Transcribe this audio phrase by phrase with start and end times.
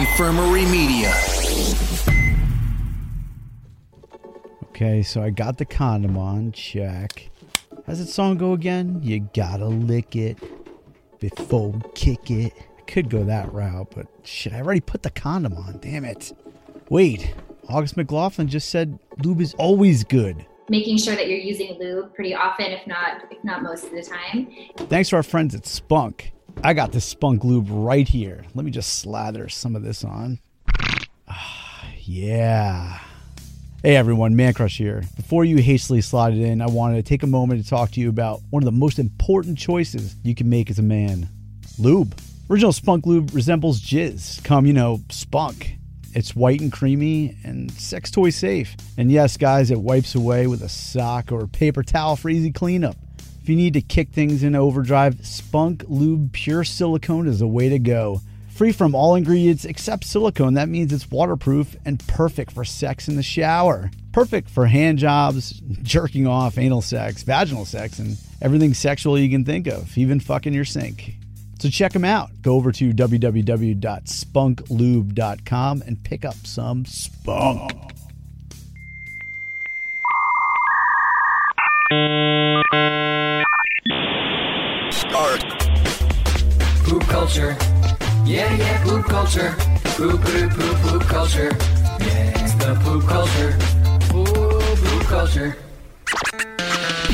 [0.00, 1.12] Infirmary Media.
[4.68, 6.52] Okay, so I got the condom on.
[6.52, 7.28] Check.
[7.86, 9.00] How's that song go again?
[9.02, 10.38] You gotta lick it
[11.18, 12.54] before we kick it.
[12.78, 15.78] I could go that route, but shit, I already put the condom on.
[15.82, 16.32] Damn it.
[16.88, 17.34] Wait,
[17.68, 20.46] August McLaughlin just said lube is always good.
[20.70, 24.02] making sure that you're using lube pretty often, if not if not most of the
[24.02, 24.48] time.
[24.88, 26.32] Thanks to our friends at Spunk.
[26.62, 28.44] I got the Spunk lube right here.
[28.54, 30.38] Let me just slather some of this on.
[31.28, 32.98] Ah, yeah.
[33.82, 35.02] Hey everyone, Man Crush here.
[35.16, 38.00] Before you hastily slide it in, I wanted to take a moment to talk to
[38.00, 41.28] you about one of the most important choices you can make as a man
[41.78, 42.14] lube.
[42.50, 45.76] Original Spunk lube resembles jizz, come, you know, spunk.
[46.12, 48.76] It's white and creamy and sex toy safe.
[48.98, 52.96] And yes, guys, it wipes away with a sock or paper towel for easy cleanup.
[53.50, 57.80] You need to kick things into overdrive, Spunk Lube Pure Silicone is the way to
[57.80, 58.20] go.
[58.50, 63.16] Free from all ingredients except silicone, that means it's waterproof and perfect for sex in
[63.16, 63.90] the shower.
[64.12, 69.44] Perfect for hand jobs, jerking off, anal sex, vaginal sex, and everything sexual you can
[69.44, 71.16] think of, even fucking your sink.
[71.58, 72.30] So check them out.
[72.42, 77.99] Go over to www.spunklube.com and pick up some spunk.
[84.92, 85.42] Start.
[86.84, 87.56] Poop culture.
[88.24, 89.56] Yeah, yeah, poop culture.
[89.96, 91.50] Poop, poop, poop, poop culture.
[91.98, 93.58] Yeah, it's the poop culture.
[94.08, 95.56] Poop, poop culture.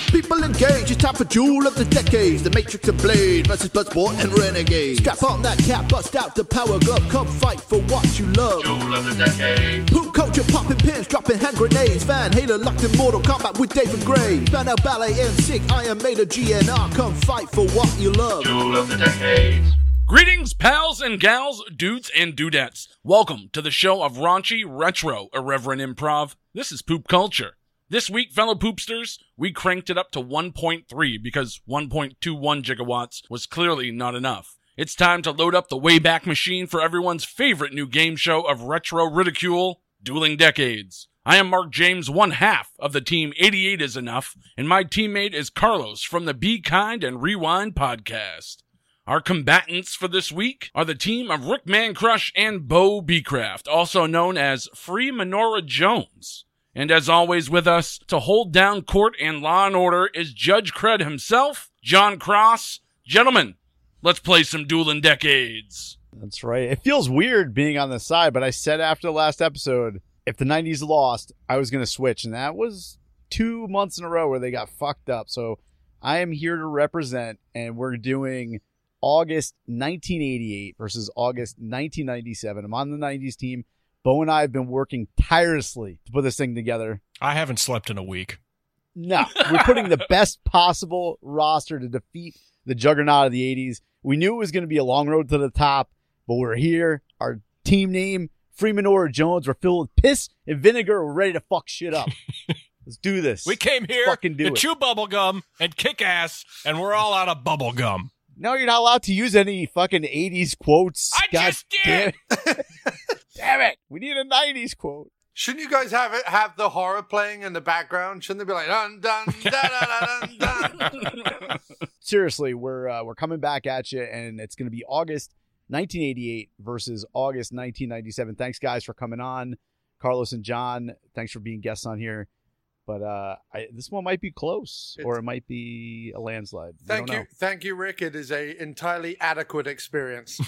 [0.08, 2.42] People engage, it's time for Duel of the Decades.
[2.42, 4.98] The Matrix and Blade versus Bloodsport and Renegade.
[4.98, 7.06] Strap on that cap, bust out the power glove.
[7.10, 8.62] Come fight for what you love.
[8.62, 9.90] Duel of the Decades.
[9.90, 12.04] Poop culture, popping pins, dropping hand grenades.
[12.04, 14.38] Van Halen locked in Mortal Kombat with David Gray.
[14.50, 16.94] Van Halen Ballet and Sick, Iron Maiden, GNR.
[16.94, 18.44] Come fight for what you love.
[18.44, 19.72] Duel of the Decades.
[20.06, 22.86] Greetings, pals and gals, dudes and dudettes.
[23.02, 26.36] Welcome to the show of raunchy, retro, irreverent improv.
[26.54, 27.56] This is Poop Culture.
[27.88, 32.16] This week, fellow poopsters, we cranked it up to 1.3 because 1.21
[32.64, 34.56] gigawatts was clearly not enough.
[34.76, 38.62] It's time to load up the Wayback Machine for everyone's favorite new game show of
[38.62, 41.06] retro ridicule, Dueling Decades.
[41.24, 45.32] I am Marc James, one half of the team 88 is enough, and my teammate
[45.32, 48.64] is Carlos from the Be Kind and Rewind podcast.
[49.06, 54.06] Our combatants for this week are the team of Rick Mancrush and Beau Becraft, also
[54.06, 56.46] known as Free Menorah Jones.
[56.78, 60.74] And as always with us, to hold down court and law and order is Judge
[60.74, 62.80] Creed himself, Jon Cross.
[63.02, 63.54] Gentlemen,
[64.02, 65.96] let's play some dueling decades.
[66.12, 66.64] That's right.
[66.64, 70.36] It feels weird being on the side, but I said after the last episode, if
[70.36, 72.24] the 90s lost, I was going to switch.
[72.24, 72.98] And that was
[73.30, 75.30] two months in a row where they got fucked up.
[75.30, 75.58] So
[76.02, 78.60] I am here to represent, and we're doing
[79.00, 82.66] August 1988 versus August 1997.
[82.66, 83.64] I'm on the 90s team.
[84.06, 87.00] Beau and I have been working tirelessly to put this thing together.
[87.20, 88.38] I haven't slept in a week.
[88.94, 93.80] No, we're putting the best possible roster to defeat the juggernaut of the 80s.
[94.04, 95.90] We knew it was going to be a long road to the top,
[96.28, 97.02] but we're here.
[97.18, 101.04] Our team name, Free Menorah Jones, we're filled with piss and vinegar.
[101.04, 102.08] We're ready to fuck shit up.
[102.86, 103.44] Let's do this.
[103.44, 104.54] We came here Fucking do to it.
[104.54, 108.12] chew bubble gum and kick ass, and we're all out of bubble gum.
[108.36, 111.10] No, you're not allowed to use any fucking 80s quotes.
[111.12, 112.14] I God just did.
[113.36, 113.40] it.
[113.40, 113.78] damn it.
[113.88, 115.10] We need a 90s quote.
[115.32, 118.24] Shouldn't you guys have it have the horror playing in the background?
[118.24, 119.52] Shouldn't they be like dun dun dun
[120.38, 121.58] dun dun dun?
[122.00, 125.34] Seriously, we're uh, we're coming back at you, and it's going to be August
[125.68, 128.36] 1988 versus August 1997.
[128.36, 129.56] Thanks, guys, for coming on.
[130.00, 132.28] Carlos and Jon, thanks for being guests on here.
[132.86, 136.74] But uh, I, this one might be close, or it might be a landslide.
[136.80, 138.00] We Thank don't you, thank you, Rick.
[138.00, 140.40] It is a entirely adequate experience.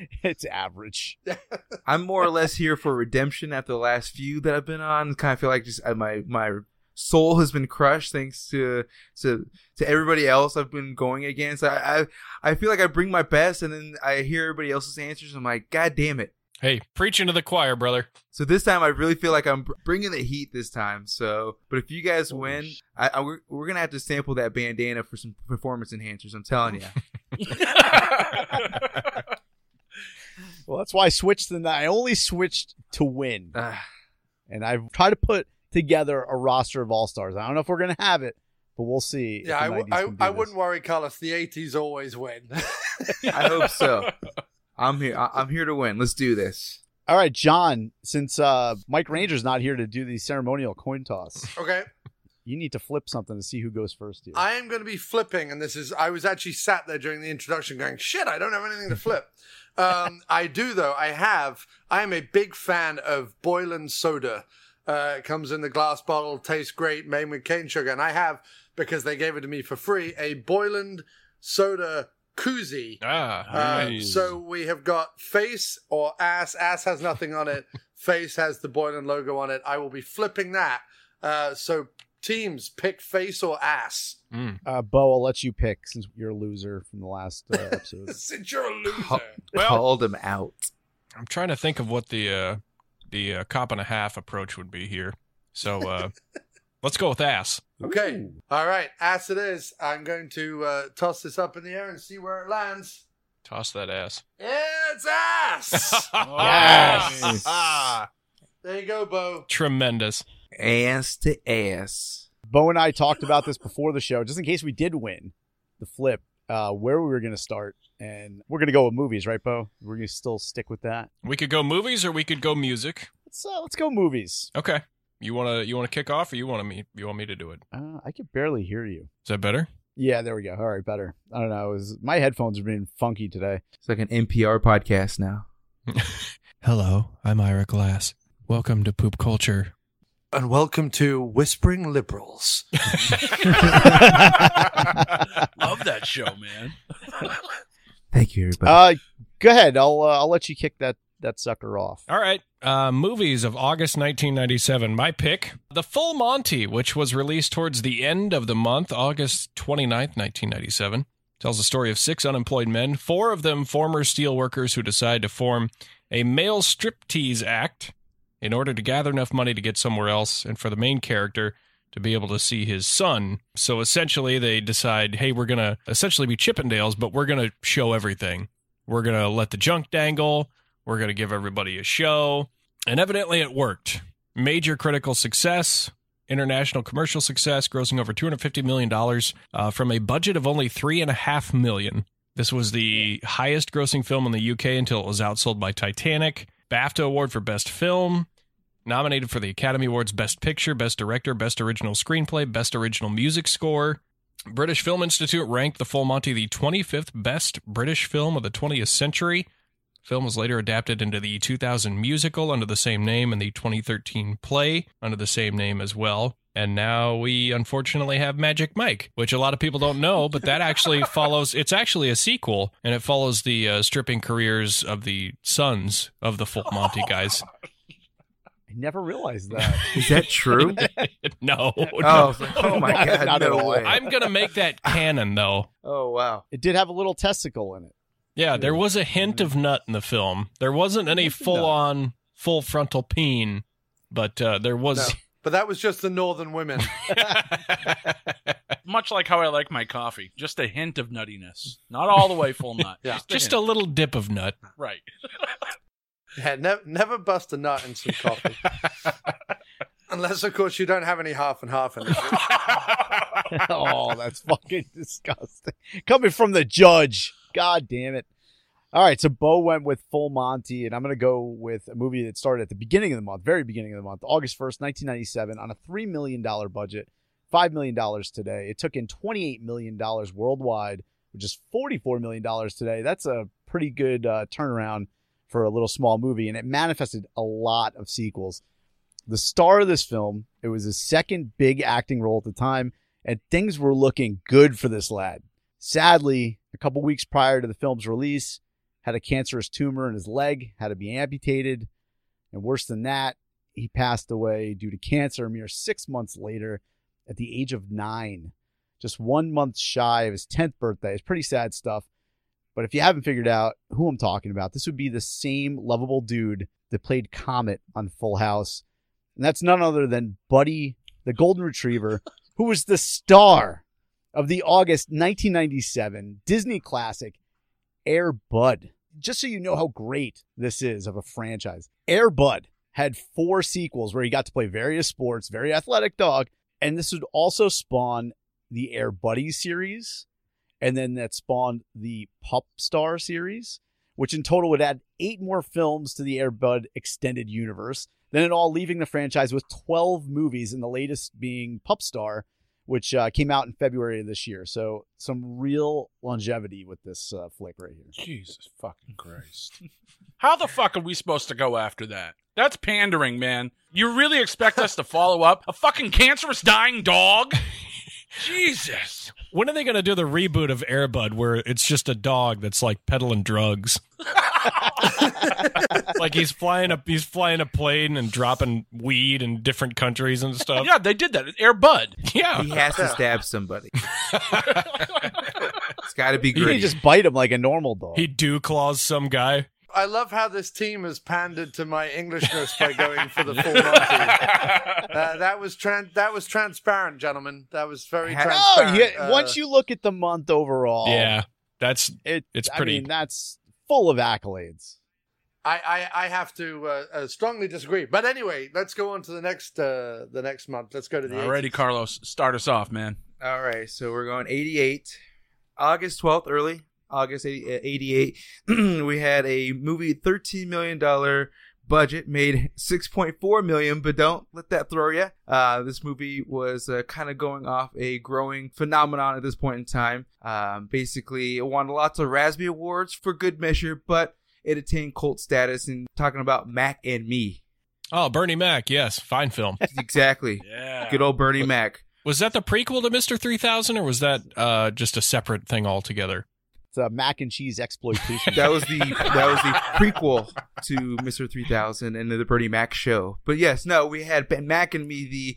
[0.00, 0.06] Know.
[0.22, 1.18] it's average.
[1.86, 5.14] I'm more or less here for redemption after the last few that I've been on.
[5.14, 6.58] Kind of feel like just uh, my my
[6.94, 8.84] soul has been crushed thanks to
[9.20, 9.46] to
[9.76, 11.64] to everybody else I've been going against.
[11.64, 12.06] I
[12.42, 15.34] I, I feel like I bring my best, and then I hear everybody else's answers.
[15.34, 16.34] I'm like, God damn it!
[16.60, 18.08] Hey, preaching to the choir, brother.
[18.30, 21.06] So this time, I really feel like I'm bringing the heat this time.
[21.06, 24.34] So, but if you guys Holy win, I, I we're, we're gonna have to sample
[24.34, 26.34] that bandana for some performance enhancers.
[26.34, 27.38] I'm telling you.
[30.70, 31.68] Well, that's why I switched the.
[31.68, 33.84] I only switched to win, Ah.
[34.48, 37.34] and I've tried to put together a roster of all stars.
[37.34, 38.36] I don't know if we're gonna have it,
[38.76, 39.42] but we'll see.
[39.44, 40.38] yeah, I, the w- 90s I, can do I this.
[40.38, 41.18] wouldn't worry, Carlos.
[41.18, 42.42] The '80s always win.
[43.24, 44.10] I hope so.
[44.78, 45.18] I'm here.
[45.18, 45.98] I, I'm here to win.
[45.98, 46.84] Let's do this.
[47.08, 47.90] All right, Jon.
[48.04, 51.82] Since uh, Mike Ranger's not here to do the ceremonial coin toss, okay.
[52.50, 54.34] You need to flip something to see who goes first here.
[54.36, 55.92] I am going to be flipping, and this is.
[55.92, 58.96] I was actually sat there during the introduction, going, "Shit, I don't have anything to
[58.96, 59.28] flip."
[59.78, 60.94] um, I do though.
[60.98, 61.66] I have.
[61.90, 64.44] I am a big fan of Boylan soda.
[64.86, 68.10] Uh, it comes in the glass bottle, tastes great, made with cane sugar, and I
[68.10, 68.40] have
[68.74, 71.04] because they gave it to me for free a Boylan
[71.38, 72.98] soda koozie.
[73.02, 74.12] Ah, Uh, nice.
[74.12, 76.54] so we have got face or ass.
[76.56, 77.66] Ass has nothing on it.
[77.94, 79.62] face has the Boylan logo on it.
[79.66, 80.80] I will be flipping that.
[81.22, 81.88] Uh, so
[82.22, 84.16] teams pick face or ass.
[84.32, 84.58] Mm.
[84.66, 88.14] Uh, Beau, I'll let you pick since you're a loser from the last uh, episode.
[88.14, 89.02] Since you're a loser.
[89.02, 89.20] Ca-
[89.54, 90.52] Well- Called him out.
[91.16, 92.56] I'm trying to think of what the uh,
[93.10, 95.12] the uh, cop and a half approach would be here.
[95.52, 96.08] So uh,
[96.82, 97.60] let's go with ass.
[97.82, 98.28] Okay.
[98.50, 98.90] All right.
[99.00, 99.72] Ass it is.
[99.80, 103.06] I'm going to uh, toss this up in the air and see where it lands.
[103.42, 104.22] Toss that ass.
[104.38, 106.08] It's ass.
[106.14, 107.44] Yes.
[108.62, 109.44] There you go, Beau.
[109.48, 110.22] tremendous.
[110.58, 112.30] Ass to ass.
[112.50, 115.32] Beau and I talked about this before the show, just in case we did win
[115.78, 117.76] the flip, uh, where we were going to start.
[118.00, 119.70] And we're going to go with movies, right, Beau?
[119.82, 121.10] We're going to still stick with that.
[121.22, 123.08] We could go movies or we could go music.
[123.26, 124.50] Let's uh, let's go movies.
[124.56, 124.80] Okay.
[125.20, 127.50] You wanna you wanna kick off or you want me you want me to do
[127.50, 127.60] it?
[127.72, 129.02] Uh, I could barely hear you.
[129.24, 129.68] Is that better?
[129.94, 130.56] Yeah, there we go.
[130.58, 131.14] All right, better.
[131.32, 131.70] I don't know.
[131.70, 133.60] It was, my headphones are being funky today.
[133.74, 135.44] It's like an NPR podcast now.
[136.62, 138.14] Hello, I'm Ira Glass.
[138.48, 139.74] Welcome to Poop Culture.
[140.32, 142.62] And welcome to Whispering Liberals.
[142.72, 142.78] Love
[145.84, 146.72] that show, man.
[148.12, 148.70] Thank you, everybody.
[148.70, 148.94] Uh,
[149.40, 149.76] go ahead.
[149.76, 152.04] I'll uh, I'll let you kick that that sucker off.
[152.08, 152.42] All right.
[152.62, 154.94] Uh, movies of August 1997.
[154.94, 159.52] My pick, The Full Monty, which was released towards the end of the month, August
[159.56, 161.06] 29th, 1997.
[161.40, 165.22] Tells the story of six unemployed men, four of them former steel workers who decide
[165.22, 165.70] to form
[166.08, 167.92] a male striptease act
[168.40, 171.54] in order to gather enough money to get somewhere else and for the main character
[171.92, 173.40] to be able to see his son.
[173.56, 177.52] So essentially, they decide, hey, we're going to essentially be Chippendales, but we're going to
[177.62, 178.48] show everything.
[178.86, 180.50] We're going to let the junk dangle.
[180.84, 182.48] We're going to give everybody a show.
[182.86, 184.00] And evidently it worked.
[184.34, 185.90] Major critical success,
[186.28, 189.20] international commercial success, grossing over $250 million
[189.52, 192.04] uh, from a budget of only 3.5 million.
[192.36, 196.46] This was the highest grossing film in the UK until it was outsold by Titanic.
[196.70, 198.28] BAFTA Award for Best Film.
[198.86, 203.48] Nominated for the Academy Awards Best Picture, Best Director, Best Original Screenplay, Best Original Music
[203.48, 204.00] Score.
[204.46, 208.88] British Film Institute ranked The Full Monty the 25th best British film of the 20th
[208.88, 209.46] century.
[210.02, 214.38] Film was later adapted into the 2000 musical under the same name and the 2013
[214.40, 216.36] play under the same name as well.
[216.60, 220.42] And now we unfortunately have Magic Mike, which a lot of people don't know, but
[220.42, 221.54] that actually follows.
[221.54, 226.36] It's actually a sequel, and it follows the uh, stripping careers of the sons of
[226.36, 227.42] the Full Monty guys.
[227.64, 229.74] I never realized that.
[229.96, 230.76] Is that true?
[231.40, 231.98] no, oh, no.
[231.98, 233.70] I like, oh my god, Not no all.
[233.70, 233.82] way.
[233.82, 235.70] I'm gonna make that canon though.
[235.82, 236.44] oh wow.
[236.52, 237.94] it did have a little testicle in it.
[238.34, 240.50] Yeah, there was a hint of nut in the film.
[240.60, 243.64] There wasn't any full on full frontal peen,
[244.10, 245.08] but uh, there was.
[245.08, 245.14] No.
[245.42, 246.80] But that was just the northern women.
[248.84, 252.34] Much like how I like my coffee, just a hint of nuttiness, not all the
[252.34, 252.98] way full nut.
[253.02, 253.18] Yeah.
[253.26, 254.56] Just a little dip of nut.
[254.76, 255.00] right.
[256.38, 258.54] Yeah, never, never bust a nut in some coffee.
[260.10, 262.16] Unless, of course, you don't have any half and half in it.
[263.68, 265.74] oh, that's fucking disgusting.
[266.06, 267.34] Coming from the judge.
[267.52, 268.26] God damn it.
[268.92, 271.94] All right, so Beau went with Full Monty, and I'm going to go with a
[271.94, 274.58] movie that started at the beginning of the month, very beginning of the month, August
[274.58, 277.08] 1st, 1997, on a $3 million budget,
[277.52, 277.94] $5 million
[278.34, 278.66] today.
[278.68, 279.96] It took in $28 million
[280.34, 282.42] worldwide, which is $44 million
[282.76, 283.02] today.
[283.02, 285.06] That's a pretty good uh, turnaround
[285.46, 288.60] for a little small movie, and it manifested a lot of sequels.
[289.28, 292.92] The star of this film, it was his second big acting role at the time,
[293.24, 295.44] and things were looking good for this lad.
[295.78, 298.58] Sadly, a couple weeks prior to the film's release,
[299.02, 301.88] had a cancerous tumor in his leg, had to be amputated,
[302.52, 303.36] and worse than that,
[303.72, 306.80] he passed away due to cancer a mere six months later
[307.28, 308.52] at the age of nine,
[309.00, 311.12] just one month shy of his 10th birthday.
[311.12, 312.04] It's pretty sad stuff.
[312.74, 315.78] But if you haven't figured out who I'm talking about, this would be the same
[315.78, 318.84] lovable dude that played Comet on Full House.
[319.36, 322.22] And that's none other than Buddy, the Golden Retriever,
[322.56, 323.84] who was the star
[324.34, 327.34] of the August 1997 Disney classic
[328.06, 328.90] Air Bud.
[329.18, 333.62] Just so you know how great this is of a franchise, Air Bud had four
[333.62, 336.48] sequels where he got to play various sports, very athletic dog,
[336.80, 338.32] and this would also spawn
[338.70, 340.26] the Air Buddy series,
[340.80, 343.80] and then that spawned the Pup Star series,
[344.16, 348.08] which in total would add eight more films to the Airbud extended universe.
[348.32, 352.44] Then in all, leaving the franchise with 12 movies, and the latest being Pup Star,
[352.90, 354.66] which uh, came out in February of this year.
[354.66, 358.06] So some real longevity with this uh, flick right here.
[358.10, 359.80] Jesus fucking Christ.
[360.38, 362.34] How the fuck are we supposed to go after that?
[362.56, 363.70] That's pandering, man.
[363.92, 367.54] You really expect us to follow up a fucking cancerous dying dog?
[368.30, 369.32] Jesus.
[369.52, 372.60] When are they going to do the reboot of Airbud where it's just a dog
[372.60, 374.00] that's like peddling drugs?
[376.18, 380.56] like he's flying a he's flying a plane and dropping weed in different countries and
[380.56, 380.86] stuff.
[380.86, 381.46] Yeah, they did that.
[381.58, 382.16] Air Bud.
[382.32, 382.62] Yeah.
[382.62, 383.88] He has to stab somebody.
[383.92, 384.42] it's
[386.14, 388.16] got to be You can just bite him like a normal dog.
[388.16, 389.66] He do claws some guy.
[389.94, 393.72] I love how this team has pandered to my Englishness by going for the full
[393.74, 395.12] Monty.
[395.12, 397.66] Uh, that was tran- that was transparent, gentlemen.
[397.72, 398.96] That was very Ha- no, transparent.
[399.14, 401.44] you, Uh, once you look at the month overall, Yeah.
[401.80, 402.96] That's it, it's pretty.
[402.96, 404.96] I mean, that's full of accolades.
[405.64, 405.80] I,
[406.14, 408.04] I, I have to uh, uh, strongly disagree.
[408.04, 410.92] But anyway, let's go on to the next uh, the next month.
[410.92, 411.72] Let's go to the Alrighty, 80s.
[411.72, 413.16] Carlos, start us off, man.
[413.42, 415.08] All right, so we're going 88.
[415.78, 418.38] August 12th, early August 80, uh, 88.
[419.04, 420.98] we had a movie, $13 million
[421.86, 425.26] budget, made 6.4 million, but don't let that throw you.
[425.48, 429.78] Uh, this movie was uh, kind of going off a growing phenomenon at this point
[429.78, 430.26] in time.
[430.42, 435.40] Um, basically, it won lots of Raspberry Awards for good measure, but it attained cult
[435.40, 435.88] status.
[435.88, 437.62] And talking about Mac and Me,
[438.12, 438.90] Oh, Bernie Mac.
[438.90, 439.76] Yes, fine film.
[439.98, 440.60] exactly.
[440.68, 441.08] Yeah.
[441.10, 442.02] Good old Bernie Mac.
[442.24, 445.86] Was that the prequel to Three Thousand, or was that uh, just a separate thing
[445.86, 446.46] altogether?
[446.90, 448.54] It's a mac and cheese exploitation.
[448.56, 450.52] that was the that was the prequel
[450.84, 451.50] to Mr.
[451.50, 453.38] 3000 and the Bernie Mac show.
[453.44, 455.56] But yes, no, we had Ben Mac and me the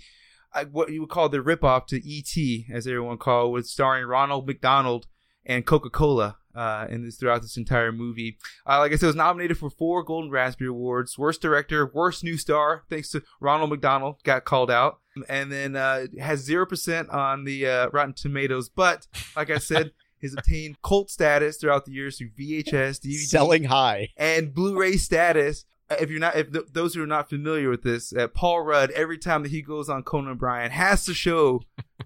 [0.53, 2.67] uh, what you would call the ripoff to E.T.
[2.71, 5.07] as everyone called, was starring Ronald McDonald
[5.43, 6.37] and Coca Cola.
[6.55, 8.37] Uh, in this throughout this entire movie,
[8.67, 12.23] uh, like I said, it was nominated for four Golden Raspberry Awards: worst director, worst
[12.23, 17.09] new star, thanks to Ronald McDonald, got called out, and then uh, has zero percent
[17.09, 18.69] on the uh, Rotten Tomatoes.
[18.69, 23.63] But like I said, has obtained cult status throughout the years through VHS, DVD, Selling
[23.65, 24.09] high.
[24.17, 25.65] and Blu-ray status.
[25.89, 28.61] Uh, If you're not, if th- those who are not familiar with this, uh, Paul
[28.61, 31.61] Rudd every time that he goes on Conan O'Brien has to show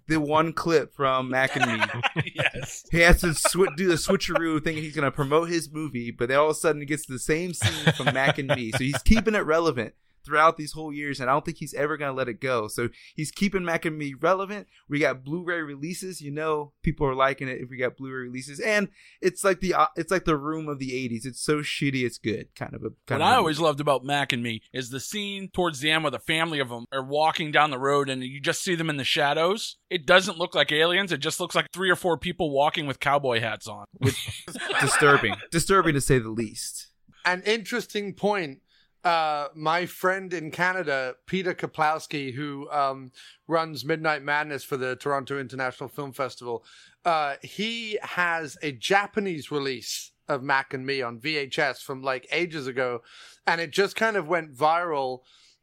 [0.07, 2.31] the one clip from Mac and Me.
[2.35, 2.85] yes.
[2.91, 6.27] He has to sw- do the switcheroo, thinking he's going to promote his movie, but
[6.29, 8.71] then all of a sudden he gets the same scene from Mac and Me.
[8.71, 9.93] So he's keeping it relevant
[10.27, 12.67] throughout these whole years, and I don't think he's ever going to let it go.
[12.67, 14.67] So he's keeping Mac and Me relevant.
[14.89, 18.59] We got Blu-ray releases, you know, people are liking it if we got Blu-ray releases,
[18.59, 18.89] and
[19.21, 21.25] it's like the uh, it's like the room of the '80s.
[21.25, 22.89] It's so shitty, it's good, kind of a.
[23.07, 25.79] Kind What of I a- always loved about Mac and Me is the scene towards
[25.79, 28.61] the end where the family of them are walking down the road and you just
[28.61, 29.77] see them in the shadows.
[29.89, 31.11] It doesn't look like aliens.
[31.13, 33.85] It just looks like three or four people walking with cowboy hats on.
[34.81, 36.87] disturbing, disturbing to say the least.
[37.25, 38.59] An interesting point.
[39.07, 43.09] Uh, my friend in Canada, Peter Kuplowsky, who um,
[43.47, 46.65] runs Midnight Madness for the Toronto International Film Festival,
[47.05, 52.67] uh, he has a Japanese release of Mac and Me on VHS from like ages
[52.67, 53.01] ago,
[53.45, 55.19] and it just kind of went viral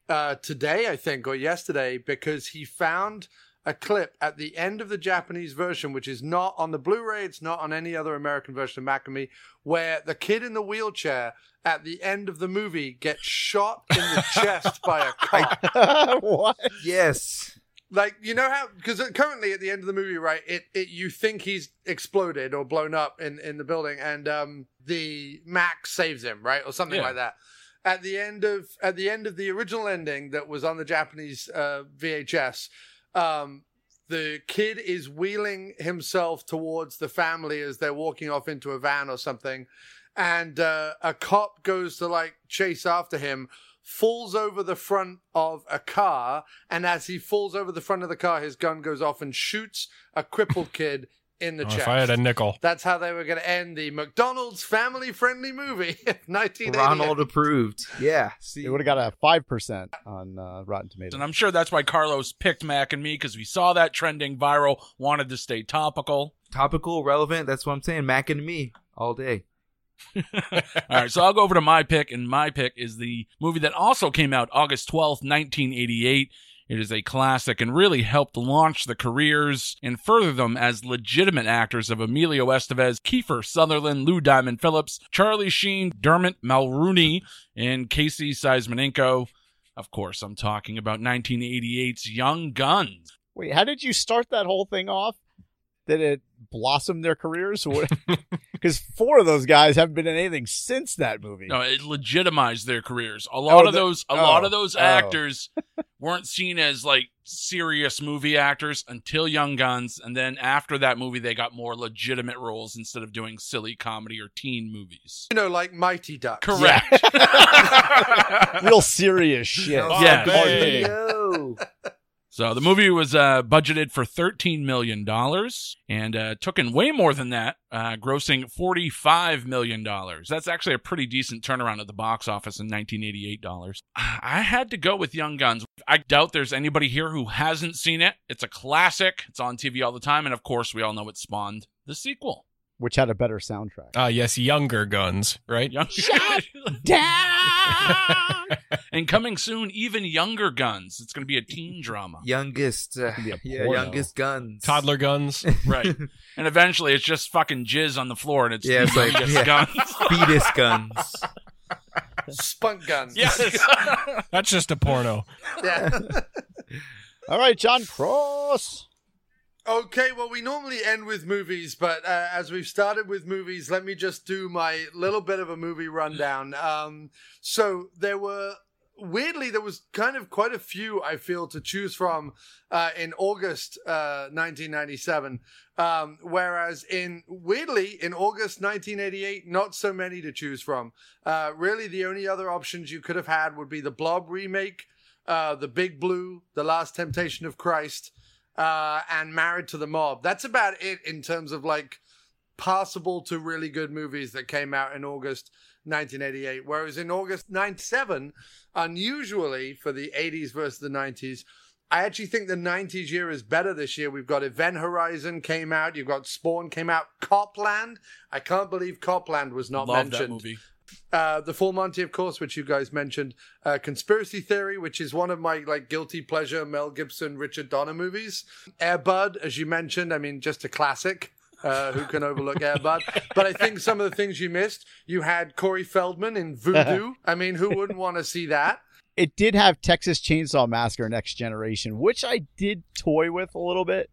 [0.08, 3.28] uh, today, I think, or yesterday, because he found
[3.66, 7.24] a clip at the end of the Japanese version, which is not on the Blu-ray,
[7.24, 9.30] it's not on any other American version of Mac and Me,
[9.62, 11.32] where the kid in the wheelchair
[11.64, 16.22] at the end of the movie gets shot in the chest by a cop.
[16.22, 16.58] what?
[16.84, 17.58] Yes,
[17.90, 20.42] Like you know how because currently at the end of the movie, right?
[20.46, 24.66] It, it you think he's exploded or blown up in in the building, and um
[24.84, 27.06] the Mac saves him, right, or something Yeah.
[27.06, 27.36] like that.
[27.86, 30.84] At the end of at the end of the original ending that was on the
[30.84, 32.68] Japanese uh, VHS,
[33.14, 33.62] um,
[34.08, 39.08] the kid is wheeling himself towards the family as they're walking off into a van
[39.08, 39.66] or something,
[40.16, 43.48] and uh, a cop goes to like chase after him
[43.82, 48.08] falls over the front of a car and as he falls over the front of
[48.08, 51.06] the car his gun goes off and shoots a crippled kid
[51.40, 53.48] in the Oh, chest if I had a nickel, that's how they were going to
[53.48, 56.76] end the McDonald's family friendly movie in 1988.
[56.76, 57.84] Ronald approved.
[58.00, 61.14] Yeah, see, It would have got a five percent on uh, Rotten Tomatoes.
[61.14, 64.38] And I'm sure that's why Carlos picked Mac and Me because we saw that trending
[64.38, 66.34] viral, wanted to stay topical.
[66.52, 67.46] topical, relevant.
[67.46, 68.06] That's what I'm saying.
[68.06, 69.44] Mac and me all day.
[70.16, 70.22] All
[70.90, 73.72] right, so I'll go over to my pick, and my pick is the movie that
[73.72, 76.30] also came out August 12th, 1988.
[76.66, 81.46] It is a classic and really helped launch the careers and further them as legitimate
[81.46, 87.20] actors of Emilio Estevez, Kiefer Sutherland, Lou Diamond Phillips, Charlie Sheen, Dermot Mulroney,
[87.54, 89.28] and Casey Siemaszko.
[89.76, 93.18] Of course, I'm talking about 1988's Young Guns.
[93.34, 95.16] Wait, how did you start that whole thing off?
[95.86, 97.66] Did it blossom their careers?
[98.52, 101.48] Because four of those guys haven't been in anything since that movie.
[101.48, 103.26] No, it legitimized their careers.
[103.30, 104.80] A oh, lot Oh, of the- those, a oh, lot oh, of those oh.
[106.04, 110.98] Actors weren't seen as like serious movie actors until Young Guns, and then after that
[110.98, 115.26] movie, they got more legitimate roles instead of doing silly comedy or teen movies.
[115.30, 116.46] You know, like Mighty Ducks.
[116.46, 117.02] Correct.
[118.62, 119.80] Real serious shit.
[119.82, 120.24] Oh, Yeah.
[122.34, 126.90] So the movie was uh, budgeted for thirteen million dollars and uh, took in way
[126.90, 130.26] more than that, uh, grossing forty-five million dollars.
[130.30, 133.84] That's actually a pretty decent turnaround at the box office in nineteen eighty-eight dollars.
[133.96, 135.64] I had to go with Young Guns.
[135.86, 138.14] I doubt there's anybody here who hasn't seen it.
[138.28, 139.22] It's a classic.
[139.28, 141.94] It's on TV all the time, and of course, we all know it spawned the
[141.94, 142.46] sequel.
[142.84, 143.92] Which had a better soundtrack.
[143.96, 145.72] Ah, yes, younger guns, right?
[145.72, 145.88] Young-
[148.92, 151.00] and coming soon, even younger guns.
[151.02, 152.20] It's going to be a teen drama.
[152.24, 154.62] Youngest, uh, yeah, youngest guns.
[154.64, 155.46] Toddler guns.
[155.66, 155.86] Right.
[156.36, 159.12] and eventually it's just fucking jizz on the floor and it's Yeah, the it's like-
[159.14, 159.44] youngest yeah.
[159.44, 159.70] guns.
[160.10, 160.92] fetus guns.
[162.32, 163.16] Spunk guns.
[163.16, 163.58] yes.
[164.30, 165.24] That's just a porno.
[165.64, 165.88] Yeah.
[167.30, 168.88] All right, Jon Cross.
[169.66, 173.82] Okay, well, we normally end with movies, but uh, as we've started with movies, let
[173.82, 176.52] me just do my little bit of a movie rundown.
[176.52, 177.08] Um,
[177.40, 178.56] so there were,
[178.98, 182.34] weirdly, there was kind of quite a few I feel to choose from
[182.70, 185.40] uh, in August uh, 1997,
[185.78, 190.92] um, whereas in weirdly in August 1988, not so many to choose from.
[191.24, 194.84] Uh, really, the only other options you could have had would be the Blob remake,
[195.26, 198.10] uh, the Big Blue, the Last Temptation of Christ
[198.56, 200.22] uh, and Married to the Mob.
[200.22, 201.98] That's about it in terms of like
[202.56, 205.50] passable to really good movies that came out in August
[205.84, 206.66] 1988.
[206.66, 208.32] Whereas in August 97,
[208.74, 211.44] unusually for the 80s versus the 90s,
[211.90, 214.10] I actually think the 90s year is better this year.
[214.10, 217.98] We've got Event Horizon came out, you've got Spawn came out, Copland.
[218.32, 220.56] I can't believe Copland was not Love mentioned that movie.
[221.12, 223.34] Uh, the Full Monty, of course, which you guys mentioned,
[223.64, 227.94] uh, Conspiracy Theory, which is one of my like guilty pleasure Mel Gibson, Richard Donner
[227.94, 228.44] movies.
[228.80, 231.32] Air Bud, as you mentioned, I mean, just a classic.
[231.62, 233.02] Uh, who can overlook Air Bud?
[233.34, 237.14] But I think some of the things you missed, you had Corey Feldman in Voodoo.
[237.24, 238.80] I mean, who wouldn't want to see that?
[239.16, 243.86] It did have Texas Chainsaw Massacre Next Generation, which I did toy with a little
[243.86, 244.10] bit.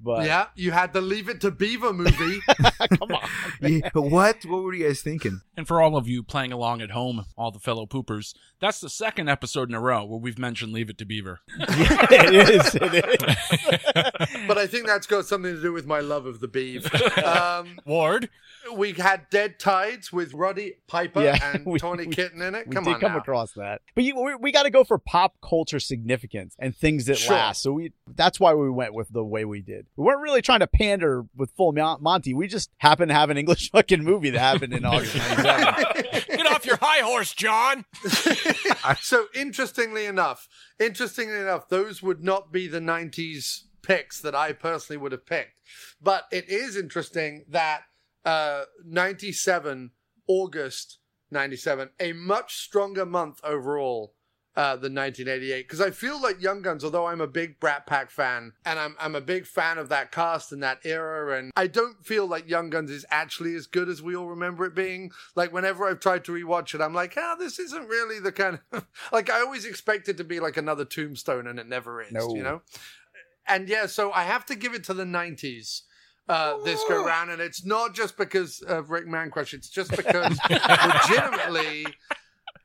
[0.00, 2.40] But Yeah, you had the Leave It to Beaver movie.
[2.98, 3.28] come on.
[3.60, 4.44] Yeah, what?
[4.44, 5.40] What were you guys thinking?
[5.56, 8.88] And for all of you playing along at home, all the fellow poopers, that's the
[8.88, 11.40] second episode in a row where we've mentioned Leave It to Beaver.
[11.58, 12.74] it is.
[12.76, 14.46] It is.
[14.46, 16.86] but I think that's got something to do with my love of the Beav.
[17.24, 18.28] Um, Ward.
[18.74, 22.70] we had Dead Tides with Roddy Piper Yeah, and we- Tawny we- Kitaen in it.
[22.70, 22.70] Come on.
[22.70, 23.18] We Come did on come now.
[23.18, 27.06] across that, but you, we, we got to go for pop culture significance and things
[27.06, 27.34] that Sure.
[27.34, 27.62] last.
[27.62, 29.86] So we that's why we went with the way we did.
[29.96, 32.34] We weren't really trying to pander with Full Monty.
[32.34, 36.26] We just happened to have an English fucking movie that happened in August '97.
[36.28, 37.84] Get off your high horse, Jon.
[39.00, 40.48] so interestingly enough,
[40.78, 45.60] interestingly enough, those would not be the '90s picks that I personally would have picked.
[46.00, 47.82] But it is interesting that
[48.24, 49.90] uh, '97
[50.26, 50.98] August
[51.30, 54.14] '97, a much stronger month overall.
[54.58, 58.10] Uh, than 1988 because I feel like Young Guns, although I'm a big Brat Pack
[58.10, 61.68] fan and I'm I'm a big fan of that cast and that era, and I
[61.68, 65.12] don't feel like Young Guns is actually as good as we all remember it being.
[65.36, 68.58] Like whenever I've tried to rewatch it, I'm like, ah, this isn't really the kind
[68.72, 72.10] of like I always expect it to be like another Tombstone, and it never is.
[72.10, 72.34] No.
[72.34, 72.62] You know,
[73.46, 75.82] and yeah, so I have to give it to the 90s.
[76.28, 79.54] Uh, this go round, and it's not just because of Rick Mancrush.
[79.54, 81.86] It's just because legitimately,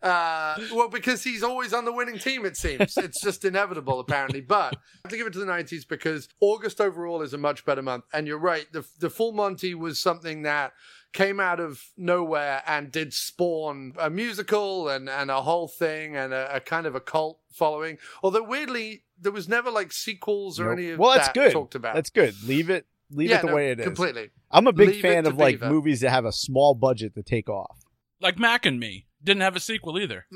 [0.04, 2.46] uh, well, because he's always on the winning team.
[2.46, 4.42] It seems it's just inevitable, apparently.
[4.42, 7.66] But I have to give it to the '90s because August overall is a much
[7.66, 8.04] better month.
[8.14, 10.74] And you're right, the the Full Monty was something that
[11.14, 16.34] came out of nowhere and did spawn a musical and, and a whole thing and
[16.34, 18.00] a, a kind of a cult following.
[18.24, 20.74] Although weirdly, there was never like sequels or Nope.
[20.80, 21.52] any of well, that's that good.
[21.52, 21.94] talked about.
[21.96, 22.36] That's good.
[22.46, 22.88] Leave it.
[23.12, 23.86] Leave yeah, it the no, way it is.
[23.86, 24.32] Completely.
[24.50, 25.70] I'm a big Leave fan to of like Beaver.
[25.70, 27.78] movies that have a small budget to take off.
[28.20, 29.06] Like Mac and Me.
[29.24, 30.26] Didn't have a sequel either.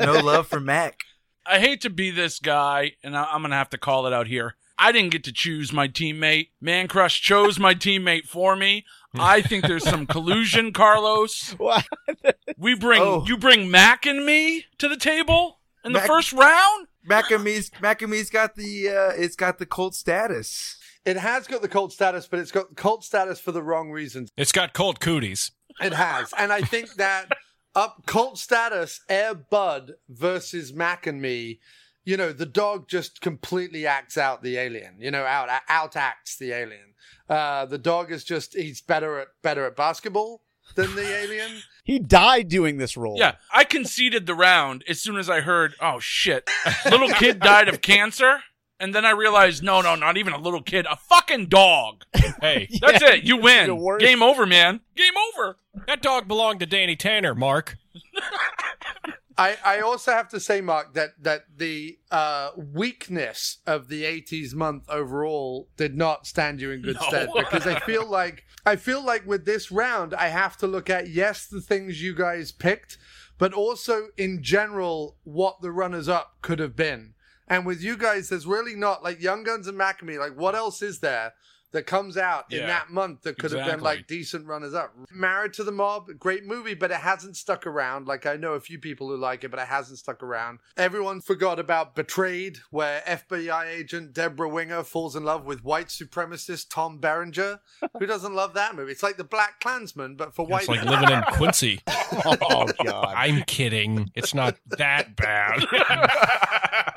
[0.00, 1.00] no love for Mac.
[1.46, 4.12] I hate to be this guy, and I- I'm going to have to call it
[4.12, 4.56] out here.
[4.78, 6.48] I didn't get to choose my teammate.
[6.60, 8.84] Man Crush chose my teammate for me.
[9.18, 11.52] I think there's some collusion, Carlos.
[11.58, 11.86] What?
[12.58, 13.24] We bring Oh.
[13.26, 16.88] you bring Mac and me to the table in the first round.
[17.02, 20.76] Mac- and me's Mac and me's got the uh, it's got the cult status.
[21.06, 24.30] It has got the cult status, but it's got cult status for the wrong reasons.
[24.36, 25.52] It's got cult cooties.
[25.80, 26.34] It has.
[26.36, 27.30] And I think that
[27.74, 31.60] up cult status, Air Bud versus Mac and Me
[32.06, 34.94] you know, the dog just completely acts out the alien.
[34.98, 36.94] You know, out out acts the alien.
[37.28, 40.42] Uh, the dog is just he's better at better at basketball
[40.76, 41.50] than the alien.
[41.86, 43.14] He died doing this role.
[43.16, 46.50] Yeah, I conceded the round as soon as I heard, oh shit,
[46.84, 48.40] little kid died of cancer.
[48.78, 52.04] And then I realized, no, no, not even a little kid, a fucking dog.
[52.40, 53.24] Hey, That's it.
[53.24, 53.96] You win.
[53.98, 54.80] Game over, man.
[54.94, 55.56] Game over.
[55.86, 57.76] that dog belonged to Danny Tanner, Marc.
[59.38, 64.54] I, I also have to say, Marc, that that the uh, weakness of the '80s
[64.54, 67.06] month overall did not stand you in good No.
[67.08, 70.88] stead because I feel like I feel like with this round, I have to look
[70.90, 72.96] at yes the things you guys picked,
[73.38, 77.12] but also in general what the runners up could have been.
[77.48, 80.18] And with you guys, there's really not like Young Guns and Mac and Me.
[80.18, 81.32] Like, what else is there
[81.76, 84.94] that comes out in that month that could have been like decent runners up?
[85.12, 88.06] Married to the Mob, great movie, but it hasn't stuck around.
[88.06, 90.60] Like, I know a few people who like it, but it hasn't stuck around.
[90.78, 96.70] Everyone forgot about Betrayed, where FBI agent Debra Winger falls in love with white supremacist
[96.70, 97.60] Tom Berenger.
[97.98, 98.92] Who doesn't love that movie?
[98.92, 101.80] It's like the Black Klansman, but for white It's like living in Quincy.
[102.12, 103.14] Oh god.
[103.16, 104.10] I'm kidding.
[104.14, 105.64] It's not that bad.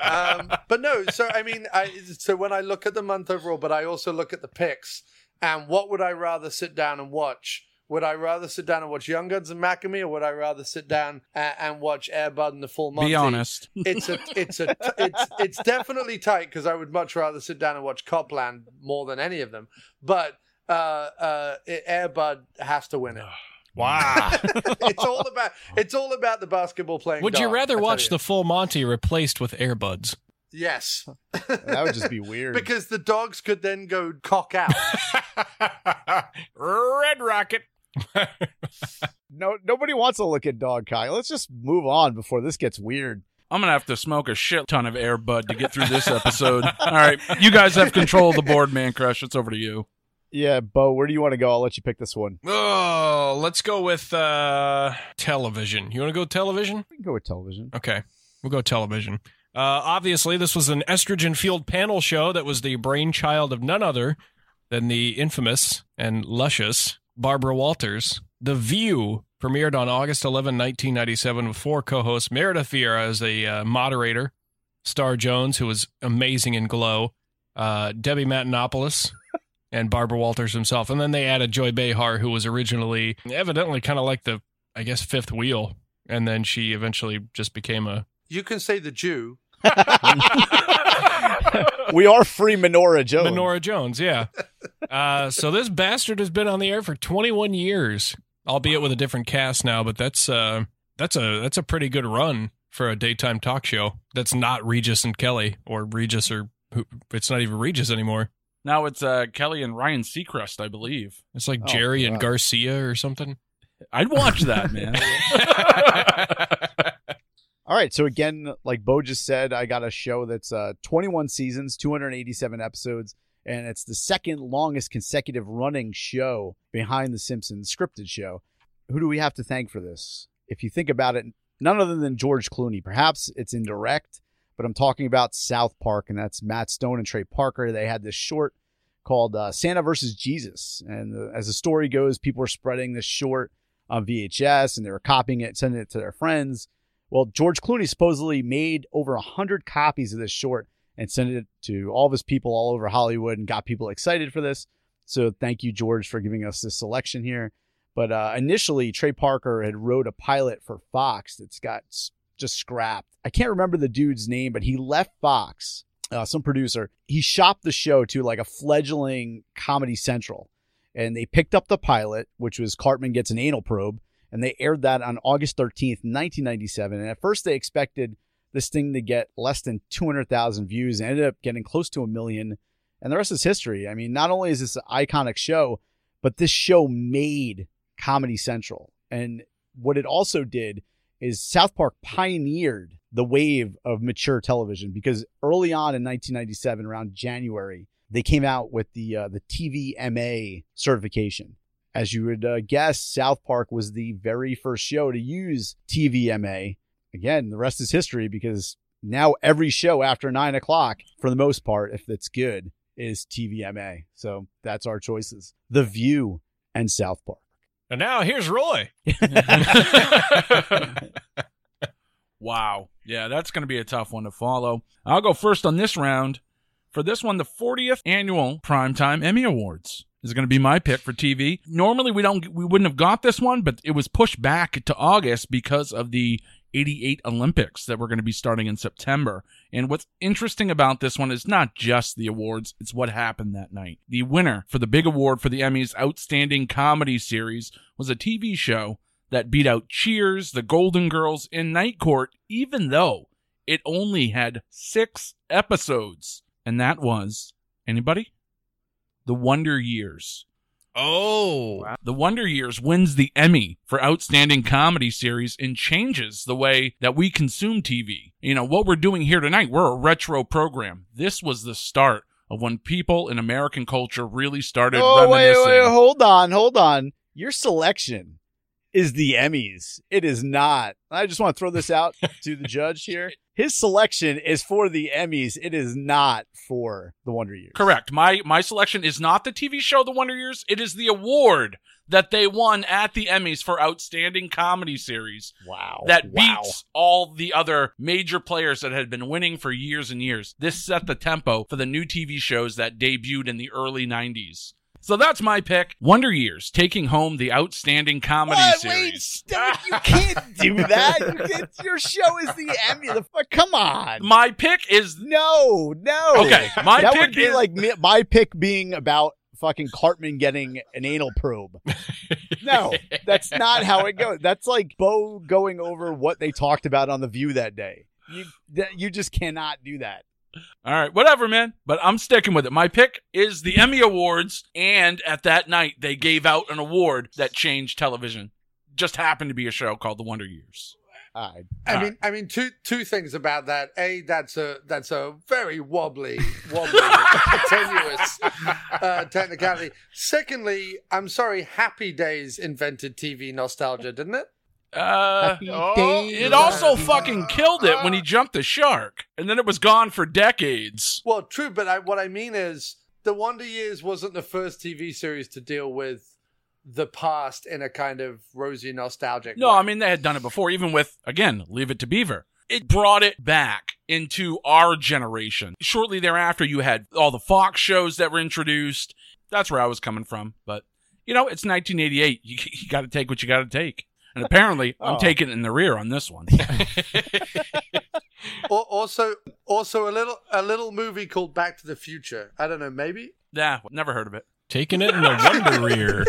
[0.00, 3.58] um, but no, so I mean, I, so when I look at the month overall,
[3.58, 5.02] but I also look at the picks,
[5.42, 7.66] and what would I rather sit down and watch?
[7.88, 10.22] Would I rather sit down and watch Young Guns and Mac and Me, or would
[10.22, 13.10] I rather sit down and, and watch Airbud and the Full Monty?
[13.10, 13.68] Be honest.
[13.74, 17.74] It's a, it's a, it's it's definitely tight because I would much rather sit down
[17.74, 19.66] and watch Copland more than any of them.
[20.00, 23.24] But uh, uh, Airbud has to win it.
[23.74, 24.30] wow.
[24.82, 27.24] it's all about it's all about the basketball playing.
[27.24, 28.10] Would you rather watch you.
[28.10, 30.14] the full Monty replaced with Airbuds?
[30.52, 31.08] Yes.
[31.32, 32.54] That would just be weird.
[32.54, 34.72] because the dogs could then go cock out.
[36.56, 37.62] Red Rocket.
[39.30, 41.14] no, nobody wants to look at Dog Kyle.
[41.14, 43.22] Let's just move on before this gets weird.
[43.50, 46.06] I'm gonna have to smoke a shit ton of air bud to get through this
[46.06, 46.64] episode.
[46.78, 49.24] All right, you guys have control of the board, man crush.
[49.24, 49.86] It's over to you.
[50.30, 51.50] Yeah, Beau, where do you want to go?
[51.50, 52.38] I'll let you pick this one.
[52.46, 55.90] Oh, let's go with uh, television.
[55.90, 56.84] You want to go television?
[56.88, 57.70] We can go with television.
[57.74, 58.04] Okay,
[58.40, 59.18] we'll go television.
[59.54, 63.82] Uh, obviously, this was an estrogen fueled panel show that was the brainchild of none
[63.82, 64.16] other
[64.70, 68.20] than the infamous and luscious Barbara Walters.
[68.40, 73.46] The View premiered on August 11, 1997, with four co hosts Meredith Vieira as the
[73.46, 74.32] uh, moderator,
[74.84, 77.12] Star Jones, who was amazing in Glow,
[77.56, 79.12] uh, Debbie Matenopoulos.
[79.72, 80.90] And Barbara Walters himself.
[80.90, 84.42] And then they added Joy Behar, who was originally evidently kind of like the,
[84.74, 85.76] I guess, fifth wheel.
[86.08, 89.38] And then she eventually just became a You can say the Jew.
[91.92, 93.28] we are free Menorah Jones.
[93.28, 94.26] Menorah Jones, yeah.
[94.90, 98.96] Uh, so this bastard has been on the air for 21 years, albeit with a
[98.96, 99.82] different cast now.
[99.82, 100.64] But that's uh,
[100.96, 103.94] that's a that's a pretty good run for a daytime talk show.
[104.14, 108.30] That's not Regis and Kelly or Regis or who, it's not even Regis anymore.
[108.64, 111.22] Now it's uh, Kelly and Ryan Seacrest, I believe.
[111.34, 113.36] It's like Oh, Jerry and Garcia or something.
[113.92, 114.94] I'd watch that, man.
[117.70, 121.28] All right, so again, like Beau just said, I got a show that's uh, 21
[121.28, 123.14] seasons, 287 episodes,
[123.46, 128.42] and it's the second longest consecutive running show behind the Simpsons scripted show.
[128.90, 130.26] Who do we have to thank for this?
[130.48, 131.26] If you think about it,
[131.60, 132.82] none other than George Clooney.
[132.82, 134.20] Perhaps it's indirect,
[134.56, 137.70] but I'm talking about South Park, and that's Matt Stone and Trey Parker.
[137.70, 138.52] They had this short
[139.04, 143.04] called uh, Santa versus Jesus, and uh, as the story goes, people were spreading this
[143.04, 143.52] short
[143.88, 146.66] on VHS, and they were copying it, sending it to their friends.
[147.10, 151.46] Well, George Clooney supposedly made over a hundred copies of this short and sent it
[151.62, 154.66] to all of his people all over Hollywood and got people excited for this.
[155.06, 157.52] So thank you, George, for giving us this selection here.
[157.96, 161.82] But uh, initially, Trey Parker had wrote a pilot for Fox that's got
[162.36, 163.16] just scrapped.
[163.24, 166.90] I can't remember the dude's name, but he left Fox, uh, some producer.
[167.08, 170.48] He shopped the show to like a fledgling Comedy Central,
[170.94, 174.00] and they picked up the pilot, which was Cartman gets an anal probe,
[174.32, 177.00] and they aired that on August 13th, 1997.
[177.00, 178.16] And at first, they expected
[178.52, 182.06] this thing to get less than 200,000 views, and ended up getting close to a
[182.06, 182.58] million.
[183.00, 183.88] And the rest is history.
[183.88, 185.80] I mean, not only is this an iconic show,
[186.22, 187.68] but this show made
[188.00, 188.92] Comedy Central.
[189.10, 189.42] And
[189.80, 190.82] what it also did
[191.20, 197.14] is South Park pioneered the wave of mature television because early on in 1997, around
[197.14, 201.56] January, they came out with the uh, the TVMA certification.
[201.94, 206.76] As you would uh, guess, South Park was the very first show to use TVMA.
[207.12, 211.64] Again, the rest is history because now every show after nine o'clock, for the most
[211.64, 214.04] part, if it's good, is TVMA.
[214.14, 216.40] So that's our choices: The View
[216.74, 217.38] and South Park.
[217.90, 218.90] And now here's Roy.
[222.40, 222.88] Wow.
[223.04, 224.82] Yeah, that's going to be a tough one to follow.
[225.04, 226.40] I'll go first on this round.
[226.90, 231.00] For this one, the 40th annual Primetime Emmy Awards is going to be my pick
[231.00, 231.60] for TV.
[231.66, 234.96] Normally we don't we wouldn't have got this one, but it was pushed back to
[234.96, 236.40] August because of the
[236.74, 239.44] 88 Olympics that were going to be starting in September.
[239.72, 243.72] And what's interesting about this one is not just the awards, it's what happened that
[243.72, 243.98] night.
[244.08, 248.56] The winner for the big award for the Emmys Outstanding Comedy Series was a TV
[248.56, 248.98] show
[249.30, 253.28] that beat out Cheers, The Golden Girls, and Night Court, even though
[253.66, 256.42] it only had six episodes.
[256.66, 257.52] And that was
[257.86, 258.32] anybody?
[259.26, 260.46] The Wonder Years.
[260.96, 266.96] Oh, The Wonder Years wins the Emmy for Outstanding Comedy Series and changes the way
[267.00, 268.32] that we consume TV.
[268.40, 271.06] You know, what we're doing here tonight, we're a retro program.
[271.14, 275.88] This was the start of when people in American culture really started Oh wait, wait,
[275.88, 277.12] hold on, hold on.
[277.34, 278.39] Your selection
[278.92, 280.00] is the Emmys.
[280.10, 280.96] It is not.
[281.10, 283.32] I just want to throw this out to the judge here.
[283.54, 285.58] His selection is for the Emmys.
[285.60, 287.72] It is not for the Wonder Years.
[287.74, 288.10] Correct.
[288.12, 290.64] My my selection is not the TV show The Wonder Years.
[290.68, 291.76] It is the award
[292.08, 295.52] that they won at the Emmys for Outstanding Comedy Series.
[295.66, 296.02] Wow.
[296.06, 296.32] that wow.
[296.32, 300.54] beats all the other major players that had been winning for years and years.
[300.58, 304.72] This set the tempo for the new TV shows that debuted in the early 90s.
[305.02, 305.96] So that's my pick.
[306.00, 308.84] Wonder Years taking home the outstanding comedy What?
[308.84, 309.24] Wait, series.
[309.24, 311.18] stop you can't do that.
[311.20, 313.08] You can't, your show is the Emmy.
[313.08, 314.24] The fuck, come on.
[314.24, 316.32] My pick is No, no.
[316.44, 320.38] Okay, my that pick would be is- like me, my pick being about fucking Cartman
[320.38, 321.80] getting an anal probe.
[322.62, 322.92] No,
[323.26, 324.38] that's not how it goes.
[324.40, 328.06] That's like Beau going over what they talked about on the View that day.
[328.32, 328.44] You
[328.96, 330.24] you just cannot do that.
[330.84, 331.74] All right, whatever, man.
[331.86, 332.72] But I'm sticking with it.
[332.72, 337.28] My pick is the Emmy Awards, and at that night they gave out an award
[337.36, 338.50] that changed television.
[338.94, 340.96] Just happened to be a show called The Wonder Years.
[341.32, 341.64] All right.
[341.86, 343.90] I mean, I mean, two two things about that.
[343.96, 346.40] A, that's a that's a very wobbly,
[346.72, 347.00] wobbly,
[347.68, 348.40] tenuous
[349.00, 349.92] uh, technicality.
[350.12, 354.46] Secondly, I'm sorry, Happy Days invented TV nostalgia, didn't it?
[354.92, 359.66] Uh, oh, it also fucking killed it when he jumped the shark, and then it
[359.66, 361.22] was gone for decades.
[361.24, 365.14] Well, true, but I, what I mean is, The Wonder Years wasn't the first TV
[365.14, 366.34] series to deal with
[366.84, 369.56] the past in a kind of rosy nostalgic.
[369.56, 369.74] No, way.
[369.74, 372.46] I mean they had done it before, even with again, Leave It to Beaver.
[372.68, 375.74] It brought it back into our generation.
[375.80, 379.14] Shortly thereafter, you had all the Fox shows that were introduced.
[379.50, 380.54] That's where I was coming from.
[380.64, 380.84] But
[381.26, 382.40] you know, it's 1988.
[382.44, 384.06] You, you got to take what you got to take.
[384.34, 385.18] And apparently, I'm Oh.
[385.18, 386.46] taking it in the rear on this one.
[388.70, 389.34] Also,
[389.66, 392.52] also a little a little movie called Back to the Future.
[392.58, 393.32] I don't know, maybe.
[393.52, 394.46] Yeah, never heard of it.
[394.68, 396.24] taking it in the Wonder Rear.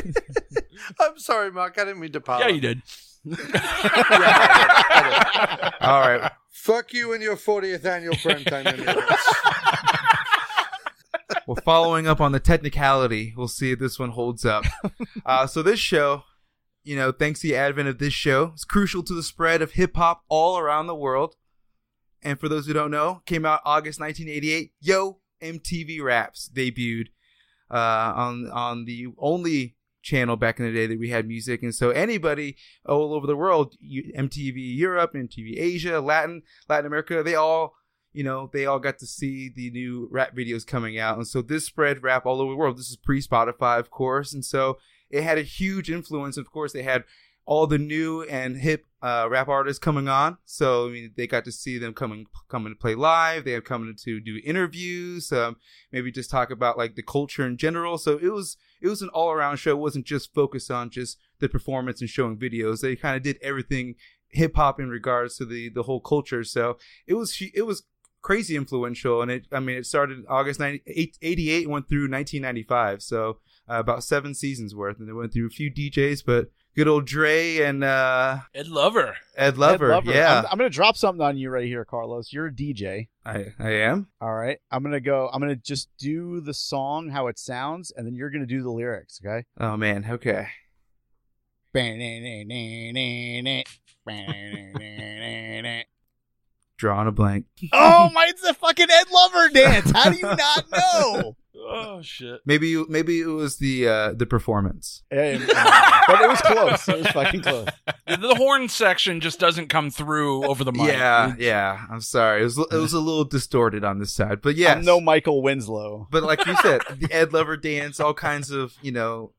[0.99, 1.77] I'm sorry, Marc.
[1.79, 2.39] I didn't mean to pile.
[2.41, 2.81] Yeah, you did.
[5.81, 6.31] All right.
[6.49, 9.23] Fuck you and your 40th annual primetime Emmy Awards.
[11.47, 14.65] Well, following up on the technicality, we'll see if this one holds up.
[15.25, 16.23] Uh, so this show,
[16.83, 19.73] you know, thanks to the advent of this show, it's crucial to the spread of
[19.73, 21.35] hip hop all around the world.
[22.23, 24.73] And for those who don't know, came out August 1988.
[24.79, 27.07] Yo, MTV Raps debuted
[27.69, 31.73] uh, on on the only channel back in the day that we had music, and
[31.73, 37.75] so anybody all over the world, MTV Europe, MTV Asia, Latin, Latin America, they all
[38.13, 41.17] you know, they all got to see the new rap videos coming out.
[41.17, 42.77] And so this spread rap all over the world.
[42.77, 44.33] This is pre Spotify, of course.
[44.33, 44.77] And so
[45.11, 46.37] it had a huge influence.
[46.37, 47.03] Of course, they had
[47.45, 50.37] all the new and hip uh, rap artists coming on.
[50.45, 53.45] So I mean, they got to see them coming coming to play live.
[53.45, 55.57] They have coming to do interviews, um,
[55.91, 57.97] maybe just talk about like the culture in general.
[57.97, 59.71] So it was it was an all around show.
[59.71, 62.81] It wasn't just focused on just the performance and showing videos.
[62.81, 63.95] They kind of did everything
[64.29, 66.43] hip hop in regards to the the whole culture.
[66.43, 67.83] So it was it was
[68.21, 70.83] crazy influential and it i mean it started august 90,
[71.23, 73.39] 88 went through 1995 so
[73.71, 77.05] uh, about seven seasons worth and they went through a few djs but good old
[77.05, 79.15] dre and uh Ed Lover.
[79.35, 80.11] ed lover, Ed Lover.
[80.11, 82.31] yeah I'm, I'm going to drop something on you right here, Carlos.
[82.31, 83.07] You're a DJ.
[83.25, 84.59] i i am All right.
[84.71, 88.05] I'm going to go, I'm going to just do the song, how it sounds, and
[88.05, 89.45] then you're going to do the lyrics, okay?
[89.59, 90.47] oh man okay
[96.77, 99.91] drawing a blank oh my, it's the fucking Ed Lover dance.
[99.91, 101.35] How do you not know?
[101.55, 102.39] Oh shit.
[102.45, 106.87] maybe you maybe it was the uh the performance but it was close.
[106.87, 107.67] It was fucking close.
[108.07, 110.87] The, the horn section just doesn't come through over the mic.
[110.87, 114.55] yeah yeah i'm sorry it was it was a little distorted on this side but
[114.55, 116.07] yes I'm no Michael Winslow.
[116.09, 119.33] But like you said, the Ed Lover dance, all kinds of you know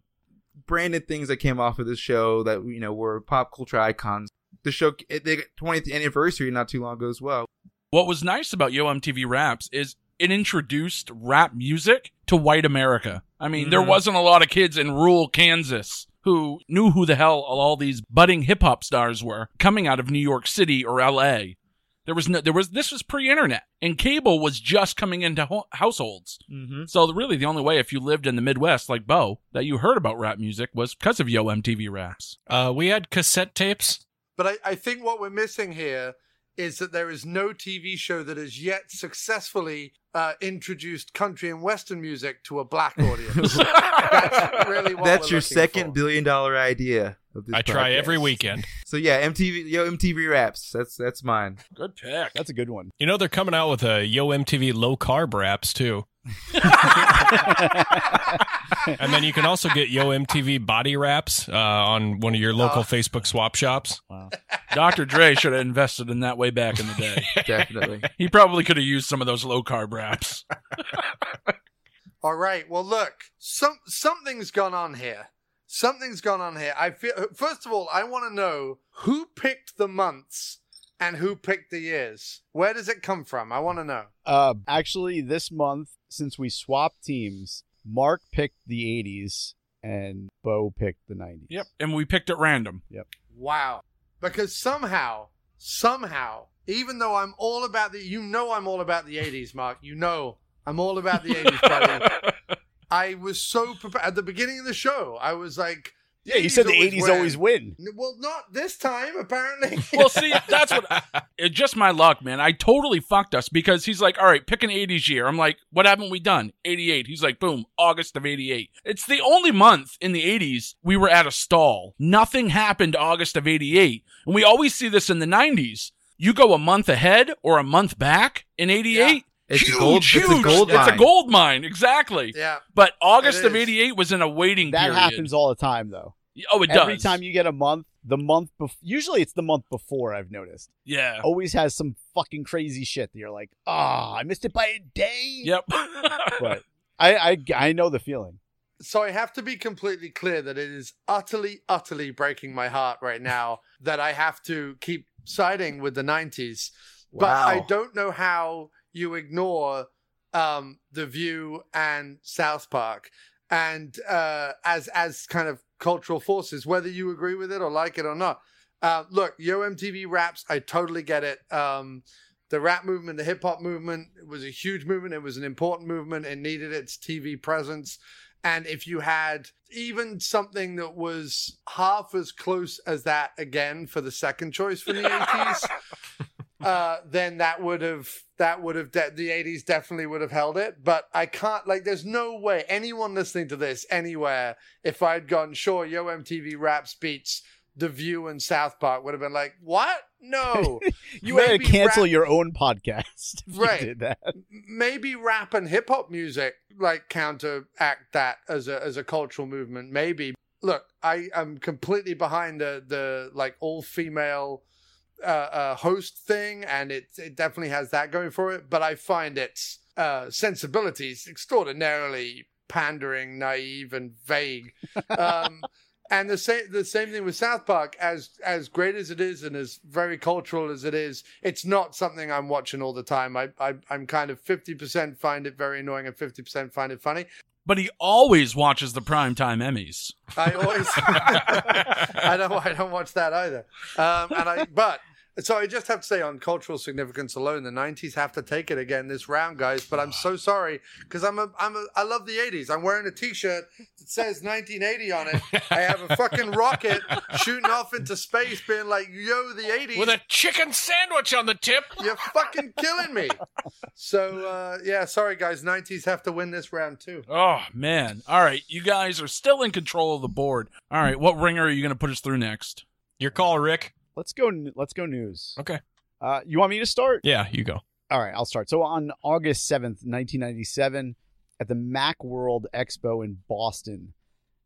[0.66, 4.31] branded things that came off of this show that you know were pop culture icons.
[4.64, 7.46] the show it, they got 20th anniversary not too long ago as well.
[7.90, 13.22] What was nice about Yo MTV Raps is it introduced rap music to white America.
[13.40, 13.87] I mean, there Mhm.
[13.88, 18.00] wasn't a lot of kids in rural Kansas who knew who the hell all these
[18.00, 21.56] budding hip hop stars were coming out of New York City or LA.
[22.04, 25.66] There was no, there was, this was pre-internet and cable was just coming into ho-
[25.72, 26.38] households.
[26.52, 26.85] Mm-hmm.
[26.87, 29.78] So really the only way if you lived in the Midwest like Beau that you
[29.78, 32.38] heard about rap music was because of Yo MTV Raps.
[32.48, 34.04] Uh, we had cassette tapes.
[34.37, 36.14] But I, I think what we're missing here
[36.56, 41.62] is that there is no TV show that has yet successfully uh, introduced country and
[41.62, 43.57] western music to a black audience.
[43.57, 45.92] That's really what That's your second for.
[45.92, 47.16] billion dollar idea.
[47.34, 48.66] Of this I try every weekend.
[48.84, 50.70] So yeah, MTV, yo, MTV raps.
[50.70, 51.56] That's that's mine.
[51.74, 52.34] Good pick.
[52.34, 52.90] That's a good one.
[52.98, 56.04] You know they're coming out with a Yo MTV low carb raps too.
[59.00, 62.52] and then you can also get Yo MTV body wraps uh, on one of your
[62.52, 64.02] local Facebook swap shops.
[64.10, 64.28] Wow.
[64.74, 65.06] Dr.
[65.06, 67.24] Dre should have invested in that way back in the day.
[67.46, 68.02] Definitely.
[68.18, 70.44] He probably could have used some of those low carb wraps.
[72.22, 72.68] All right.
[72.68, 75.28] Well, look, some something's gone on here.
[75.74, 76.74] Something's gone on here.
[76.78, 77.14] I feel.
[77.32, 80.58] First of all, I want to know who picked the months
[81.00, 82.42] and who picked the years.
[82.52, 83.50] Where does it come from?
[83.50, 84.04] I want to know.
[84.26, 91.08] Uh, actually, this month, since we swapped teams, Marc picked the 80s and Beau picked
[91.08, 91.46] the 90s.
[91.48, 91.66] Yep.
[91.80, 92.82] And we picked at random.
[92.90, 93.06] Yep.
[93.35, 93.80] Wow.
[94.20, 99.16] Because somehow, somehow, even though I'm all about the, you know, I'm all about the
[99.16, 99.78] 80s, Marc.
[99.80, 101.61] You know, I'm all about the 80s,
[102.48, 102.58] buddy.
[102.92, 105.18] I was so prepared at the beginning of the show.
[105.20, 107.74] I was like, Yeah, you said the 80s always win.
[107.96, 109.78] Well, not this time, apparently.
[109.92, 111.05] Well, see, that's what.
[111.38, 112.40] It's just my luck, man.
[112.40, 115.26] I totally fucked us because he's like, all right, pick an 80s year.
[115.26, 116.52] I'm like, what haven't we done?
[116.64, 117.07] 88.
[117.07, 118.70] He's like, boom, August of 88.
[118.85, 121.94] It's the only month in the 80s we were at a stall.
[121.98, 124.05] Nothing happened August of 88.
[124.26, 125.90] And we always see this in the 90s.
[126.18, 129.24] You go a month ahead or a month back in 88.
[129.52, 130.42] It's a huge, gold- it's a huge.
[130.44, 130.96] gold It's a mine.
[130.98, 132.32] gold mine, exactly.
[132.34, 132.58] yeah.
[132.74, 134.94] But August of 88 was in a waiting That period.
[134.96, 136.14] That happens all the time, though.
[136.50, 136.78] Oh, it Every does.
[136.82, 140.14] Every time you get a month, the month bef- usually it's the month before.
[140.14, 141.20] I've noticed yeah.
[141.22, 144.78] always has some fucking crazy shit that you're like, ah, I missed it by a
[144.94, 145.42] day.
[145.44, 145.64] Yep.
[146.40, 146.62] But
[146.98, 148.38] I, I, I know the feeling.
[148.80, 152.98] So I have to be completely clear that it is utterly, utterly breaking my heart
[153.02, 156.70] right now that I have to keep siding with the 90s.
[157.12, 157.20] Wow.
[157.20, 159.87] But I don't know how you ignore
[160.33, 163.11] um, The View and South Park
[163.50, 167.98] and uh, as as kind of cultural forces, whether you agree with it or like
[167.98, 168.40] it or not.
[168.81, 171.38] Uh, look, Yo MTV raps, I totally get it.
[171.52, 172.02] Um,
[172.50, 175.14] the rap movement, the hip hop movement, it was a huge movement.
[175.14, 176.26] It was an important movement.
[176.26, 177.98] It needed its TV presence.
[178.44, 184.00] And if you had even something that was half as close as that again for
[184.00, 185.68] the second choice from the 80s,
[186.62, 190.57] uh, then that would have that would have de- the 80s definitely would have held
[190.57, 190.83] it.
[190.83, 195.55] But I can't like there's no way anyone listening to this anywhere, if I'd gone
[195.55, 197.42] sure Yo MTV raps beats
[197.77, 200.03] The View and South Park would have been like, what?
[200.20, 200.81] No.
[201.20, 203.81] You had to cancel rap- your own podcast if Right.
[203.81, 204.18] you did that.
[204.66, 209.90] maybe rap and hip hop music like counteract that as a as a cultural movement.
[209.92, 210.35] Maybe.
[210.62, 214.62] Look, I am completely behind the the like all female
[215.22, 218.68] uh, uh, host thing, and it it definitely has that going for it.
[218.68, 224.72] But I find its uh, sensibilities extraordinarily pandering, naive, and vague.
[225.11, 225.62] Um,
[226.11, 227.96] and the same the same thing with South Park.
[228.00, 231.94] As as great as it is, and as very cultural as it is, it's not
[231.94, 233.37] something I'm watching all the time.
[233.37, 236.92] I, I I'm kind of fifty percent find it very annoying, and fifty percent find
[236.92, 237.26] it funny.
[237.64, 240.12] But he always watches the primetime Emmys.
[240.37, 243.66] I always I don't I don't watch that either.
[243.96, 245.00] Um, and I but
[245.40, 248.70] so I just have to say on cultural significance alone, the '90s have to take
[248.70, 249.84] it again this round, guys.
[249.84, 252.70] But I'm so sorry because I'm a I'm a I love the '80s.
[252.70, 253.64] I'm wearing a T-shirt
[253.98, 255.62] that says 1980 on it.
[255.70, 257.00] I have a fucking rocket
[257.38, 261.54] shooting off into space, being like, "Yo, the '80s." With a chicken sandwich on the
[261.54, 261.84] tip.
[262.02, 263.28] You're fucking killing me.
[263.94, 265.62] So uh, yeah, sorry guys.
[265.62, 267.22] '90s have to win this round too.
[267.28, 268.22] Oh man!
[268.28, 270.68] All right, you guys are still in control of the board.
[270.90, 272.84] All right, what ringer are you going to put us through next?
[273.18, 273.94] Your call, Rick.
[274.16, 274.51] Let's go.
[274.75, 275.55] Let's go news.
[275.59, 275.81] Okay.
[276.20, 277.20] Uh, you want me to start?
[277.25, 277.81] Yeah, you go.
[278.11, 278.68] All right, I'll start.
[278.68, 281.16] So on August 7th, 1997,
[281.58, 284.13] at the Macworld Expo in Boston,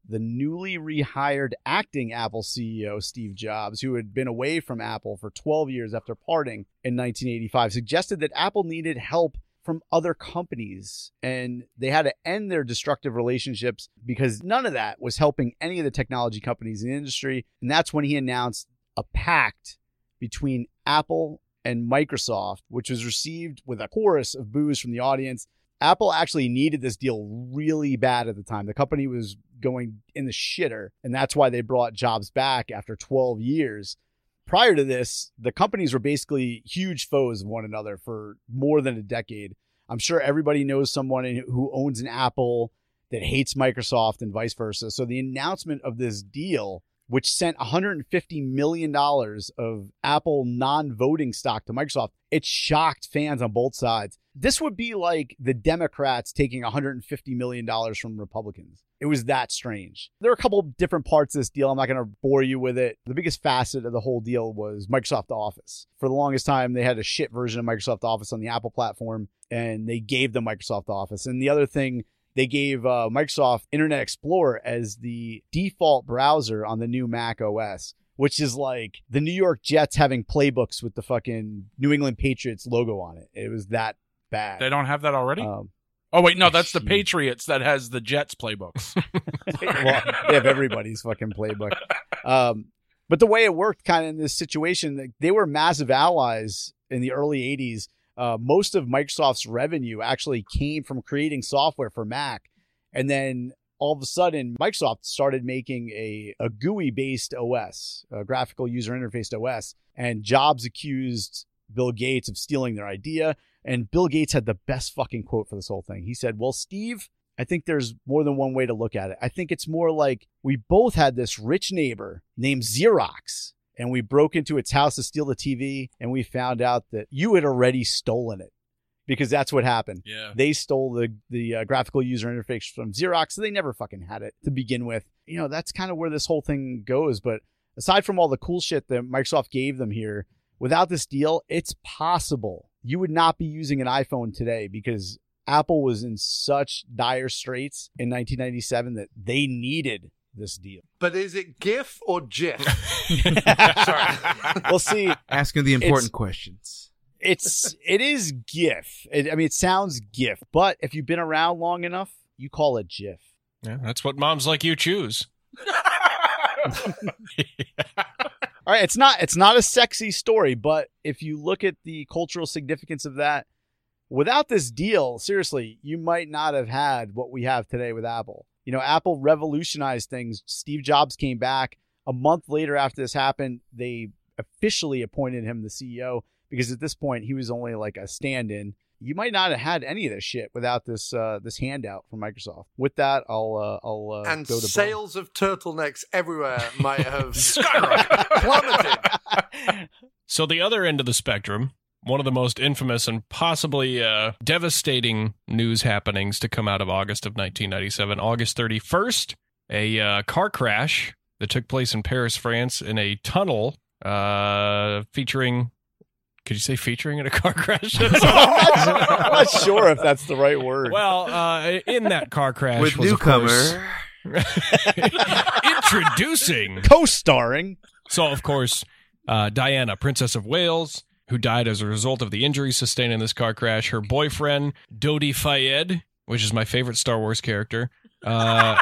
[0.09, 5.31] the newly rehired acting Apple CEO, Steve Jobs, who had been away from Apple for
[5.31, 11.65] 12 years after parting in 1985, suggested that Apple needed help from other companies and
[11.77, 15.85] they had to end their destructive relationships because none of that was helping any of
[15.85, 17.45] the technology companies in the industry.
[17.61, 19.79] And that's when he announced a pact
[20.19, 25.47] between Apple and Microsoft, which was received with a chorus of boos from the audience.
[25.81, 28.67] Apple actually needed this deal really bad at the time.
[28.67, 32.97] The company was going in the shitter, and that's why they brought Jobs back after
[32.97, 33.97] 12 years.
[34.47, 38.97] Prior to this, the companies were basically huge foes of one another for more than
[38.97, 39.55] a decade.
[39.89, 42.73] I'm sure everybody knows someone who owns an Apple
[43.11, 44.91] that hates Microsoft and vice versa.
[44.91, 51.65] So the announcement of this deal, which sent 150 million dollars of Apple non-voting stock
[51.67, 54.19] to Microsoft, it shocked fans on both sides.
[54.35, 58.83] This would be like the Democrats taking 150 million dollars from Republicans.
[59.01, 60.11] It was that strange.
[60.21, 61.71] There are a couple different parts of this deal.
[61.71, 62.99] I'm not going to bore you with it.
[63.07, 65.87] The biggest facet of the whole deal was Microsoft Office.
[65.99, 68.71] For the longest time, they had a shit version of Microsoft Office on the Apple
[68.71, 71.27] platform, and they gave them Microsoft Office.
[71.27, 72.05] And the other thing
[72.37, 77.95] they gave uh, Microsoft Internet Explorer as the default browser on the new Mac OS,
[78.17, 82.67] which is like the New York Jets having playbooks with the fucking New England Patriots
[82.67, 83.31] logo on it.
[83.33, 83.97] It was that
[84.31, 84.61] bad.
[84.61, 85.43] They don't have that already.
[85.43, 85.71] Um,
[86.13, 88.95] oh wait, no, that's the Patriots that has the Jets playbooks.
[89.85, 91.73] well, they have everybody's fucking playbook.
[92.23, 92.67] Um,
[93.09, 97.01] but the way it worked, kind of in this situation, they were massive allies in
[97.01, 97.89] the early '80s.
[98.17, 102.51] Uh, most of Microsoft's revenue actually came from creating software for Mac,
[102.93, 108.25] and then all of a sudden, Microsoft started making a, a GUI based OS, a
[108.25, 113.37] graphical user interface OS, and Jobs accused Bill Gates of stealing their idea.
[113.65, 116.05] And Bill Gates had the best fucking quote for this whole thing.
[116.05, 117.09] He said, Well, Steve,
[117.39, 119.19] I think there's more than one way to look at it.
[119.21, 124.01] I think it's more like we both had this rich neighbor named Xerox, and we
[124.01, 127.45] broke into its house to steal the TV, and we found out that you had
[127.45, 128.53] already stolen it
[129.07, 130.03] because that's what happened.
[130.05, 130.33] yeah.
[130.35, 134.23] They stole the the uh, graphical user interface from Xerox, so they never fucking had
[134.23, 135.05] it to begin with.
[135.27, 137.21] You know, that's kind of where this whole thing goes.
[137.21, 137.41] But
[137.77, 140.27] aside from all the cool shit that Microsoft gave them here,
[140.59, 145.83] without this deal, it's possible you would not be using an iPhone today because Apple
[145.83, 150.83] was in such dire straits in 1997 that they needed this deal.
[150.99, 152.61] But is it GIF or GIF?
[153.85, 154.19] Sorry.
[154.71, 156.91] Well, see, Asking the important It's- questions.
[157.21, 159.07] it's it is GIF.
[159.11, 162.77] It, I mean, it sounds GIF, but if you've been around long enough, you call
[162.77, 163.21] it GIF.
[163.63, 165.27] Yeah, that's what moms like you choose.
[168.67, 172.05] All right, it's not it's not a sexy story, but if you look at the
[172.13, 173.47] cultural significance of that,
[174.11, 178.45] without this deal, seriously, you might not have had what we have today with Apple.
[178.67, 180.43] You know, Apple revolutionized things.
[180.45, 183.61] Steve Jobs came back a month later after this happened.
[183.73, 188.07] They officially appointed him the CEO because at this point he was only like a
[188.07, 188.75] stand-in.
[189.01, 192.21] You might not have had any of this shit without this uh, this handout from
[192.21, 192.65] Microsoft.
[192.77, 194.69] With that, I'll uh, I'll uh, and go to Beau.
[194.69, 198.27] sales of turtlenecks everywhere might have skyrocketed,
[199.63, 199.89] plummeted.
[200.27, 201.73] So the other end of the spectrum,
[202.07, 206.89] one of the most infamous and possibly uh, devastating news happenings to come out of
[206.89, 209.35] August of 1997, August 31st,
[209.71, 215.71] a uh, car crash that took place in Paris, France, in a tunnel uh, featuring.
[216.45, 217.97] Could you say featuring in a car crash?
[218.01, 218.13] I'm
[219.33, 220.93] not sure if that's the right word.
[220.93, 223.85] well, uh, in that car crash With was, of course- newcomer.
[225.65, 227.77] introducing co-starring
[228.09, 228.85] So, of course,
[229.29, 233.21] uh, Diana, Princess of Wales, who died as a result of the injuries sustained in
[233.21, 237.91] this car crash, her boyfriend, Dodi Fayed, which is my favorite Star Wars character,
[238.25, 238.81] uh,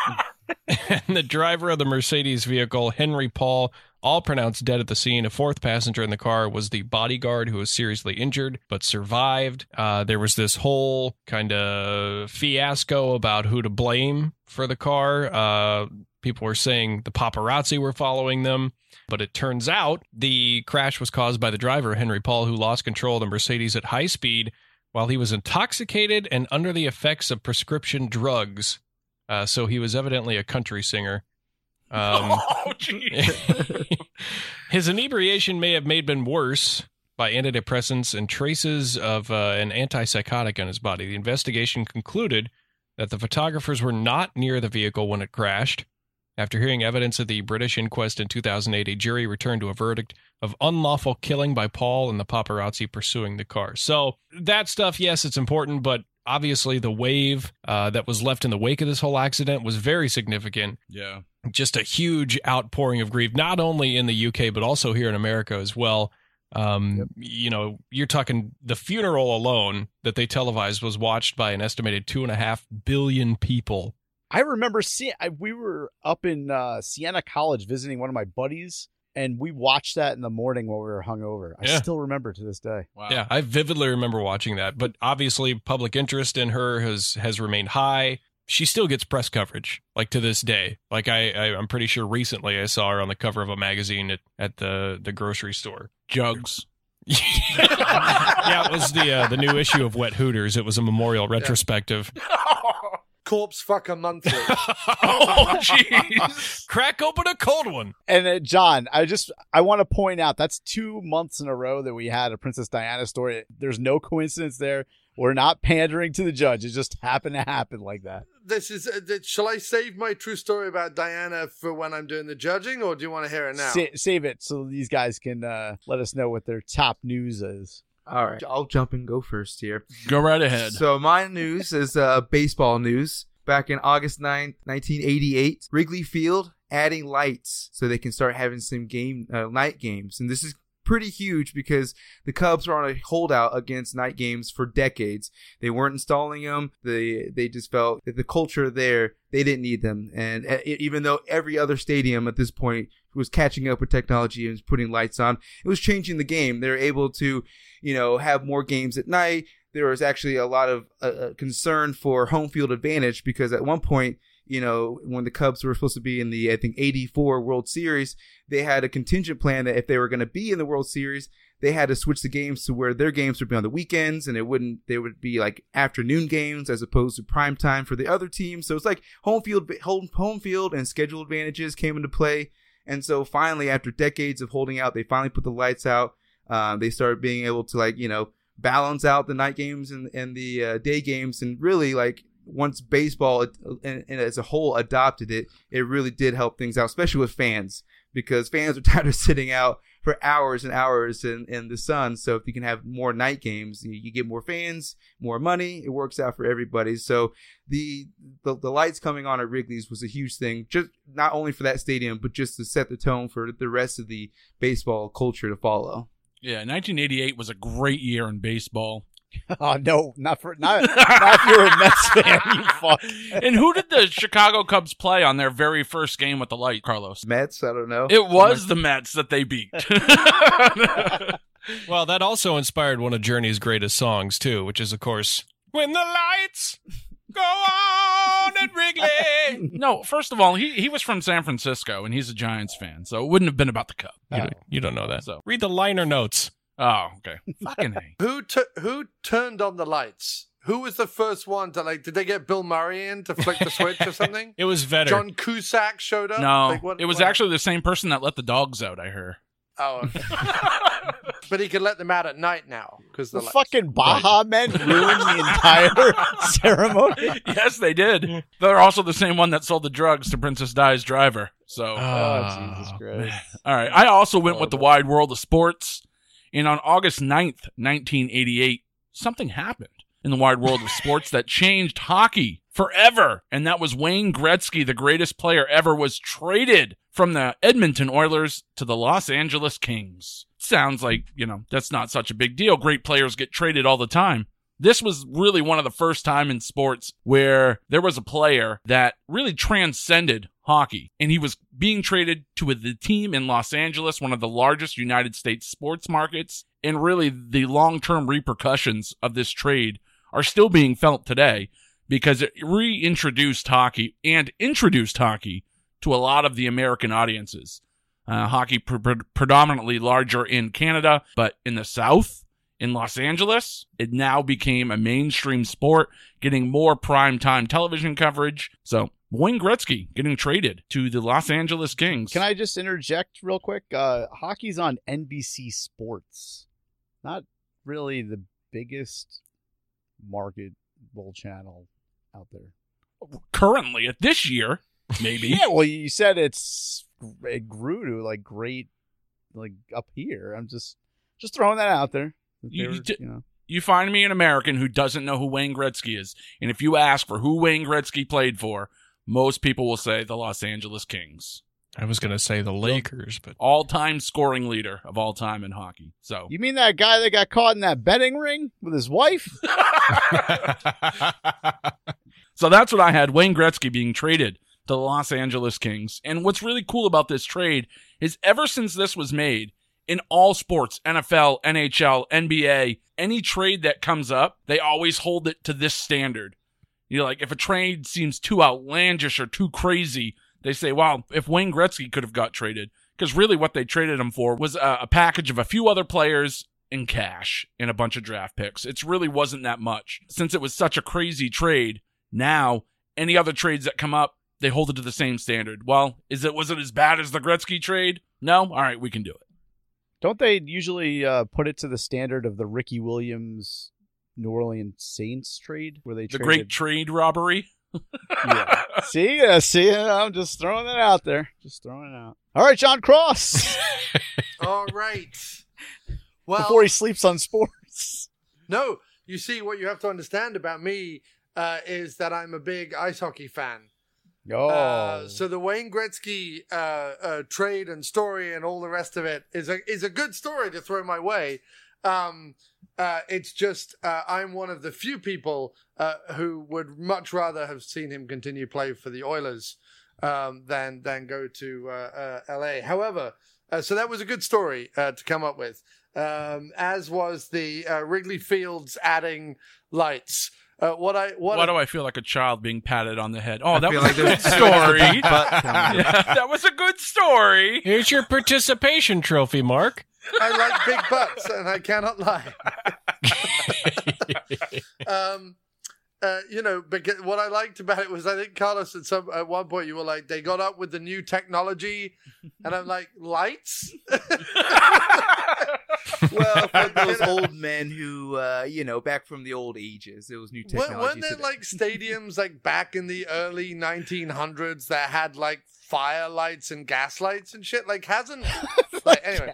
[0.89, 3.73] and the driver of the Mercedes vehicle, Henry Paul,
[4.03, 5.25] all pronounced dead at the scene.
[5.25, 9.65] A fourth passenger in the car was the bodyguard who was seriously injured but survived.
[9.77, 15.33] Uh, there was this whole kind of fiasco about who to blame for the car.
[15.33, 15.87] Uh,
[16.25, 18.73] people were saying the paparazzi were following them.
[19.09, 22.85] But it turns out the crash was caused by the driver, Henry Paul, who lost
[22.85, 24.51] control of the Mercedes at high speed
[24.93, 28.81] while he was intoxicated and under the effects of prescription drugs.
[29.29, 31.23] Uh, so he was evidently a country singer.
[31.91, 32.73] Um, oh,
[34.71, 36.85] his inebriation may have made him worse
[37.17, 41.07] by antidepressants and traces of uh, an antipsychotic on his body.
[41.07, 42.51] The investigation concluded
[42.97, 45.85] that the photographers were not near the vehicle when it crashed.
[46.37, 50.15] After hearing evidence at the British inquest in 2008, a jury returned to a verdict
[50.43, 53.77] of unlawful killing by Paul and the paparazzi pursuing the car.
[53.77, 58.51] So that stuff, yes, it's important, but obviously the wave uh, that was left in
[58.51, 61.21] the wake of this whole accident was very significant yeah.
[61.51, 65.15] just a huge outpouring of grief, not only in the UK, but also here in
[65.15, 66.13] America as well.
[66.57, 71.61] Um, You know, you're talking the funeral alone that they televised was watched by an
[71.61, 73.95] estimated two and a half billion people.
[74.31, 78.25] I remember seeing I, we were up in uh, Siena College visiting one of my
[78.25, 81.53] buddies and we watched that in the morning while we were hungover.
[81.61, 81.77] I Yeah.
[81.79, 82.87] still remember to this day.
[82.97, 83.09] Wow.
[83.11, 84.77] Yeah, I vividly remember watching that.
[84.77, 88.19] But obviously, public interest in her has has remained high.
[88.47, 90.79] She still gets press coverage, like to this day.
[90.91, 93.57] Like I, I I'm pretty sure recently I saw her on the cover of a
[93.57, 95.91] magazine at, at the the grocery store.
[96.09, 96.67] Jugs.
[97.07, 100.57] yeah, it was the uh, the new issue of Wet Hooters.
[100.57, 102.11] It was a memorial retrospective.
[103.25, 104.33] Corpse fucker monthly.
[105.03, 106.67] oh, jeez.
[106.67, 107.95] Crack open a cold one.
[108.07, 111.55] And uh, Jon, I just I want to point out that's two months in a
[111.57, 113.45] row that we had a Princess Diana story.
[113.59, 114.87] There's no coincidence there.
[115.17, 116.65] We're not pandering to the judge.
[116.65, 118.25] It just happened to happen like that.
[118.45, 118.89] this is.
[118.89, 122.35] Uh, th- shall I save my true story about Diana for when I'm doing the
[122.35, 123.71] judging, or do you want to hear it now?
[123.71, 127.43] Sa- save it so these guys can uh, let us know what their top news
[127.43, 127.85] is.
[128.07, 129.85] All right, I'll jump and go first here.
[130.09, 130.73] Go right ahead.
[130.73, 133.27] So my news is uh, baseball news.
[133.47, 138.87] Back in August 9th, 1988, Wrigley Field adding lights so they can start having some
[138.87, 140.19] game uh, night games.
[140.19, 141.95] And this is pretty huge because
[142.25, 145.31] the Cubs were on a holdout against night games for decades.
[145.61, 146.73] They weren't installing them.
[146.83, 150.11] They they just felt that the culture there they didn't need them.
[150.15, 154.47] And uh, even though every other stadium at this point was catching up with technology
[154.47, 156.61] and was putting lights on, it was changing the game.
[156.61, 157.45] They were able to,
[157.83, 161.35] you know, have more games at night there was actually a lot of uh, uh,
[161.35, 165.75] concern for home field advantage because at one point, you know, when the Cubs were
[165.75, 168.17] supposed to be in the I think 84 World Series,
[168.49, 170.87] they had a contingent plan that if they were going to be in the World
[170.87, 171.29] Series,
[171.61, 174.29] they had to switch the games to where their games would be on the weekends
[174.29, 177.97] and it wouldn't they would be like afternoon games as opposed to prime time for
[177.97, 178.63] the other team.
[178.63, 182.51] So it's like home field home home field and schedule advantages came into play.
[182.87, 186.15] And so finally after decades of holding out, they finally put the lights out.
[186.49, 190.11] Um, they started being able to like, you know, balance out the night games and,
[190.15, 193.47] and the uh, day games and really like once baseball uh,
[193.83, 197.33] and, and as a whole adopted it it really did help things out especially with
[197.33, 197.83] fans
[198.15, 202.17] because fans are tired of sitting out for hours and hours in, in the sun.
[202.17, 205.83] So if you can have more night games you, you get more fans more money
[205.85, 206.97] it works out for everybody.
[206.97, 207.33] So
[207.67, 208.07] the,
[208.45, 211.65] the the lights coming on at wrigley's was a huge thing just not only for
[211.65, 215.49] that stadium but just to set the tone for the rest of the baseball culture
[215.49, 216.09] to follow.
[216.41, 219.07] Yeah, 1988 was a great year in baseball.
[219.61, 222.41] Oh no, not for not, not if you're a Mets fan.
[222.57, 223.03] You fuck.
[223.43, 226.83] and who did the Chicago Cubs play on their very first game with the light,
[226.83, 227.25] Carlos?
[227.27, 229.71] Mets I don't know It was the Mets that they beat.
[231.89, 235.93] Well, that also inspired one of Journey's greatest songs too, which is of course "When
[235.93, 236.79] the Lights
[237.33, 242.13] Go On at Wrigley." no, first of all, he, he was from San Francisco and
[242.13, 244.15] he's a Giants fan, so it wouldn't have been about the Cubs.
[244.31, 245.25] You, don't, you don't know that.
[245.25, 246.51] So- Read the liner notes.
[246.79, 247.37] Oh, okay.
[247.63, 248.23] Fucking A.
[248.23, 250.49] Who tu- who turned on the lights?
[250.65, 252.03] Who was the first one to like?
[252.03, 254.55] Did they get Bill Murray in to flick the switch or something?
[254.57, 255.11] It was Vedder.
[255.11, 256.41] John Cusack showed up.
[256.41, 258.99] No, Like, what- it was what- actually the same person that let the dogs out,
[258.99, 259.37] I heard.
[259.77, 260.21] Oh, okay.
[261.51, 264.71] but he could let them out at night now because The the fucking Baha Men
[264.71, 265.91] ruined the entire
[266.51, 267.41] ceremony.
[267.47, 268.45] yes, they did.
[268.61, 271.51] They're also the same one that sold the drugs to Princess Di's driver.
[271.67, 273.37] So, Oh, ah, Jesus Christ.
[273.65, 273.91] all right.
[273.93, 276.03] I also went with the wide world of sports.
[276.55, 279.89] And on August 9th, 1988, something happened
[280.23, 283.43] in the wide world of sports that changed hockey forever.
[283.51, 288.63] And that was Wayne Gretzky, the greatest player ever, was traded from the Edmonton Oilers
[288.77, 290.47] to the Los Angeles Kings.
[290.57, 292.77] Sounds like, you know, that's not such a big deal.
[292.77, 294.47] Great players get traded all the time.
[294.79, 298.81] This was really one of the first time in sports where there was a player
[298.87, 304.21] that really transcended hockey and he was being traded to the team in Los Angeles,
[304.21, 306.65] one of the largest United States sports markets.
[306.83, 310.01] And really the long-term repercussions of this trade
[310.33, 311.71] are still being felt today
[312.09, 315.65] because it reintroduced hockey and introduced hockey
[316.03, 317.81] to a lot of the American audiences.
[318.27, 322.45] Uh, hockey pre- pre- predominantly larger in Canada, but in the South,
[322.81, 326.09] in Los Angeles, it now became a mainstream sport,
[326.41, 328.71] getting more prime time television coverage.
[328.83, 332.33] So Wayne Gretzky getting traded to the Los Angeles Kings.
[332.33, 333.83] Can I just interject real quick?
[333.93, 336.67] Uh, hockey's on NBC Sports,
[337.23, 337.45] not
[337.85, 338.41] really the
[338.73, 339.41] biggest
[340.29, 341.87] marketable channel
[342.35, 343.31] out there.
[343.53, 344.81] currently at this year,
[345.23, 345.49] maybe.
[345.61, 347.05] Yeah, well, you said it's
[347.45, 348.89] it grew to like great,
[349.55, 350.55] like up here.
[350.57, 350.97] I'm just
[351.41, 352.35] just throwing that out there.
[352.63, 355.39] That You- were, you d- you know, you find me an American who doesn't know
[355.39, 358.91] who Wayne Gretzky is, and if you ask for who Wayne Gretzky played for,
[359.27, 361.63] most people will say the Los Angeles Kings.
[361.97, 365.71] I was going to say the Lakers, but All-time scoring leader of all time in
[365.71, 366.13] hockey.
[366.21, 369.49] So you mean that guy that got caught in that betting ring with his wife?
[372.55, 373.31] So that's what I had.
[373.31, 376.21] Wayne Gretzky being traded to the Los Angeles Kings.
[376.25, 377.89] And what's really cool about this trade
[378.21, 379.73] is ever since this was made,
[380.07, 385.65] in all sports, NFL, NHL, NBA, any trade that comes up, they always hold it
[385.65, 386.55] to this standard.
[387.09, 391.25] You know, like if a trade seems too outlandish or too crazy, they say, well,
[391.33, 394.77] if Wayne Gretzky could have got traded, because really what they traded him for was
[394.77, 398.57] a, a package of a few other players in cash and a bunch of draft
[398.57, 398.85] picks.
[398.85, 400.21] It really wasn't that much.
[400.29, 402.01] Since it was such a crazy trade,
[402.33, 402.85] now
[403.17, 405.87] any other trades that come up, they hold it to the same standard.
[405.87, 408.21] Well, is it was it as bad as the Gretzky trade?
[408.41, 408.73] No.
[408.73, 409.43] All right, we can do it.
[410.21, 413.91] Don't they usually uh, put it to the standard of the Ricky Williams
[414.37, 416.45] New Orleans Saints trade, where they The traded?
[416.45, 417.69] great trade robbery.
[418.47, 418.83] yeah.
[419.05, 421.51] see, uh, see, I'm just throwing it out there.
[421.63, 422.37] Just throwing it out.
[422.55, 423.77] All right, Jon Cross.
[424.61, 425.29] All right.
[426.47, 428.29] Well, before he sleeps on sports.
[428.69, 431.23] no, you see, what you have to understand about me
[431.57, 433.89] uh, is that I'm a big ice hockey fan.
[434.53, 436.75] Oh, Uh, so the Wayne Gretzky uh,
[437.23, 440.35] uh, trade and story and all the rest of it is a is a good
[440.35, 441.61] story to throw my way.
[442.05, 442.55] Um,
[442.99, 447.67] uh, it's just uh, I'm one of the few people uh, who would much rather
[447.67, 449.77] have seen him continue play for the Oilers
[450.23, 452.81] um, than than go to uh, uh, L.A.
[452.81, 453.35] However,
[453.73, 455.83] uh, so that was a good story uh, to come up with.
[456.17, 459.57] Um, as was the uh, Wrigley Fields adding
[459.91, 460.53] lights.
[460.81, 463.41] Uh, what I what Why do I feel like a child being patted on the
[463.41, 463.61] head?
[463.65, 465.13] Oh, that was like a good there's- I feel like there's a story.
[465.13, 465.99] big butt coming.
[466.01, 467.81] Yeah, that was a good story.
[467.85, 470.05] Here's your participation trophy, Marc.
[470.41, 472.55] I like big butts, and I cannot lie.
[475.07, 475.57] um,
[476.23, 479.29] uh, you know, because what I liked about it was I think Carlos at some
[479.35, 482.15] at one point you were like they got up with the new technology,
[482.65, 483.95] and I'm like lights.
[486.33, 490.37] well, for those old men who, uh, you know, back from the old ages, it
[490.37, 491.07] was new Wa- technology.
[491.07, 491.43] Weren't there today.
[491.43, 497.21] like stadiums like back in the early 1900s that had like fire lights and gas
[497.21, 497.87] lights and shit?
[497.87, 498.47] Like hasn't
[499.05, 499.53] like anyway.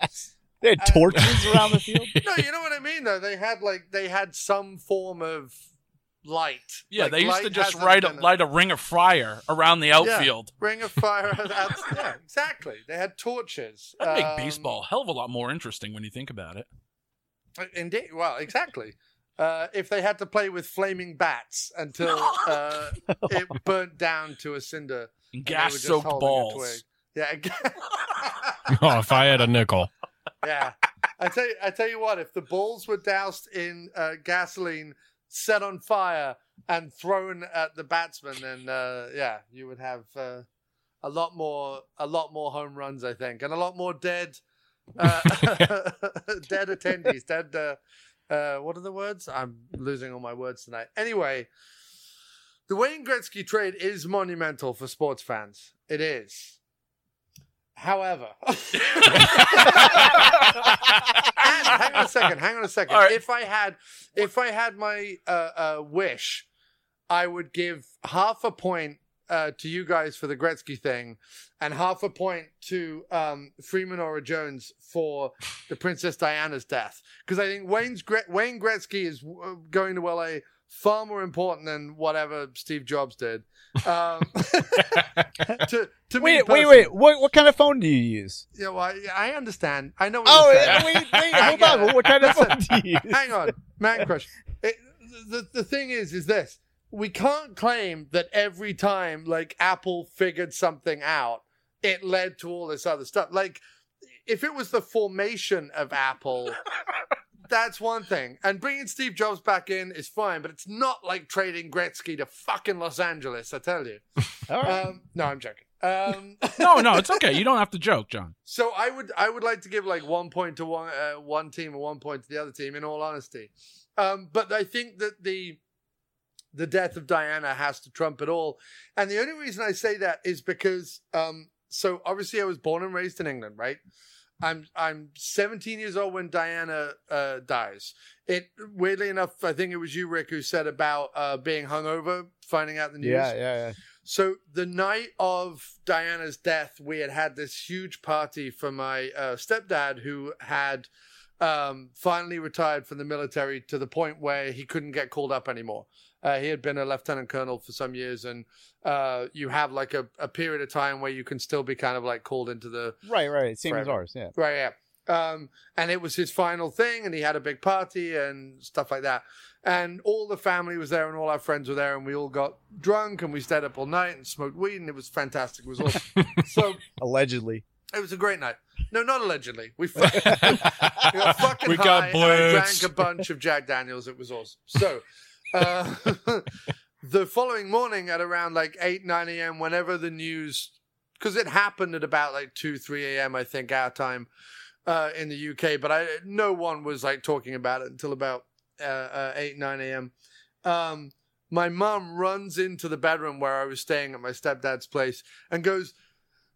[0.62, 2.06] They had torches around the field.
[2.26, 3.18] No, you know what I mean though.
[3.20, 5.54] They had like they had some form of
[6.24, 6.82] light.
[6.90, 9.80] Yeah, Like, they used to just hasn't light a, light a ring of fire around
[9.80, 10.50] the Yeah, outfield.
[10.60, 11.28] ring of fire.
[11.54, 12.76] out, yeah, exactly.
[12.86, 13.94] They had torches.
[13.98, 16.56] That'd make Um, baseball a hell of a lot more interesting when you think about
[16.56, 16.66] it.
[17.74, 18.10] Indeed.
[18.14, 18.94] Well, exactly.
[19.38, 22.90] Uh, if they had to play with flaming bats until uh,
[23.30, 25.08] it burnt down to a cinder.
[25.32, 26.54] And and they were just gas-soaked holding a balls.
[27.14, 27.42] twig.
[27.42, 27.52] Yeah.
[28.82, 29.88] Oh, if I had a nickel.
[30.44, 30.72] Yeah.
[31.18, 32.18] I tell you, I tell you what.
[32.18, 34.94] If the balls were doused in uh, gasoline,
[35.28, 36.36] set on fire,
[36.68, 40.42] and thrown at the batsman, then uh, yeah, you would have uh,
[41.02, 44.38] a lot more, a lot more home runs, I think, and a lot more dead,
[44.98, 45.20] uh,
[46.48, 47.54] dead attendees, dead.
[47.54, 47.76] Uh,
[48.32, 49.28] uh, what are the words?
[49.28, 50.86] I'm losing all my words tonight.
[50.96, 51.48] Anyway,
[52.68, 55.72] the Wayne Gretzky trade is monumental for sports fans.
[55.88, 56.59] It is.
[57.80, 58.56] However, and
[61.64, 62.38] hang on a second.
[62.38, 62.94] Hang on a second.
[62.94, 63.12] All right.
[63.12, 63.76] If I had,
[64.14, 66.46] if I had my uh, uh, wish,
[67.08, 68.98] I would give half a point
[69.30, 71.16] uh, to you guys for the Gretzky thing,
[71.58, 75.32] and half a point to um, Free Menorah Jones for
[75.70, 77.00] the Princess Diana's death.
[77.24, 80.40] Because I think Wayne's Gre- Wayne Gretzky is uh, going to LA
[80.70, 83.42] far more important than whatever Steve Jobs did.
[83.86, 84.22] Um,
[85.68, 86.94] to to me, Wait, wait, wait.
[86.94, 88.46] What what kind of phone do you use?
[88.54, 89.92] Yeah, well, I, I understand.
[89.98, 90.20] I know.
[90.22, 91.88] What Oh, you're wait, wait, wait, hold on.
[91.90, 91.94] it.
[91.94, 93.12] What kind of phone do you use?
[93.14, 93.50] Hang on,
[93.80, 94.26] Mancrush.
[94.62, 94.76] It,
[95.28, 96.58] the the thing is, is this:
[96.90, 101.42] we can't claim that every time like Apple figured something out,
[101.82, 103.28] it led to all this other stuff.
[103.30, 103.60] Like,
[104.26, 106.50] if it was the formation of Apple.
[107.50, 108.38] That's one thing.
[108.44, 112.26] And bringing Steve Jobs back in is fine, but it's not like trading Gretzky to
[112.26, 113.98] fucking Los Angeles, I tell you.
[114.48, 114.86] All right.
[114.86, 115.64] Um, no, I'm joking.
[115.82, 117.32] Um, No, no, it's okay.
[117.32, 118.34] You don't have to joke, Jon.
[118.44, 121.50] So I would I would like to give like one point to one uh, one
[121.50, 122.74] team and one point to the other team.
[122.74, 123.50] In all honesty,
[123.96, 125.58] um, but I think that the
[126.52, 128.58] the death of Diana has to trump it all.
[128.96, 132.82] And the only reason I say that is because um, so obviously I was born
[132.82, 133.78] and raised in England, right?
[134.42, 137.94] I'm I'm 17 years old when Diana uh, dies.
[138.26, 142.26] It weirdly enough, I think it was you, Rick, who said about uh, being hungover,
[142.46, 143.10] finding out the news.
[143.10, 143.72] Yeah, yeah, yeah.
[144.02, 149.36] So the night of Diana's death, we had had this huge party for my uh,
[149.36, 150.86] stepdad, who had
[151.40, 155.48] um, finally retired from the military to the point where he couldn't get called up
[155.48, 155.86] anymore.
[156.22, 158.44] Uh, he had been a lieutenant colonel for some years, and
[158.84, 161.96] uh, you have like a, a period of time where you can still be kind
[161.96, 163.58] of like called into the Right, right.
[163.58, 164.12] Same as ours.
[164.14, 164.28] Yeah.
[164.36, 164.70] Right, yeah.
[165.08, 168.90] Um, and it was his final thing, and he had a big party and stuff
[168.90, 169.22] like that.
[169.64, 172.28] And all the family was there, and all our friends were there, and we all
[172.28, 175.64] got drunk, and we stayed up all night and smoked weed, and it was fantastic.
[175.66, 176.26] It was awesome.
[176.46, 177.64] so Allegedly.
[177.94, 178.56] it was a great night.
[178.92, 179.72] No, not allegedly.
[179.76, 181.84] We, fu- we got fucking We high.
[181.84, 184.06] got and I drank a bunch of Jack Daniels.
[184.08, 184.60] It was awesome.
[184.66, 185.00] So,
[185.54, 185.94] uh,
[187.02, 190.70] the following morning at around like 8, 9 a.m., whenever the news,
[191.18, 194.26] because it happened at about like 2, 3 a.m., I think, our time
[194.86, 198.44] uh, in the UK, but I no one was like talking about it until about
[198.80, 200.12] uh, uh, 8, 9 a.m.
[200.64, 201.10] Um,
[201.50, 205.64] my mom runs into the bedroom where I was staying at my stepdad's place and
[205.64, 205.94] goes,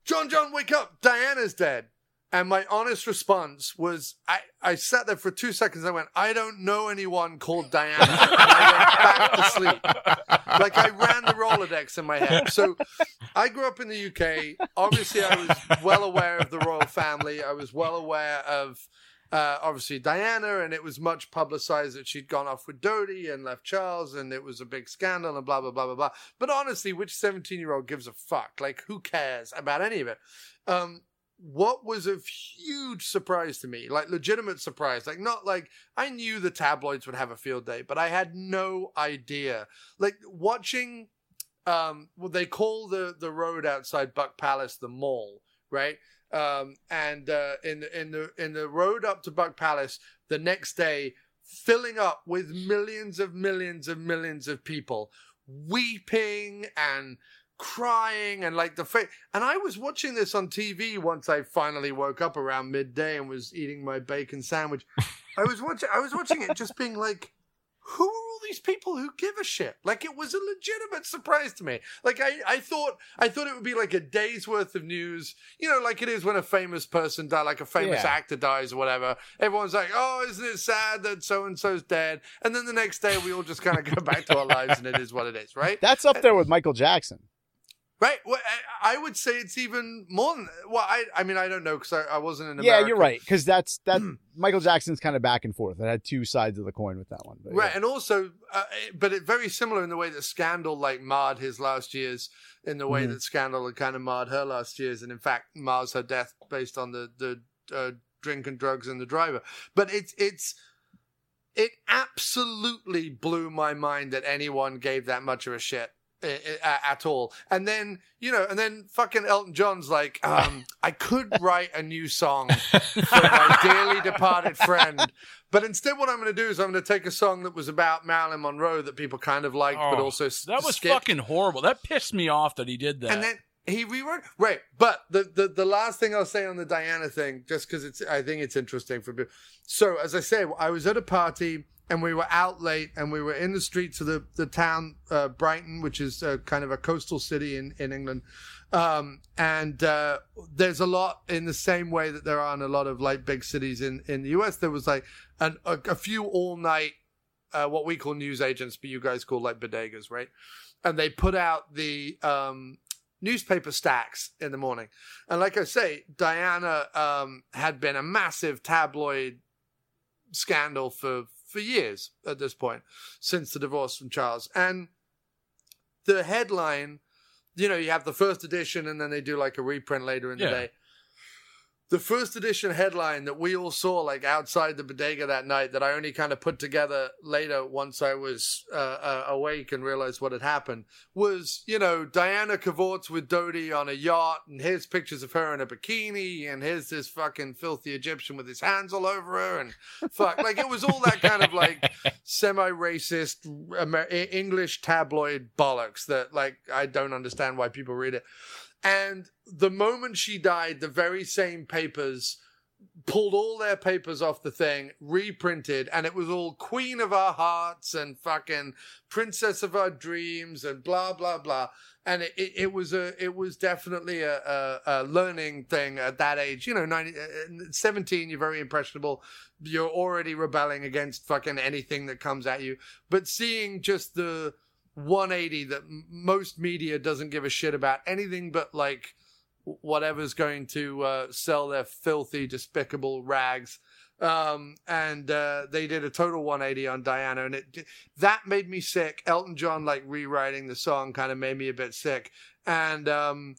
[0.04, 1.00] Jon, Jon, wake up.
[1.00, 1.86] Diana's dead.
[2.34, 5.84] And my honest response was, I, I sat there for two seconds.
[5.84, 7.94] I went, I don't know anyone called Diana.
[8.00, 9.80] And I went back to sleep.
[10.58, 12.50] Like I ran the Rolodex in my head.
[12.50, 12.76] So
[13.36, 14.68] I grew up in the UK.
[14.76, 17.40] Obviously, I was well aware of the royal family.
[17.40, 18.80] I was well aware of,
[19.30, 23.44] uh, obviously, Diana, and it was much publicized that she'd gone off with Dodi and
[23.44, 26.10] left Charles, and it was a big scandal and blah, blah, blah, blah, blah.
[26.40, 28.60] But honestly, which 17 year old gives a fuck?
[28.60, 30.18] Like, who cares about any of it?
[30.66, 31.02] Um,
[31.38, 32.18] what was a
[32.56, 37.16] huge surprise to me, like legitimate surprise, like not like I knew the tabloids would
[37.16, 39.66] have a field day, but I had no idea.
[39.98, 41.08] Like watching,
[41.66, 45.96] um, well, they call the the road outside Buck Palace the mall, right?
[46.32, 50.38] Um, and uh, in the in the in the road up to Buck Palace the
[50.38, 51.14] next day,
[51.44, 55.10] filling up with millions of millions of millions of people
[55.46, 57.18] weeping and
[57.64, 61.92] crying and like the fa- and I was watching this on TV once I finally
[61.92, 64.84] woke up around midday and was eating my bacon sandwich.
[65.38, 67.32] I was watching I was watching it just being like
[67.86, 69.76] who are all these people who give a shit?
[69.84, 71.80] Like it was a legitimate surprise to me.
[72.02, 75.34] Like I, I thought I thought it would be like a day's worth of news,
[75.58, 78.10] you know, like it is when a famous person dies, like a famous Yeah.
[78.10, 79.16] actor dies or whatever.
[79.40, 82.20] Everyone's like, Oh, isn't it sad that so and so's dead?
[82.42, 84.76] And then the next day we all just kind of go back to our lives
[84.78, 85.80] and it is what it is, right?
[85.82, 87.20] That's up there with Michael Jackson.
[88.04, 88.18] Right.
[88.26, 88.38] Well,
[88.82, 90.48] I, I would say it's even more than.
[90.68, 92.80] Well, I, I mean, I don't know because I, I wasn't in America.
[92.80, 93.18] Yeah, you're right.
[93.18, 94.02] Because that's that.
[94.36, 95.80] Michael Jackson's kind of back and forth.
[95.80, 97.38] It had two sides of the coin with that one.
[97.42, 97.76] But Right, yeah.
[97.76, 101.58] and also, uh, but it very similar in the way that Scandal like marred his
[101.58, 102.28] last years,
[102.64, 103.10] in the way Mhm.
[103.10, 106.34] that Scandal had kind of marred her last years, and in fact mars her death
[106.50, 107.42] based on the the
[107.74, 109.40] uh, drink and drugs and the driver.
[109.74, 110.54] But it's it's
[111.54, 115.90] it absolutely blew my mind that anyone gave that much of a shit.
[116.24, 120.64] I- i- At all, and then you know, and then fucking Elton John's like, um,
[120.82, 125.00] I could write a new song for my dearly departed friend,
[125.50, 127.54] but instead, what I'm going to do is I'm going to take a song that
[127.54, 130.94] was about Marilyn Monroe that people kind of liked, but Oh, also That was skipped.
[130.94, 131.60] fucking horrible.
[131.62, 133.10] That pissed me off that he did that.
[133.12, 134.60] And then he rewrote right.
[134.78, 138.02] But the, the the last thing I'll say on the Diana thing, just because it's
[138.02, 139.32] I think it's interesting for people.
[139.66, 143.12] So as I say, I was at a party and we were out late and
[143.12, 146.64] we were in the streets of the the town uh, Brighton, which is uh, kind
[146.64, 148.22] of a coastal city in in England.
[148.72, 150.18] Um, and uh,
[150.52, 153.24] there's a lot in the same way that there are in a lot of like
[153.24, 154.56] big cities in in the US.
[154.56, 155.04] There was like
[155.40, 156.92] an, a, a few all night
[157.54, 160.28] uh, what we call news agents, but you guys call like bodegas, right?
[160.82, 162.78] And they put out the um,
[163.22, 164.88] newspaper stacks in the morning.
[165.28, 169.38] And like I say, Diana um, had been a massive tabloid
[170.32, 171.24] scandal for
[171.54, 172.82] for years at this point,
[173.20, 174.48] since the divorce from Charles.
[174.56, 174.88] And
[176.04, 176.98] the headline,
[177.54, 180.32] you know, you have the first edition, and then they do like a reprint later
[180.32, 180.46] in Yeah.
[180.46, 180.70] the day.
[181.90, 185.82] The first edition headline that we all saw, like outside the bodega that night, that
[185.82, 190.20] I only kind of put together later once I was uh, uh, awake and realized
[190.20, 194.86] what had happened, was you know Diana cavorts with Dodi on a yacht, and here's
[194.86, 198.92] pictures of her in a bikini, and here's this fucking filthy Egyptian with his hands
[198.94, 199.74] all over her, and
[200.10, 201.92] fuck, like it was all that kind of like
[202.24, 203.46] semi-racist
[203.78, 208.24] Amer- E- English tabloid bollocks that like I don't understand why people read it.
[208.84, 212.38] And the moment she died, the very same papers
[213.06, 217.32] pulled all their papers off the thing, reprinted, and it was all Queen of Our
[217.32, 218.74] Hearts and fucking
[219.08, 221.68] Princess of Our Dreams and blah blah blah.
[222.06, 226.18] And it, it, it was a it was definitely a, a, a learning thing at
[226.18, 226.66] that age.
[226.66, 229.22] You know, 90, uh, 17, you're very impressionable.
[229.62, 232.76] You're already rebelling against fucking anything that comes at you.
[233.08, 234.54] But seeing just the
[234.94, 239.14] 180 that most media doesn't give a shit about anything but like
[239.64, 243.78] whatever's going to uh, sell their filthy, despicable rags.
[244.20, 247.86] Um, and uh, they did a total 180 on Diana, and it
[248.16, 249.22] that made me sick.
[249.26, 252.30] Elton John like rewriting the song kind of made me a bit sick,
[252.64, 253.56] and um,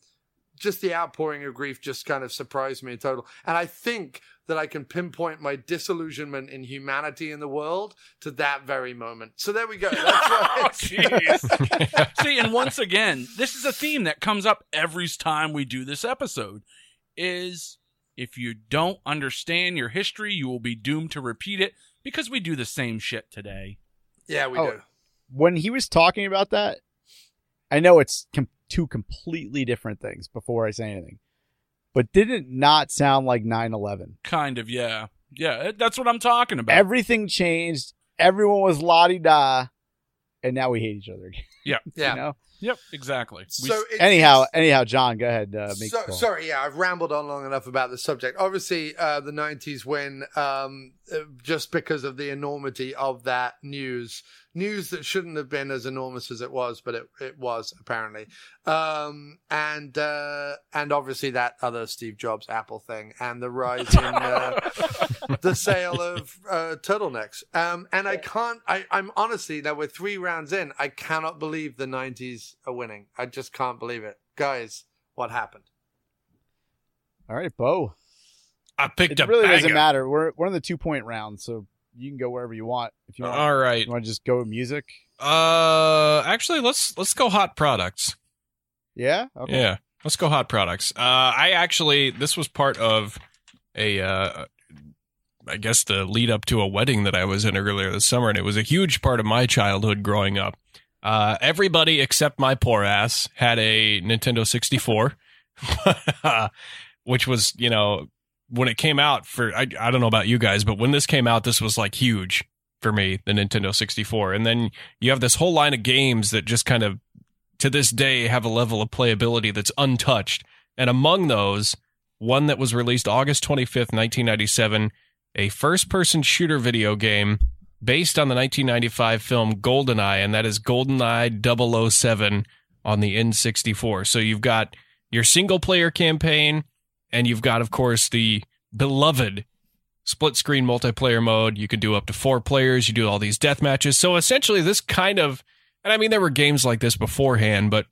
[0.56, 3.26] just the outpouring of grief just kind of surprised me in total.
[3.46, 8.30] And I think that I can pinpoint my disillusionment in humanity in the world to
[8.32, 9.34] that very moment.
[9.38, 9.90] So there we go.
[9.92, 10.72] That's Oh, right.
[10.72, 12.22] jeez.
[12.24, 15.84] See, and once again, this is a theme that comes up every time we do
[15.84, 16.62] this episode.
[17.18, 17.78] Is
[18.18, 22.40] if you don't understand your history, you will be doomed to repeat it because we
[22.40, 23.78] do the same shit today.
[24.28, 24.72] yeah, we Oh.
[24.72, 24.82] do.
[25.32, 26.80] when he was talking about that,
[27.72, 31.20] I know it's com- two completely different things before I say anything,
[31.94, 34.18] but did it not sound like 9 11?
[34.24, 35.08] Kind of, yeah.
[35.32, 36.76] Yeah, that's what I'm talking about.
[36.78, 37.94] Everything changed.
[38.20, 39.68] Everyone was la di da,
[40.44, 41.42] and now we hate each other again.
[41.66, 41.78] yeah.
[41.96, 42.10] Yeah.
[42.12, 42.36] You know?
[42.62, 43.46] Yep, exactly.
[43.62, 45.54] We- So it's- Anyhow, it's- anyhow, Jon, go ahead.
[45.54, 48.38] Uh, make so, sorry, yeah, I've rambled on long enough about the subject.
[48.40, 50.94] Obviously, uh, the '90s, when um,
[51.42, 56.32] just because of the enormity of that news, news that shouldn't have been as enormous
[56.32, 58.28] as it was, but it, it was apparently,
[58.66, 64.04] um, and uh, and obviously that other Steve Jobs Apple thing, and the rise in
[64.04, 64.60] uh,
[65.42, 67.44] the sale of uh, turtlenecks.
[67.54, 68.60] Um, and I can't.
[68.68, 70.74] I, I'm honestly now we're three rounds in.
[70.80, 73.08] I cannot believe the '90s are winning.
[73.18, 74.86] I just can't believe it, guys.
[75.16, 75.66] What happened?
[77.30, 77.94] All right, Beau.
[78.78, 80.08] I picked It a really doesn't matter.
[80.10, 81.66] We're we're in the two point round, so
[81.98, 82.94] you can go wherever you want.
[83.08, 83.86] If you want, All right.
[83.86, 84.86] you want to just go with music.
[85.20, 88.16] Uh, actually, let's let's go hot products.
[88.96, 89.28] Yeah.
[89.38, 89.60] Okay.
[89.60, 90.92] Yeah, let's go hot products.
[90.96, 93.18] Uh, I actually this was part of
[93.76, 94.46] a uh,
[95.48, 98.30] I guess the lead up to a wedding that I was in earlier this summer,
[98.30, 100.58] and it was a huge part of my childhood growing up.
[101.02, 105.14] Uh, everybody except my poor ass had a Nintendo 64,
[107.04, 108.08] which was you know
[108.50, 111.06] when it came out for I I don't know about you guys, but when this
[111.06, 112.44] came out, this was like huge
[112.82, 114.34] for me, the Nintendo 64.
[114.34, 114.70] And then
[115.00, 117.00] you have this whole line of games that just kind of
[117.60, 120.44] to this day have a level of playability that's untouched.
[120.78, 121.76] And among those,
[122.20, 124.92] one that was released August 25th, 1997,
[125.36, 127.40] a first person shooter video game
[127.84, 132.46] based on the 1995 film GoldenEye, and that is GoldenEye 007
[132.84, 134.08] on the N64.
[134.08, 134.76] So you've got
[135.12, 136.64] your single player campaign,
[137.12, 138.44] and you've got, of course, the
[138.76, 139.46] beloved
[140.04, 141.58] split screen multiplayer mode.
[141.58, 142.88] You can do up to four players.
[142.88, 143.98] You do all these death matches.
[143.98, 145.44] So essentially, this kind of,
[145.84, 147.88] and I mean, there were games like this beforehand, but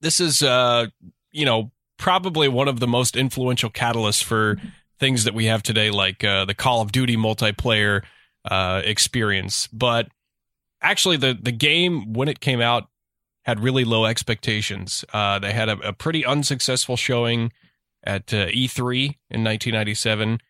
[0.00, 0.86] this is, uh,
[1.30, 4.56] you know, probably one of the most influential catalysts for
[4.98, 8.02] things that we have today, like uh, the Call of Duty multiplayer
[8.44, 9.68] uh, experience.
[9.68, 10.08] But
[10.80, 12.88] actually, the the game when it came out
[13.42, 15.04] had really low expectations.
[15.12, 17.52] Uh, they had a, a pretty unsuccessful showing
[18.04, 20.40] at uh, E3 in 1997.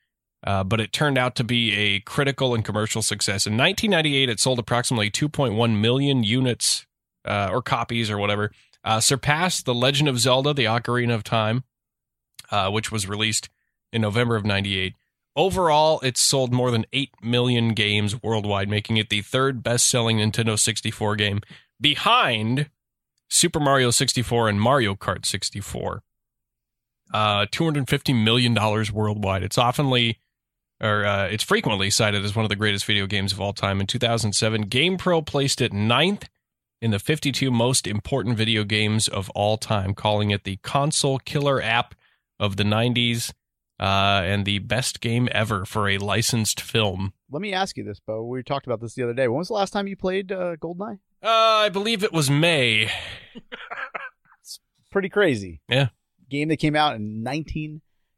[0.44, 3.46] Uh, but it turned out to be a critical and commercial success.
[3.46, 6.84] In 1998, it sold approximately 2.1 million units
[7.24, 8.50] uh, or copies or whatever,
[8.84, 11.64] uh, surpassed The Legend of Zelda: The Ocarina of Time,
[12.50, 13.48] uh, which was released
[13.92, 14.94] in November of '98.
[15.34, 20.59] Overall, it sold more than 8 million games worldwide, making it the third best-selling Nintendo
[20.59, 21.40] 64 game,
[21.80, 22.68] behind
[23.30, 26.03] Super Mario 64 and Mario Kart 64
[27.13, 28.55] uh, $250 million
[28.93, 29.43] worldwide.
[29.43, 30.17] It's oftenly,
[30.81, 33.81] or uh, it's frequently cited as one of the greatest video games of all time.
[33.81, 36.29] In 2007, GamePro placed it ninth
[36.81, 41.63] in the 52 most important video games of all time, calling it the console killer
[41.63, 41.95] app
[42.41, 43.33] of the 90s
[43.79, 47.13] uh, and the best game ever for a licensed film.
[47.31, 48.25] Let me ask you this, Beau.
[48.25, 49.29] We talked about this the other day.
[49.29, 50.99] When was the last time you played uh, GoldenEye?
[51.23, 52.91] Uh, I believe it was May.
[54.41, 54.61] It's
[54.91, 55.61] pretty crazy.
[55.69, 55.89] Yeah.
[56.33, 57.22] Game that came out in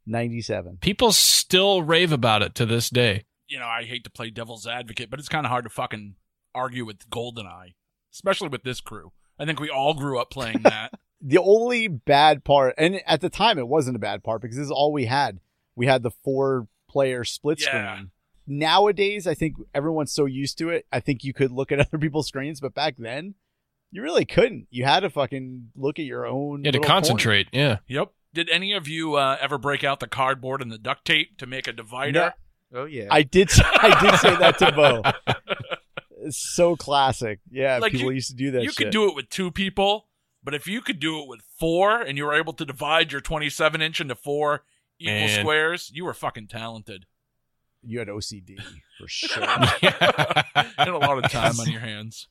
[0.06, 0.78] 1997.
[0.80, 3.24] People still rave about it to this day.
[3.48, 6.14] you know, I hate to play devil's advocate, but it's kind of hard to fucking
[6.54, 7.74] argue with GoldenEye,
[8.12, 9.12] especially with this crew.
[9.38, 10.92] I think we all grew up playing that.
[11.20, 14.64] The only bad part, and at the time it wasn't a bad part because this
[14.66, 15.40] is all we had.
[15.76, 17.94] We had the four player split Yeah.
[17.96, 18.10] screen.
[18.46, 20.86] Nowadays, I think everyone's so used to it.
[20.92, 23.34] I think you could look at other people's screens, but back then,
[23.90, 24.66] you really couldn't.
[24.70, 26.64] You had to fucking look at your own.
[26.64, 27.00] Yeah, to little corner.
[27.02, 27.48] concentrate.
[27.52, 27.78] Yeah.
[27.86, 28.12] yep.
[28.32, 31.46] Did any of you uh, ever break out the cardboard and the duct tape to
[31.46, 32.34] make a divider?
[32.74, 33.06] Oh yeah.
[33.10, 33.50] I did.
[33.56, 35.02] I did say that to Beau.
[36.26, 37.40] It's so classic.
[37.50, 38.62] Yeah, Like, people you- used to do that.
[38.62, 38.76] you shit.
[38.78, 40.06] could do it with two people,
[40.42, 43.20] but if you could do it with four and you were able to divide your
[43.20, 44.62] 27 inch into four
[44.98, 45.40] equal Man.
[45.40, 47.04] squares, you were fucking talented.
[47.86, 48.56] You had OCD
[48.98, 49.42] for sure.
[49.82, 52.28] you had a lot of time on your hands.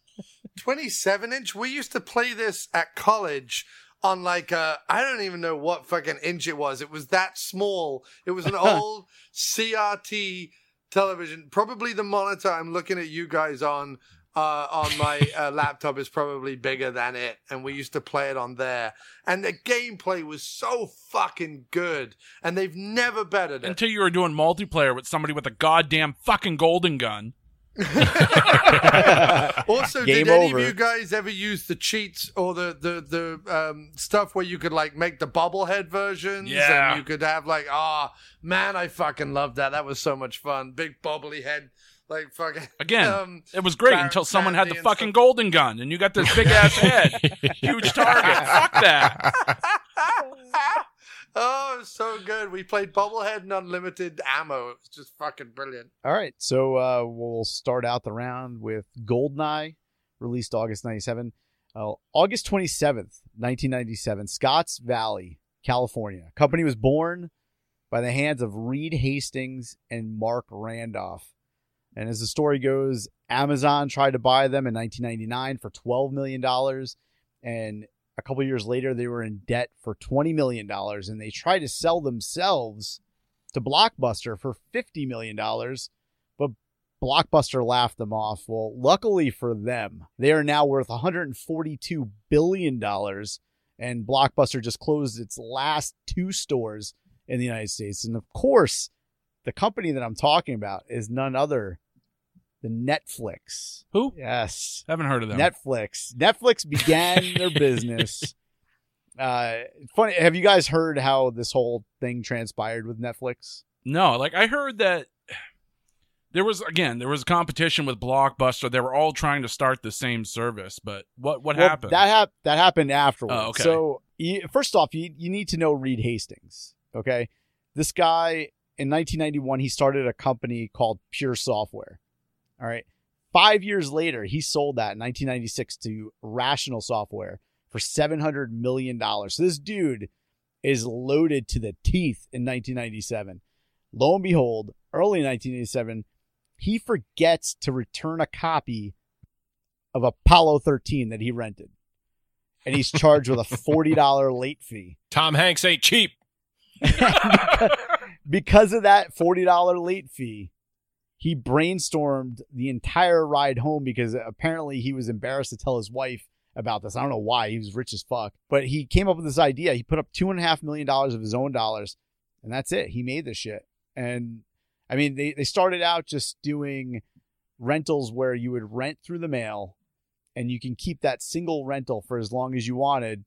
[0.60, 1.56] 27 inch.
[1.56, 3.66] We used to play this at college
[4.04, 6.82] on like uh I don't even know what fucking inch it was.
[6.82, 8.06] It was that small.
[8.26, 10.52] It was an old CRT
[10.92, 11.48] television.
[11.52, 13.98] Probably the monitor I'm looking at you guys on
[14.36, 18.30] uh, on my uh, laptop is probably bigger than it, and we used to play
[18.30, 18.94] it on there.
[19.28, 23.68] And the gameplay was so fucking good, and they've never bettered it.
[23.68, 27.34] Until you were doing multiplayer with somebody with a goddamn fucking golden gun.
[29.68, 30.60] also, Game did any over.
[30.60, 34.60] of you guys ever use the cheats or the the the um, stuff where you
[34.60, 36.52] could like make the bobblehead versions?
[36.52, 36.92] Yeah.
[36.92, 38.14] and you could have like, ah,
[38.44, 39.72] man, I fucking loved that.
[39.72, 40.74] That was so much fun.
[40.74, 41.72] Big bobbly head,
[42.10, 45.14] like fucking Again, Um, it was great until someone had the fucking stuff.
[45.14, 47.12] golden gun and you got this big ass head.
[47.56, 48.48] Huge target.
[48.48, 49.34] Fuck that.
[51.36, 52.52] oh, it was so good.
[52.52, 54.70] We played bobblehead and unlimited ammo.
[54.70, 55.90] It was just fucking brilliant.
[56.06, 59.76] All right, so uh, we'll start out the round with Goldeneye,
[60.20, 61.32] released August 97.
[61.76, 66.30] Uh, August 27th, 1997, Scotts Valley, California.
[66.36, 67.32] Company was born
[67.90, 71.30] by the hands of Reed Hastings and Marc Randolph.
[71.96, 76.44] And as the story goes, Amazon tried to buy them in 1999 for $12 million.
[77.44, 77.86] And
[78.18, 80.70] a couple years later, they were in debt for $20 million.
[80.72, 83.00] And they tried to sell themselves
[83.54, 85.36] to Blockbuster for $50 million.
[85.36, 86.52] But
[87.02, 88.44] Blockbuster laughed them off.
[88.48, 92.84] Well, luckily for them, they are now worth $142 billion.
[93.80, 96.94] And Blockbuster just closed its last two stores
[97.28, 98.06] in the United States.
[98.06, 98.90] And of course,
[99.46, 101.80] the company that I'm talking about is none other
[102.62, 103.84] than Netflix.
[103.92, 104.14] Who?
[104.18, 104.84] Yes.
[104.88, 105.38] Haven't heard of them.
[105.38, 106.14] Netflix.
[106.16, 108.36] Netflix began their business.
[109.20, 109.64] Uh,
[109.96, 110.14] funny.
[110.14, 113.64] Have you guys heard how this whole thing transpired with Netflix?
[113.86, 115.08] No, like I heard that
[116.32, 118.72] there was again there was a competition with Blockbuster.
[118.72, 121.92] They were all trying to start the same service, but what what Well, happened?
[121.92, 123.36] That hap- that happened afterwards.
[123.38, 123.64] Oh, okay.
[123.64, 126.74] So you, first off, you you need to know Reed Hastings.
[126.96, 127.30] Okay,
[127.76, 132.00] this guy in 1991 he started a company called Pure Software.
[132.62, 132.86] All right.
[133.32, 139.36] Five years later, he sold that in 1996 to Rational Software for 700 million dollars.
[139.36, 140.10] So this dude
[140.62, 143.42] is loaded to the teeth in 1997.
[143.92, 146.06] Lo and behold, early 1987,
[146.58, 148.94] he forgets to return a copy
[149.94, 151.70] of Apollo 13 that he rented.
[152.66, 154.98] And he's charged with a $40 late fee.
[155.12, 156.12] Tom Hanks ain't cheap.
[156.82, 156.90] because
[158.26, 160.52] of that $40 late fee,
[161.18, 166.28] he brainstormed the entire ride home because apparently he was embarrassed to tell his wife
[166.56, 166.96] about this.
[166.96, 167.50] I don't know why.
[167.50, 168.34] He was rich as fuck.
[168.50, 169.74] But he came up with this idea.
[169.74, 171.98] He put up $2.5 million of his own dollars,
[172.44, 172.90] and that's it.
[172.90, 173.66] He made this shit.
[173.96, 174.42] And
[174.90, 177.02] I mean, they, they started out just doing
[177.60, 179.76] rentals where you would rent through the mail
[180.36, 183.24] and you can keep that single rental for as long as you wanted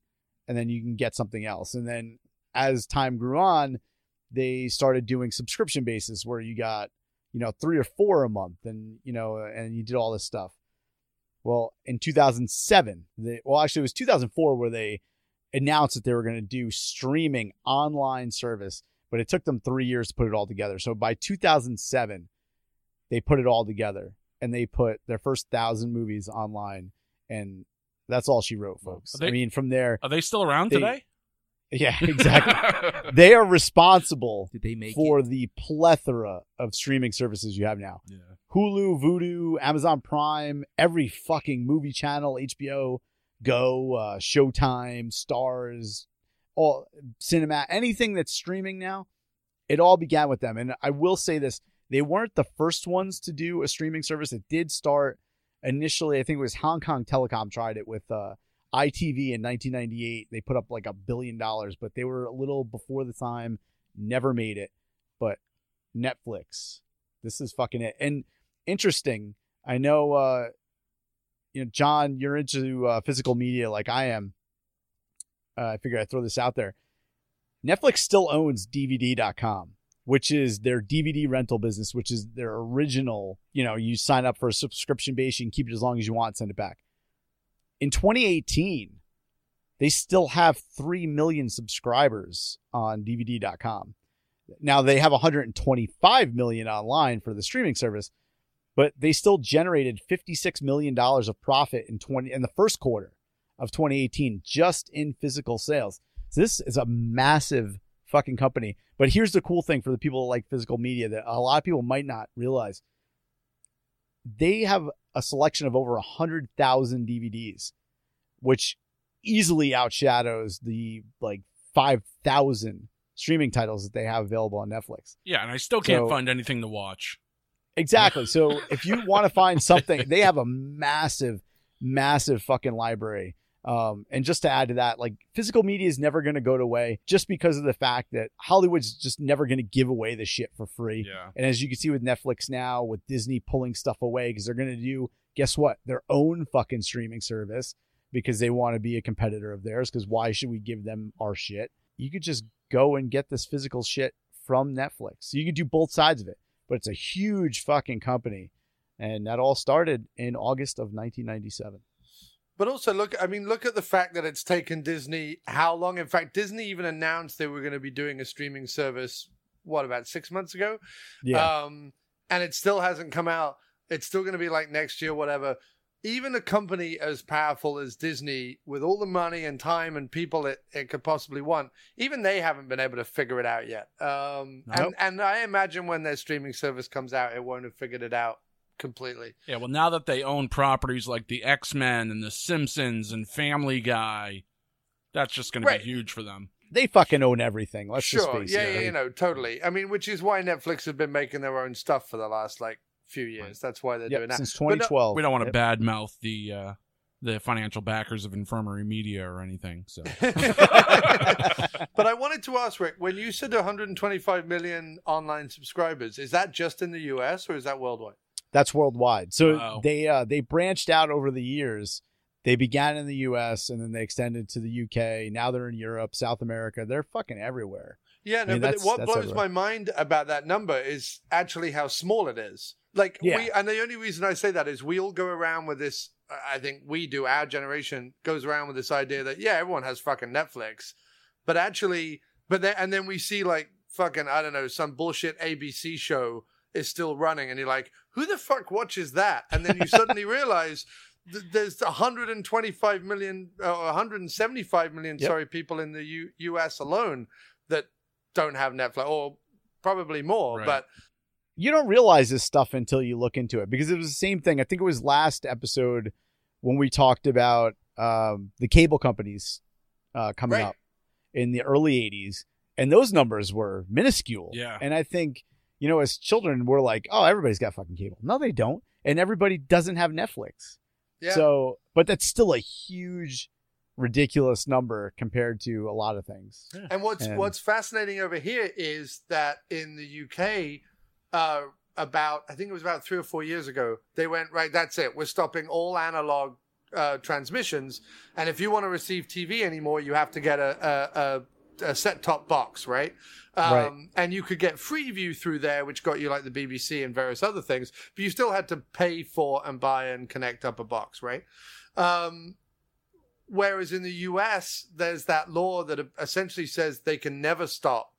[0.47, 1.73] and then you can get something else.
[1.73, 2.19] And then
[2.53, 3.79] as time grew on,
[4.31, 6.89] they started doing subscription basis where you got,
[7.33, 10.23] you know, three or four a month and, you know, and you did all this
[10.25, 10.53] stuff.
[11.43, 15.01] Well, in 2007, they, well, actually, it was 2004 where they
[15.53, 19.85] announced that they were going to do streaming online service, but it took them three
[19.85, 20.77] years to put it all together.
[20.77, 22.27] So by 2007,
[23.09, 24.11] they put it all together
[24.41, 26.91] and they put their first thousand movies online.
[27.29, 27.65] And
[28.09, 29.13] that's all she wrote, folks.
[29.13, 31.03] They- I mean, from there, Are they still around They- today?
[31.71, 33.11] Yeah, exactly.
[33.13, 35.29] they are responsible Did they make for it?
[35.29, 38.01] the plethora of streaming services you have now.
[38.07, 38.17] Yeah.
[38.53, 42.99] Hulu, Vudu, Amazon Prime, every fucking movie channel, HBO
[43.43, 46.05] Go, uh, Showtime, Starz,
[46.55, 46.87] all
[47.19, 49.07] cinema, anything that's streaming now,
[49.69, 50.57] it all began with them.
[50.57, 54.31] And I will say this, they weren't the first ones to do a streaming service.
[54.33, 55.19] It did start
[55.61, 58.35] initially, I think it was Hong Kong Telecom tried it with uh
[58.77, 60.27] ITV in 1998.
[60.31, 63.57] They put up like a billion dollars, but they were a little before the time,
[63.95, 64.71] never made it.
[65.19, 65.39] But
[65.95, 66.81] Netflix,
[67.23, 67.95] this is fucking it.
[67.99, 68.23] And
[68.67, 69.33] interesting,
[69.65, 70.49] I know, uh,
[71.53, 74.33] you know, Jon, you're into uh, physical media like I am.
[75.57, 76.75] Uh, I figure I'd throw this out there.
[77.65, 79.71] Netflix still owns DVD.com,
[80.05, 83.39] which is their DVD rental business, which is their original.
[83.53, 85.97] You know, you sign up for a subscription base, you can keep it as long
[85.97, 86.77] as you want, send it back.
[87.79, 88.97] In 2018,
[89.79, 93.93] they still have 3 million subscribers on DVD.com.
[94.61, 98.11] Now they have 125 million online for the streaming service,
[98.75, 103.13] but they still generated 56 million dollars of profit in 20 in the first quarter
[103.59, 105.99] of 2018 just in physical sales.
[106.29, 108.77] So this is a massive fucking company.
[108.97, 111.57] But here's the cool thing for the people that like physical media that a lot
[111.57, 112.81] of people might not realize.
[114.25, 117.71] They have a selection of over 100,000 DVDs,
[118.39, 118.77] which
[119.23, 121.41] easily outshadows the like
[121.73, 125.15] 5,000 streaming titles that they have available on Netflix.
[125.25, 127.19] Yeah, and I still can't So- find anything to watch.
[127.75, 128.25] Exactly.
[128.25, 131.41] So if you want to find something, they have a massive,
[131.81, 133.35] massive fucking library.
[133.67, 136.55] Um, and just to add to that, like physical media is never going to go
[136.55, 140.23] away just because of the fact that Hollywood's just never going to give away the
[140.23, 141.05] shit for free.
[141.05, 141.31] Yeah.
[141.35, 144.55] And as you can see with Netflix now, with Disney pulling stuff away because they're
[144.55, 145.79] going to do, guess what?
[145.85, 147.75] Their own fucking streaming service
[148.13, 149.91] because they want to be a competitor of theirs.
[149.91, 151.69] Because why should we give them our shit?
[151.97, 154.15] You could just go and get this physical shit
[154.45, 155.15] from Netflix.
[155.19, 156.37] So you could do both sides of it,
[156.69, 158.49] but it's a huge fucking company.
[158.97, 161.81] And that all started in August of 1997.
[162.57, 165.97] But also look, I mean, look at the fact that it's taken Disney how long?
[165.97, 169.29] In fact, Disney even announced they were going to be doing a streaming service.
[169.63, 170.79] What about six months ago?
[171.23, 171.45] Yeah.
[171.45, 171.93] Um,
[172.29, 173.57] and it still hasn't come out.
[173.89, 175.55] It's still going to be like next year, whatever.
[176.03, 180.45] Even a company as powerful as Disney, with all the money and time and people
[180.45, 183.89] it, it could possibly want, even they haven't been able to figure it out yet.
[183.99, 184.77] Um, Nope.
[184.77, 188.13] and, and I imagine when their streaming service comes out, it won't have figured it
[188.13, 188.39] out
[188.77, 189.33] completely.
[189.47, 193.27] Yeah, well, now that they own properties like the X Men and the Simpsons and
[193.29, 194.43] Family Guy,
[195.13, 195.79] that's just going Right.
[195.79, 196.49] to be huge for them.
[196.71, 197.87] they fucking own everything.
[197.89, 198.73] Let's just sure, face yeah, it.
[198.75, 199.63] yeah, you know, totally.
[199.63, 202.59] I mean, which is why Netflix have been making their own stuff for the last
[202.59, 203.59] like few years.
[203.61, 204.35] That's why they're Yep, doing that.
[204.37, 205.15] since But no- 2012.
[205.15, 205.79] We don't want to Yep.
[205.79, 206.73] badmouth the uh,
[207.21, 209.85] the financial backers of Infirmary Media or anything.
[209.87, 216.31] So but I wanted to ask Rick, when you said 125 million online subscribers, is
[216.31, 218.15] that just in the US or is that worldwide?
[218.57, 219.33] That's worldwide.
[219.33, 219.81] So Wow.
[219.83, 222.01] they uh, they branched out over the years.
[222.43, 223.69] They began in the U.S.
[223.69, 225.29] and then they extended to the U.K.
[225.31, 226.85] Now they're in Europe, South America.
[226.85, 227.99] They're fucking everywhere.
[228.23, 229.35] Yeah, no, mean, but what blows everywhere.
[229.35, 232.75] my mind about that number is actually how small it is.
[232.95, 233.37] Like Yeah.
[233.37, 236.09] we, and the only reason I say that is we all go around with this.
[236.51, 237.25] I think we do.
[237.25, 240.93] Our generation goes around with this idea that yeah, everyone has fucking Netflix,
[241.45, 245.39] but actually, but then and then we see like fucking I don't know some bullshit
[245.39, 246.45] ABC show
[246.77, 249.43] is still running, and you're like, who the fuck watches that?
[249.51, 250.85] And then you suddenly realize.
[251.31, 255.27] th- There's 125 million, uh, 175 million, Yep.
[255.27, 256.79] sorry, people in the U- U.S.
[256.79, 257.27] alone
[257.69, 257.85] that
[258.33, 259.37] don't have Netflix, or
[259.81, 260.59] probably more.
[260.59, 260.65] Right.
[260.65, 260.85] But
[261.55, 264.39] You don't realize this stuff until you look into it because it was the same
[264.41, 264.59] thing.
[264.61, 266.13] I think it was last episode
[266.61, 269.61] when we talked about um, the cable companies
[270.15, 270.67] uh, coming Right.
[270.67, 270.75] up
[271.33, 272.45] in the early 80s,
[272.77, 274.51] and those numbers were minuscule.
[274.53, 274.77] Yeah.
[274.81, 275.43] And I think,
[275.79, 278.17] you know, as children, we're like, oh, everybody's got fucking cable.
[278.21, 278.83] No, they don't.
[279.05, 280.77] And everybody doesn't have Netflix.
[281.21, 283.49] yeah, So, but that's still a huge,
[283.95, 286.67] ridiculous number compared to a lot of things.
[286.91, 290.81] and what's and- what's fascinating over here is that in the UK,
[291.33, 291.63] uh,
[291.95, 294.71] about I think it was about three or four years ago, they went right.
[294.71, 295.15] That's it.
[295.15, 296.55] We're stopping all analog
[296.93, 298.01] uh, transmissions,
[298.35, 301.43] and if you want to receive TV anymore, you have to get a
[301.81, 303.13] a, set top box, right?
[303.55, 303.91] Um, Right.
[304.15, 307.41] And you could get Freeview through there, which got you like the BBC and various
[307.41, 310.83] other things, but you still had to pay for and buy and connect up a
[310.83, 311.43] box, right?
[311.95, 312.55] Um,
[313.47, 318.13] whereas in the US, there's that law that essentially says they can never stop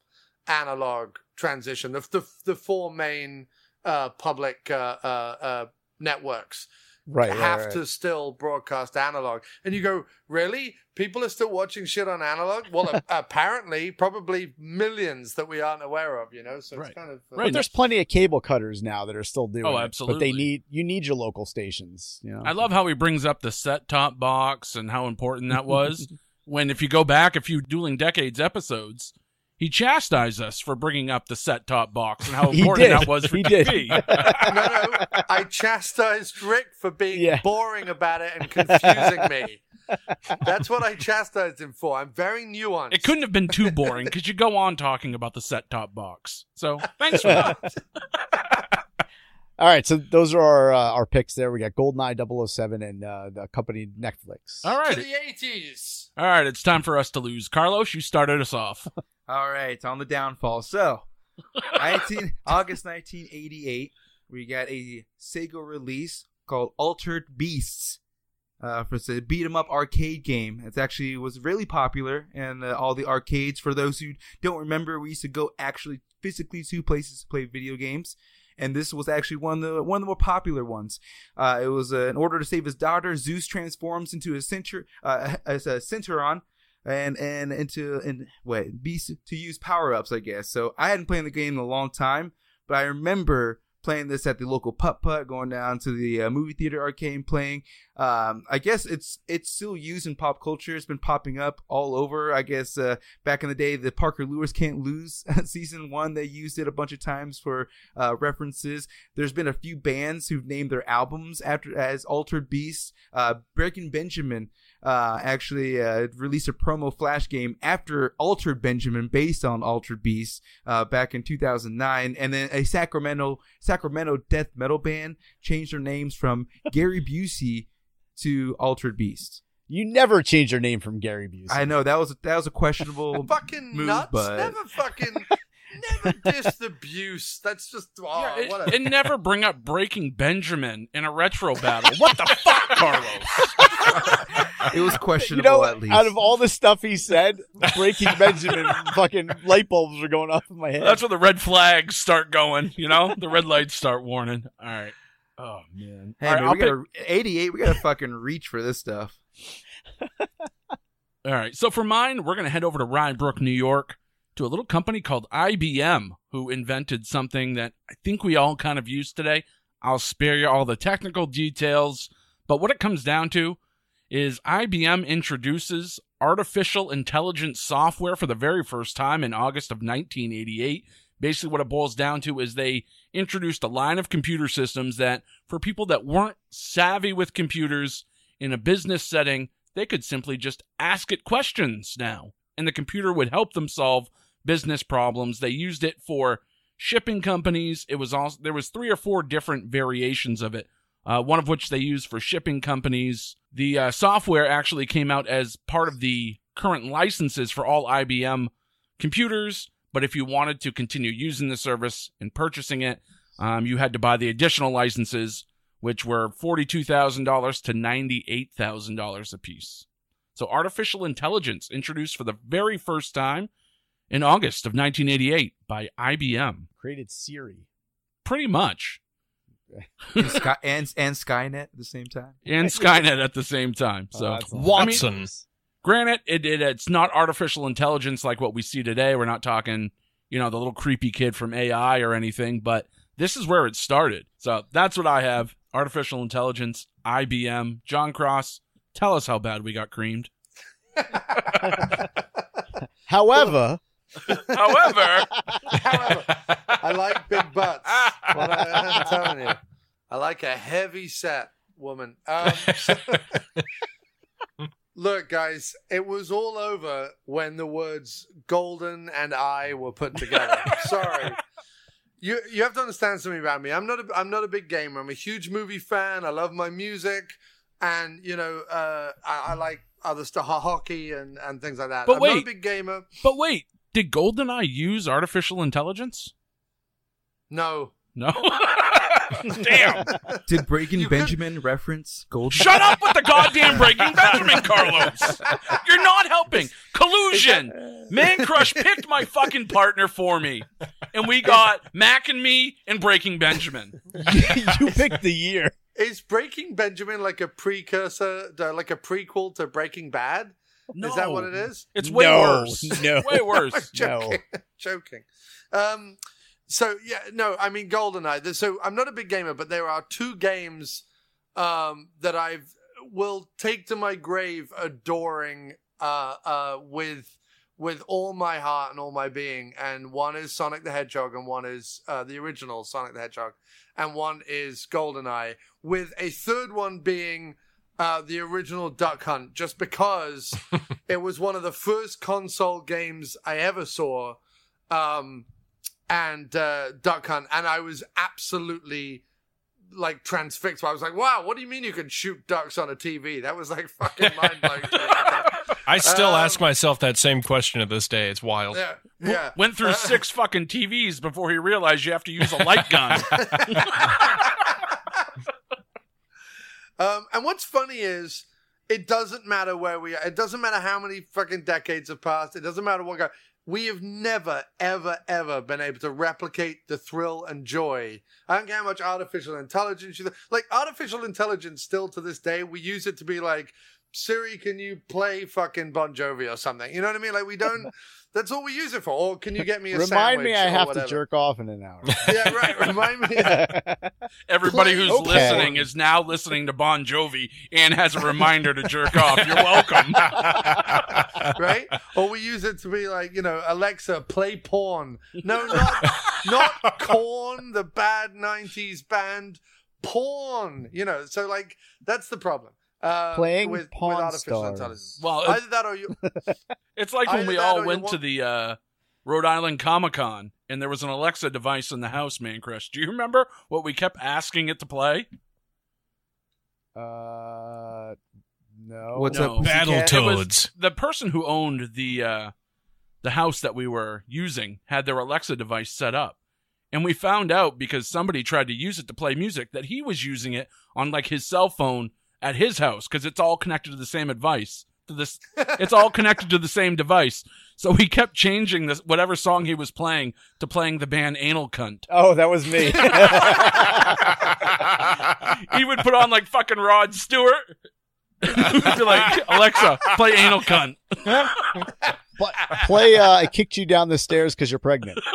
[0.48, 1.92] analog transition.
[1.92, 3.46] The the, the four main
[3.84, 5.66] uh, public uh, uh, uh,
[6.00, 6.66] networks
[7.10, 7.30] Right.
[7.30, 7.70] right, have right.
[7.72, 9.42] to still broadcast analog.
[9.64, 10.74] And you go, really?
[10.94, 12.64] People are still watching shit on analog?
[12.70, 16.34] Well, a- apparently, probably millions that we aren't aware of.
[16.34, 16.88] You know, so Right.
[16.88, 17.44] it's kind of uh, Right.
[17.46, 19.96] But there's plenty of cable cutters now that are still doing Oh, it.
[19.98, 22.20] But they need you need your local stations.
[22.22, 22.42] You know.
[22.44, 26.06] I love how he brings up the set top box and how important that was.
[26.44, 29.12] when if you go back a few dueling decades episodes,
[29.58, 33.26] he chastised us for bringing up the set top box and how important that was
[33.26, 33.66] for He did.
[33.66, 33.88] TV.
[34.54, 35.22] no, no.
[35.28, 37.40] I chastised Rick for being Yeah.
[37.42, 39.60] boring about it and confusing me.
[40.44, 41.98] That's what I chastised him for.
[41.98, 42.92] I'm very nuanced.
[42.94, 45.94] it couldn't have been too boring because you go on talking about the set top
[45.94, 46.44] box.
[46.54, 47.74] So thanks for that.
[49.58, 51.34] All right, so those are our uh, our picks.
[51.34, 54.64] There, we got GoldenEye 007 and uh, the company Netflix.
[54.64, 56.10] All to the 80s.
[56.16, 57.48] All right, it's time for us to lose.
[57.48, 58.86] Carlos, you started us off.
[59.28, 60.62] All right, on the downfall.
[60.62, 61.02] So,
[61.76, 63.92] 19 August 1988,
[64.30, 67.98] we got a Sega release called Altered Beasts.
[68.60, 70.62] Uh, for it's a beat 'em up arcade game.
[70.64, 73.60] It actually was really popular in uh, all the arcades.
[73.60, 74.12] For those who
[74.42, 78.16] don't remember, we used to go actually physically to places to play video games,
[78.58, 81.00] and this was actually one of the one of the more popular ones.
[81.36, 84.86] Uh, it was uh, in order to save his daughter, Zeus transforms into a center
[85.02, 86.42] uh, as a Centauron
[86.84, 90.48] and and into and wait, beast to use power ups, I guess.
[90.48, 92.32] So I hadn't played the game in a long time,
[92.66, 96.28] but I remember playing this at the local putt putt, going down to the uh,
[96.28, 97.62] movie theater arcade, playing.
[97.96, 100.76] Um, I guess it's it's still used in pop culture.
[100.76, 102.30] It's been popping up all over.
[102.30, 106.24] I guess uh, back in the day, the Parker Lewis Can't Lose season one, they
[106.24, 108.88] used it a bunch of times for uh, references.
[109.16, 112.92] There's been a few bands who've named their albums after as Altered Beast.
[113.14, 114.50] Uh, Breaking Benjamin
[114.82, 120.42] uh, actually uh, released a promo flash game after Altered Benjamin, based on Altered Beast,
[120.66, 126.14] uh, back in 2009, and then a Sacramento Sacramento death metal band changed their names
[126.14, 127.66] from Gary Busey
[128.20, 129.42] to Altered Beast.
[129.70, 131.48] You never change your name from Gary Busey.
[131.50, 134.08] I know that was that was a questionable fucking move, nuts.
[134.12, 135.14] but Never fucking
[136.04, 137.40] never diss the abuse.
[137.42, 141.10] That's just oh, Yeah, it- what a, and never bring up Breaking Benjamin in a
[141.10, 141.90] retro battle.
[141.98, 143.04] What the fuck, Carlos?
[144.74, 145.92] it was you questionable know, at least.
[145.92, 147.38] out of all the stuff he said,
[147.76, 150.82] Breaking Benjamin, fucking light bulbs are going off in my head.
[150.82, 152.72] That's when the red flags start going.
[152.76, 154.44] You know, the red lights start warning.
[154.60, 154.92] All right.
[155.38, 156.16] Oh man.
[156.18, 157.52] hey All right, man, I'll we gotta 88.
[157.52, 159.18] We gotta fucking reach for this stuff.
[161.24, 161.54] All right.
[161.54, 163.96] So for mine, we're going to head over to Rye Brook, New York,
[164.38, 168.78] to a little company called IBM, who invented something that I think we all kind
[168.78, 169.44] of use today.
[169.82, 172.08] I'll spare you all the technical details,
[172.46, 173.58] but what it comes down to
[174.08, 180.84] is IBM introduces artificial intelligence software for the very first time in August of 1988.
[181.18, 185.24] Basically, what it boils down to is they introduced a line of computer systems that,
[185.48, 188.04] for people that weren't savvy with computers
[188.38, 193.12] in a business setting, they could simply just ask it questions now, and the computer
[193.12, 194.08] would help them solve
[194.48, 195.38] business problems.
[195.38, 196.40] They used it for
[196.78, 197.84] shipping companies.
[197.86, 200.66] It was also there was three or four different variations of it.
[201.04, 203.36] Uh, one of which they used for shipping companies.
[203.52, 208.48] The uh, software actually came out as part of the current licenses for all IBM
[208.98, 209.70] computers.
[209.92, 213.00] But if you wanted to continue using the service and purchasing it,
[213.38, 215.46] um, you had to buy the additional licenses,
[215.80, 219.86] which were forty-two thousand dollars to ninety-eight thousand dollars a piece.
[220.34, 223.48] So artificial intelligence introduced for the very first time
[224.10, 226.66] in August of 1988 by IBM.
[226.78, 227.66] Created Siri.
[228.24, 229.00] Pretty much.
[230.14, 232.34] and, Sky, and and Skynet at the same time.
[232.46, 234.08] And Skynet at the same time.
[234.14, 234.62] Oh, so Oh, that's awesome.
[234.62, 235.26] Watson.
[235.84, 239.14] granted, it, it it's not artificial intelligence like what we see today.
[239.16, 239.90] We're not talking,
[240.30, 242.86] you know, the little creepy kid from AI or anything, but
[243.18, 244.26] this is where it started.
[244.38, 245.54] So that's what I have.
[245.74, 248.60] Artificial intelligence, IBM, Jon Cross.
[248.94, 250.30] Tell us how bad we got creamed.
[253.06, 253.78] However,
[254.48, 255.26] However,
[255.70, 256.24] However,
[256.68, 257.88] I like big butts.
[258.34, 259.52] What I, am telling you,
[260.10, 262.16] I like a heavy set woman.
[262.26, 262.96] Um, so-
[264.96, 270.58] look, guys, it was all over when the words "golden" and "I" were put together.
[270.84, 271.34] Sorry.
[272.20, 273.70] You you have to understand something about me.
[273.70, 275.00] I'm not a I'm not a big gamer.
[275.00, 276.24] I'm a huge movie fan.
[276.24, 277.30] I love my music,
[277.80, 282.06] and you know uh, I, I like other stuff, hockey and and things like that.
[282.06, 282.44] But I'm not a wait.
[282.44, 283.02] big gamer.
[283.22, 286.34] but wait, did GoldenEye use artificial intelligence?
[287.50, 287.92] No.
[288.14, 288.32] No.
[289.62, 290.04] Damn.
[290.46, 292.52] Did Breaking You could- Benjamin reference Gold?
[292.52, 295.40] Shut up with the goddamn Breaking Benjamin, Carlos.
[295.86, 296.68] You're not helping.
[296.94, 297.72] Collusion.
[298.10, 300.62] Mancrush picked my fucking partner for me.
[301.14, 304.00] And we got Mac and me and Breaking Benjamin.
[304.80, 305.70] you picked the year.
[305.96, 310.52] Is Breaking Benjamin like a precursor, like a prequel to Breaking Bad?
[310.94, 311.08] No.
[311.08, 311.86] Is that what it is?
[311.94, 313.02] It's way No, worse.
[313.02, 313.22] no.
[313.30, 313.90] Way worse.
[313.94, 314.42] joking,
[314.78, 315.24] joking.
[315.72, 316.16] Um,
[316.66, 318.54] so yeah, no, I mean GoldenEye.
[318.54, 321.04] So I'm not a big gamer, but there are two games
[321.56, 322.74] um, that I've
[323.10, 327.38] will take to my grave, adoring uh, uh, with
[327.76, 329.72] with all my heart and all my being.
[329.80, 333.52] And one is Sonic the Hedgehog, and one is uh, the original Sonic the Hedgehog,
[333.96, 337.56] and one is GoldenEye, with a third one being.
[337.98, 340.54] Uh, the original Duck Hunt, just because
[341.08, 344.34] it was one of the first console games I ever saw,
[344.88, 345.46] um,
[346.08, 349.24] and uh, Duck Hunt, and I was absolutely
[349.90, 350.84] like transfixed.
[350.84, 353.42] I was like, "Wow, what do you mean you can shoot ducks on a TV?"
[353.42, 354.82] That was like fucking mind blowing.
[355.86, 358.28] I still Um, ask myself that same question to this day.
[358.30, 358.76] It's wild.
[358.76, 359.50] yeah, yeah.
[359.56, 363.20] Went through six fucking TVs before he realized you have to use a light gun.
[366.98, 368.46] Um, and what's funny is
[368.88, 370.26] it doesn't matter where we are.
[370.26, 372.56] It doesn't matter how many fucking decades have passed.
[372.56, 373.18] It doesn't matter what.
[373.18, 373.28] Go-
[373.66, 378.22] we have never, ever, ever been able to replicate the thrill and joy.
[378.48, 380.64] I don't care how much artificial intelligence you like.
[380.72, 383.74] Artificial intelligence, still to this day, we use it to be like,
[384.12, 386.92] Siri, can you play fucking Bon Jovi or something?
[386.94, 387.32] You know what I mean?
[387.34, 387.90] Like we don't.
[388.34, 389.10] That's all we use it for.
[389.12, 391.06] Or can you get me a Remind sandwich me, I or have whatever?
[391.06, 392.02] to jerk off in an hour.
[392.32, 392.78] Yeah, right.
[392.86, 393.28] Remind me.
[394.50, 395.30] Everybody Play- who's Okay.
[395.30, 399.38] listening is now listening to Bon Jovi and has a reminder to jerk off.
[399.46, 400.12] You're welcome.
[401.58, 401.86] right?
[402.16, 405.18] Or we use it to be like, you know, Alexa, play porn.
[405.44, 406.04] No, not
[406.46, 409.58] not corn, the bad '90s band.
[410.02, 410.90] Porn.
[410.92, 412.72] You know, so like that's the problem.
[413.02, 414.72] Uh, Playing with, Pawn with artificial Stars.
[414.72, 415.20] intelligence.
[415.22, 416.14] Well, it- Either that or you.
[416.96, 418.76] It's like when Either we that all or you went to want- the uh,
[419.24, 422.90] Rhode Island Comic Con and there was an Alexa device in the house, Mancrush.
[422.90, 425.26] Do you remember what we kept asking it to play?
[426.96, 428.14] Uh,
[428.84, 429.14] no.
[429.18, 429.58] What's No.
[429.58, 430.12] up, Pussycat?
[430.12, 432.50] It was the person who owned the uh,
[433.22, 436.36] the house that we were using had their Alexa device set up.
[436.92, 440.00] And we found out because somebody tried to use it to play music that he
[440.00, 443.90] was using it on like his cell phone at his house because it's all connected
[443.90, 444.84] to the same advice.
[445.08, 447.42] To this, it's all connected to the same device.
[447.76, 451.70] So he kept changing this whatever song he was playing to playing the band Anal
[451.70, 452.04] Cunt.
[452.10, 452.86] Oh, that was me.
[455.78, 457.76] he would put on like fucking Rod Stewart.
[458.42, 460.96] He'd be like, Alexa, play Anal Cunt.
[462.36, 462.50] Pl-
[462.86, 463.16] Play.
[463.16, 465.18] Uh, I kicked you down the stairs because you're pregnant.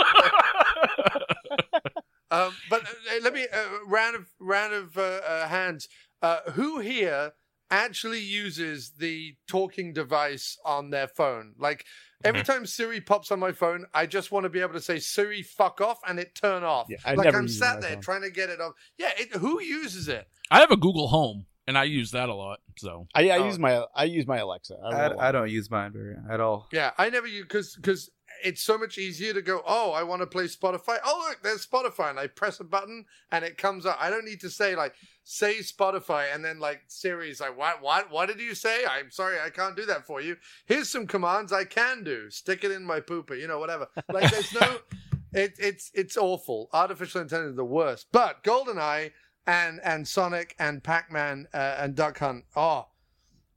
[2.31, 5.87] Um, but uh, let me uh, round of round of uh, uh, hands.
[6.23, 7.33] Uh, who here
[7.69, 11.53] actually uses the talking device on their phone?
[11.59, 11.85] Like
[12.23, 12.51] every Mm-hmm.
[12.51, 15.43] time Siri pops on my phone, I just want to be able to say Siri,
[15.43, 16.87] fuck off, and it turn off.
[16.89, 18.01] Yeah, I like I'm use it on sat there phone.
[18.01, 18.73] trying to get it off.
[18.97, 20.25] Yeah, it, who uses it?
[20.49, 22.59] I have a Google Home, and I use that a lot.
[22.77, 23.45] So I, I Oh.
[23.47, 24.75] use my I use my Alexa.
[24.83, 25.19] I don't.
[25.19, 26.67] I, I don't use mine very at all.
[26.71, 28.09] Yeah, I never use because because
[28.43, 29.61] it's so much easier to go.
[29.65, 30.97] Oh, I want to play Spotify.
[31.05, 33.97] Oh, look, there's Spotify, and I press a button and it comes up.
[33.99, 34.93] I don't need to say like
[35.23, 38.83] say Spotify and then like Siri's like what what what did you say?
[38.85, 40.35] I'm sorry, I can't do that for you.
[40.65, 42.29] Here's some commands I can do.
[42.29, 43.87] Stick it in my pooper, you know, whatever.
[44.11, 44.77] Like there's no.
[45.35, 46.69] It, it's it's awful.
[46.73, 48.05] Artificial intelligence is the worst.
[48.11, 49.13] But GoldenEye
[49.47, 52.89] and and Sonic and Pac Man uh, and Duck Hunt, oh,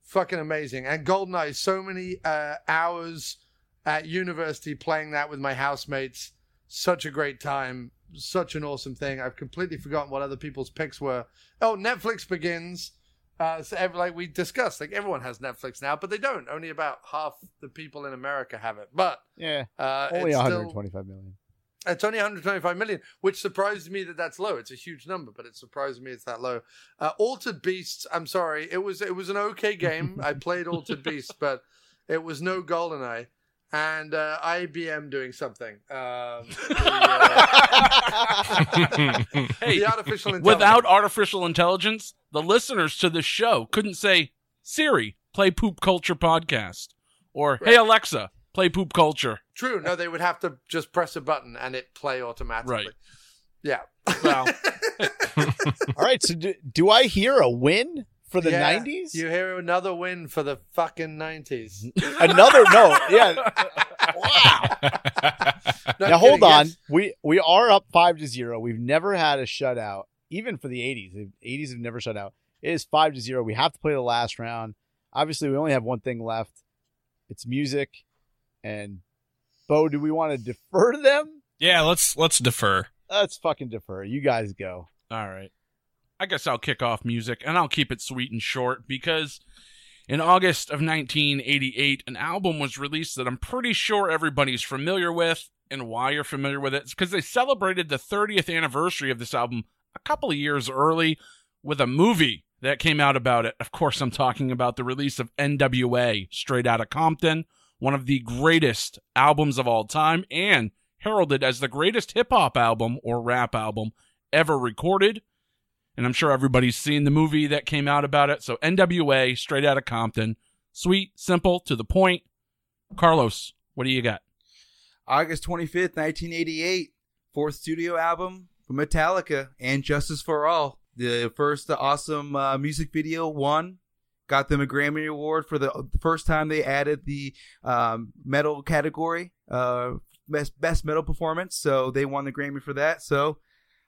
[0.02, 0.86] fucking amazing.
[0.86, 3.36] And GoldenEye, so many uh, hours
[3.86, 6.32] at university playing that with my housemates.
[6.68, 7.92] Such a great time.
[8.14, 9.20] Such an awesome thing.
[9.20, 11.24] I've completely forgotten what other people's picks were.
[11.62, 12.92] Oh, Netflix begins.
[13.38, 16.48] Uh, so every, like we discussed, like everyone has Netflix now, but they don't.
[16.48, 18.88] Only about half the people in America have it.
[18.94, 21.36] But Yeah, uh, only it's still- 125 million.
[21.86, 24.56] it's only 125 million, which surprised me that that's low.
[24.56, 26.62] It's a huge number, but it surprised me it's that low.
[26.98, 28.06] Uh, Altered Beasts.
[28.12, 30.18] I'm sorry, it was it was an okay game.
[30.22, 31.62] I played Altered Beasts, but
[32.08, 33.26] it was no GoldenEye.
[33.72, 35.74] And uh, IBM doing something.
[35.90, 37.46] Um, the, uh,
[39.60, 40.44] hey, the artificial intelligence.
[40.44, 44.30] without artificial intelligence, the listeners to this show couldn't say,
[44.62, 46.88] Siri, play Poop Culture Podcast.
[47.32, 49.40] Or, hey, Alexa, play Poop Culture.
[49.54, 49.80] True.
[49.80, 52.74] No, they would have to just press a button and it play automatically.
[52.74, 52.88] Right.
[53.62, 53.80] Yeah.
[54.22, 54.46] Well,
[55.96, 58.06] All right, so do, do I hear a win
[58.36, 59.14] for the Yeah, 90s?
[59.14, 61.84] You hear another win for the fucking 90s.
[62.20, 63.50] Another no, yeah.
[64.16, 64.62] Wow.
[66.00, 66.66] No, now hold kidding, on.
[66.90, 68.58] We we are up five to zero.
[68.60, 71.12] We've never had a shutout, even for the 80s.
[71.14, 72.34] The 80s have never shut out.
[72.60, 73.42] It is five to zero.
[73.42, 74.74] We have to play the last round.
[75.12, 76.52] Obviously, we only have one thing left.
[77.30, 77.90] It's music.
[78.62, 78.98] And
[79.68, 81.40] Beau, do we want to defer to them?
[81.58, 82.86] Yeah, let's let's defer.
[83.08, 84.02] Let's fucking defer.
[84.02, 84.88] You guys go.
[85.10, 85.50] All right.
[86.18, 89.40] I guess I'll kick off music and I'll keep it sweet and short because
[90.08, 95.50] in August of 1988, an album was released that I'm pretty sure everybody's familiar with.
[95.68, 99.34] And why you're familiar with it is because they celebrated the 30th anniversary of this
[99.34, 99.64] album
[99.96, 101.18] a couple of years early
[101.62, 103.56] with a movie that came out about it.
[103.58, 107.46] Of course, I'm talking about the release of NWA Straight Outta Compton,
[107.80, 112.56] one of the greatest albums of all time and heralded as the greatest hip hop
[112.56, 113.90] album or rap album
[114.32, 115.20] ever recorded.
[115.96, 118.42] And I'm sure everybody's seen the movie that came out about it.
[118.42, 120.36] So NWA, straight out of Compton.
[120.72, 122.22] Sweet, simple, to the point.
[122.96, 124.20] Carlos, what do you got?
[125.08, 126.90] August 25th, 1988,
[127.32, 130.80] fourth studio album from Metallica and Justice for All.
[130.96, 133.78] The first awesome uh, music video won.
[134.28, 137.32] Got them a Grammy Award for the, first time they added the
[137.62, 139.92] um, metal category, uh,
[140.28, 141.56] best, best metal performance.
[141.56, 143.02] So they won the Grammy for that.
[143.02, 143.38] So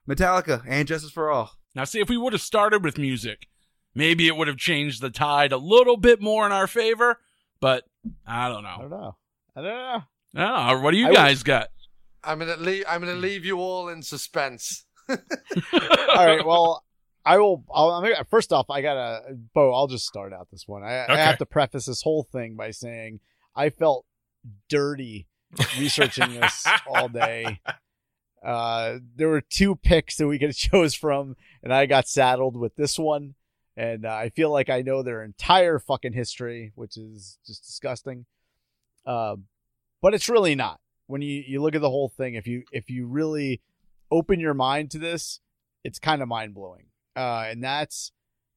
[0.08, 1.50] Metallica and Justice for All.
[1.74, 3.46] Now, see, if we would have started with music,
[3.94, 7.20] maybe it would have changed the tide a little bit more in our favor,
[7.60, 7.84] but
[8.26, 8.96] I don't I don't know.
[8.98, 9.16] know.
[9.56, 10.02] I don't know.
[10.36, 10.82] I don't know.
[10.82, 11.68] What do you I guys got?
[12.24, 12.84] I'm gonna leave.
[12.88, 14.84] I'm gonna leave you all in suspense.
[15.08, 15.16] All
[16.16, 16.44] right.
[16.44, 16.84] Well,
[17.24, 17.64] I will.
[17.72, 19.22] I'll, I'm gonna, first off, I gotta,
[19.54, 19.72] Beau.
[19.72, 20.82] I'll just start out this one.
[20.82, 21.12] I, Okay.
[21.14, 23.20] I have to preface this whole thing by saying
[23.56, 24.04] I felt
[24.68, 25.28] dirty
[25.78, 27.60] researching this all day.
[28.44, 32.56] Uh, there were two picks that we could have chose from, and I got saddled
[32.56, 33.34] with this one.
[33.76, 38.26] And uh, I feel like I know their entire fucking history, which is just disgusting.
[39.06, 39.36] Uh,
[40.02, 40.80] but it's really not.
[41.06, 43.62] When you, you look at the whole thing, if you if you really
[44.10, 45.40] open your mind to this,
[45.84, 46.86] it's kind of mind blowing.
[47.16, 48.12] Uh, and that's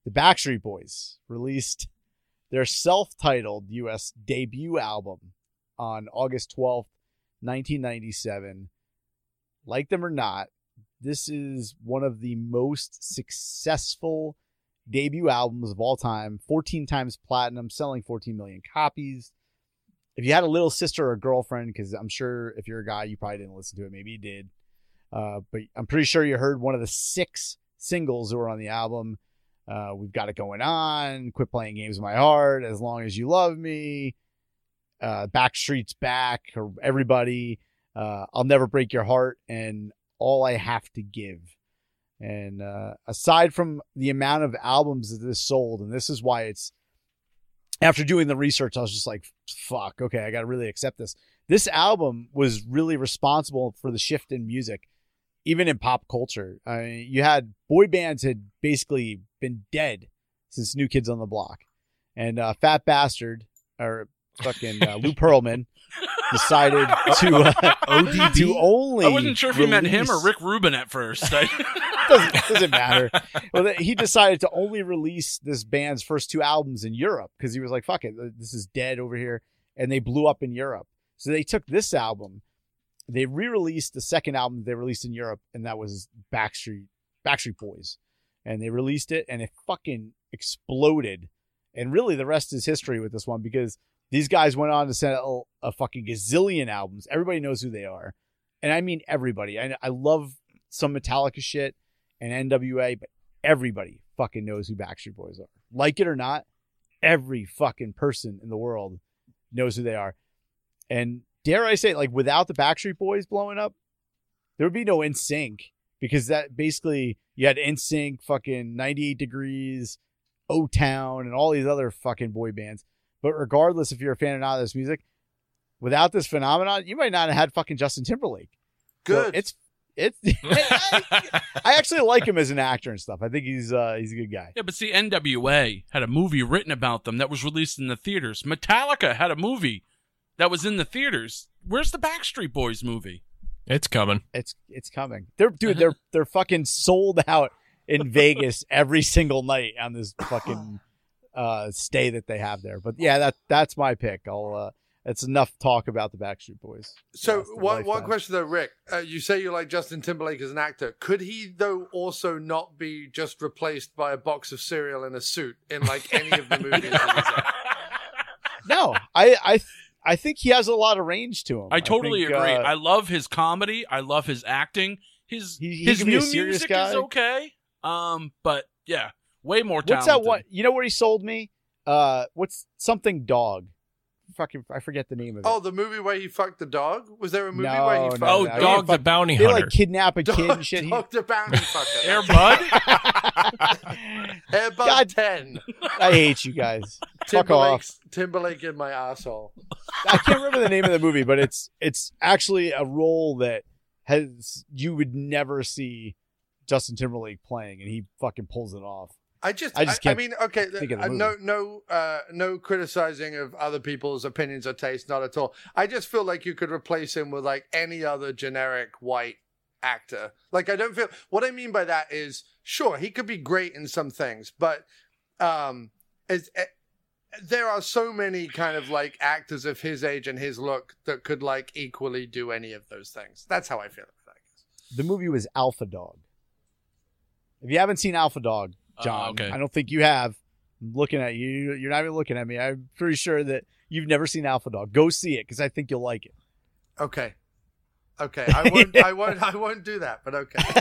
[0.05, 1.87] the Backstreet Boys released
[2.49, 4.11] their self titled U.S.
[4.25, 5.19] debut album
[5.77, 6.89] on August 12th,
[7.41, 8.69] 1997.
[9.65, 10.47] Like them or not,
[11.01, 14.35] this is one of the most successful
[14.89, 19.31] debut albums of all time 14 times platinum, selling 14 million copies.
[20.17, 23.05] If you had a little sister or girlfriend, because I'm sure if you're a guy,
[23.05, 23.91] you probably didn't listen to it.
[23.91, 24.49] Maybe you did.
[25.11, 28.59] Uh, but I'm pretty sure you heard one of the six singles that were on
[28.59, 29.17] the album.
[29.67, 31.31] Uh, We've got it going on.
[31.31, 32.63] Quit playing games with my heart.
[32.63, 34.15] As long as you love me.
[35.01, 36.41] Uh, Backstreet's back.
[36.55, 37.59] Or everybody.
[37.95, 39.37] Uh, I'll never break your heart.
[39.49, 39.91] And
[40.21, 41.39] all I have to give.
[42.19, 46.43] And uh, aside from the amount of albums that this sold, and this is why
[46.43, 46.71] it's
[47.81, 50.99] after doing the research, I was just like, fuck, okay, I got to really accept
[50.99, 51.15] this.
[51.49, 54.87] This album was really responsible for the shift in music,
[55.45, 56.59] even in pop culture.
[56.65, 60.07] I mean, you had boy bands had basically been dead
[60.49, 61.61] since New Kids on the Block.
[62.15, 63.45] And uh, Fat Bastard,
[63.79, 64.07] or
[64.43, 65.65] fucking uh, Lou Pearlman,
[66.31, 66.87] decided
[67.19, 67.35] to,
[67.87, 69.05] uh, to only.
[69.05, 71.25] I wasn't sure if you meant him or Rick Rubin at first.
[71.31, 71.49] I-
[72.09, 73.09] doesn't, doesn't matter.
[73.53, 77.59] Well, he decided to only release this band's first two albums in Europe because he
[77.59, 79.41] was like, "Fuck it, this is dead over here,"
[79.77, 80.87] and they blew up in Europe.
[81.17, 82.41] So they took this album,
[83.07, 86.85] they re-released the second album they released in Europe, and that was Backstreet
[87.25, 87.97] Backstreet Boys,
[88.45, 91.29] and they released it, and it fucking exploded.
[91.73, 93.77] And really, the rest is history with this one because
[94.11, 97.07] these guys went on to sell a fucking gazillion albums.
[97.09, 98.13] Everybody knows who they are,
[98.61, 99.59] and I mean everybody.
[99.59, 100.33] I I love
[100.69, 101.75] some Metallica shit
[102.19, 103.09] and NWA, but
[103.43, 105.49] everybody fucking knows who Backstreet Boys are.
[105.73, 106.45] Like it or not,
[107.01, 108.99] every fucking person in the world
[109.51, 110.15] knows who they are.
[110.89, 113.73] And dare I say, like without the Backstreet Boys blowing up,
[114.57, 115.59] there would be no NSYNC
[115.99, 119.97] because that basically you had NSYNC, fucking 98 Degrees,
[120.49, 122.85] O Town, and all these other fucking boy bands.
[123.21, 125.01] But regardless if you're a fan or not of this music,
[125.79, 128.49] without this phenomenon, you might not have had fucking Justin Timberlake.
[129.07, 129.35] So Good.
[129.35, 129.53] it's
[129.97, 133.19] it's I, I actually like him as an actor and stuff.
[133.21, 134.51] I think he's uh he's a good guy.
[134.55, 137.95] yeah, but see, NWA had a movie written about them that was released in the
[137.95, 138.43] theaters.
[138.43, 139.83] Metallica had a movie
[140.37, 141.47] that was in the theaters.
[141.67, 143.23] Where's the Backstreet Boys movie?
[143.67, 144.23] It's coming.
[144.33, 145.27] It's it's coming.
[145.37, 147.51] They're dude, they're they're fucking sold out
[147.87, 150.79] in Vegas every single night on this fucking
[151.35, 152.79] uh stay that they have there.
[152.79, 154.21] But yeah, that that's my pick.
[154.27, 154.71] I'll uh
[155.03, 156.93] it's enough talk about the Backstreet Boys.
[157.15, 158.69] So That's one one question though, Rick.
[158.91, 160.95] Uh, you say you like Justin Timberlake as an actor.
[160.99, 165.21] Could he though also not be just replaced by a box of cereal in a
[165.21, 166.91] suit in like any of the movies?
[166.91, 167.43] that he's in?
[168.67, 169.59] No, I I
[170.05, 171.69] I think he has a lot of range to him.
[171.71, 172.53] I totally think, agree.
[172.53, 173.85] uh, I love his comedy.
[173.87, 174.99] I love his acting.
[175.25, 176.89] His He- he his can be a new music guy.
[176.89, 177.53] is okay.
[177.83, 179.11] Um, but yeah,
[179.43, 180.43] way more What's that one?
[180.49, 181.49] You know where he sold me?
[181.85, 183.67] Uh, what's something dog?
[184.37, 185.45] Fucking, I forget the name of it.
[185.45, 187.07] oh, the movie where he fucked the dog.
[187.19, 188.23] Was there a movie No, where he no, fucked?
[188.23, 188.59] Oh, no.
[188.61, 189.47] Dog the Fuck- Bounty hunter.
[189.49, 190.85] they like kidnap a kid and shit.
[190.85, 192.05] He, Dog the Bounty Fucker.
[192.07, 192.59] Air Bud?
[194.53, 195.59] Airbud God- 10.
[195.99, 196.99] I hate you guys.
[197.27, 197.89] Fuck off.
[198.09, 199.53] Timberlake in my asshole.
[200.05, 203.63] I can't remember the name of the movie, but it's it's actually a role that
[204.03, 206.15] has you would never see
[206.67, 209.11] Justin Timberlake playing, and he fucking pulls it off.
[209.43, 212.59] I just, I just I mean, okay, think of the uh, no, no, uh, no
[212.59, 215.55] criticizing of other people's opinions or tastes, not at all.
[215.75, 219.37] I just feel like you could replace him with like any other generic white
[219.81, 220.33] actor.
[220.51, 221.07] Like, I don't feel.
[221.29, 224.85] What I mean by that is, sure, he could be great in some things, but
[225.39, 225.89] um,
[226.29, 226.51] is.
[226.55, 226.65] eh,
[227.41, 231.23] there are so many kind of like actors of his age and his look that
[231.23, 233.45] could like equally do any of those things.
[233.47, 234.97] That's how I feel about it.
[234.97, 236.17] The movie was Alpha Dog.
[237.61, 238.73] If you haven't seen Alpha Dog,
[239.03, 239.49] Jon, okay.
[239.49, 240.35] I don't think you have.
[240.81, 241.73] I'm looking at you.
[241.73, 242.57] You're not even looking at me.
[242.57, 244.93] I'm pretty sure that you've never seen Alpha Dog.
[244.93, 246.33] Go see it because I think you'll like it.
[246.99, 247.33] Okay.
[248.19, 248.45] Okay.
[248.53, 250.63] I won't I won't I won't do that, but okay.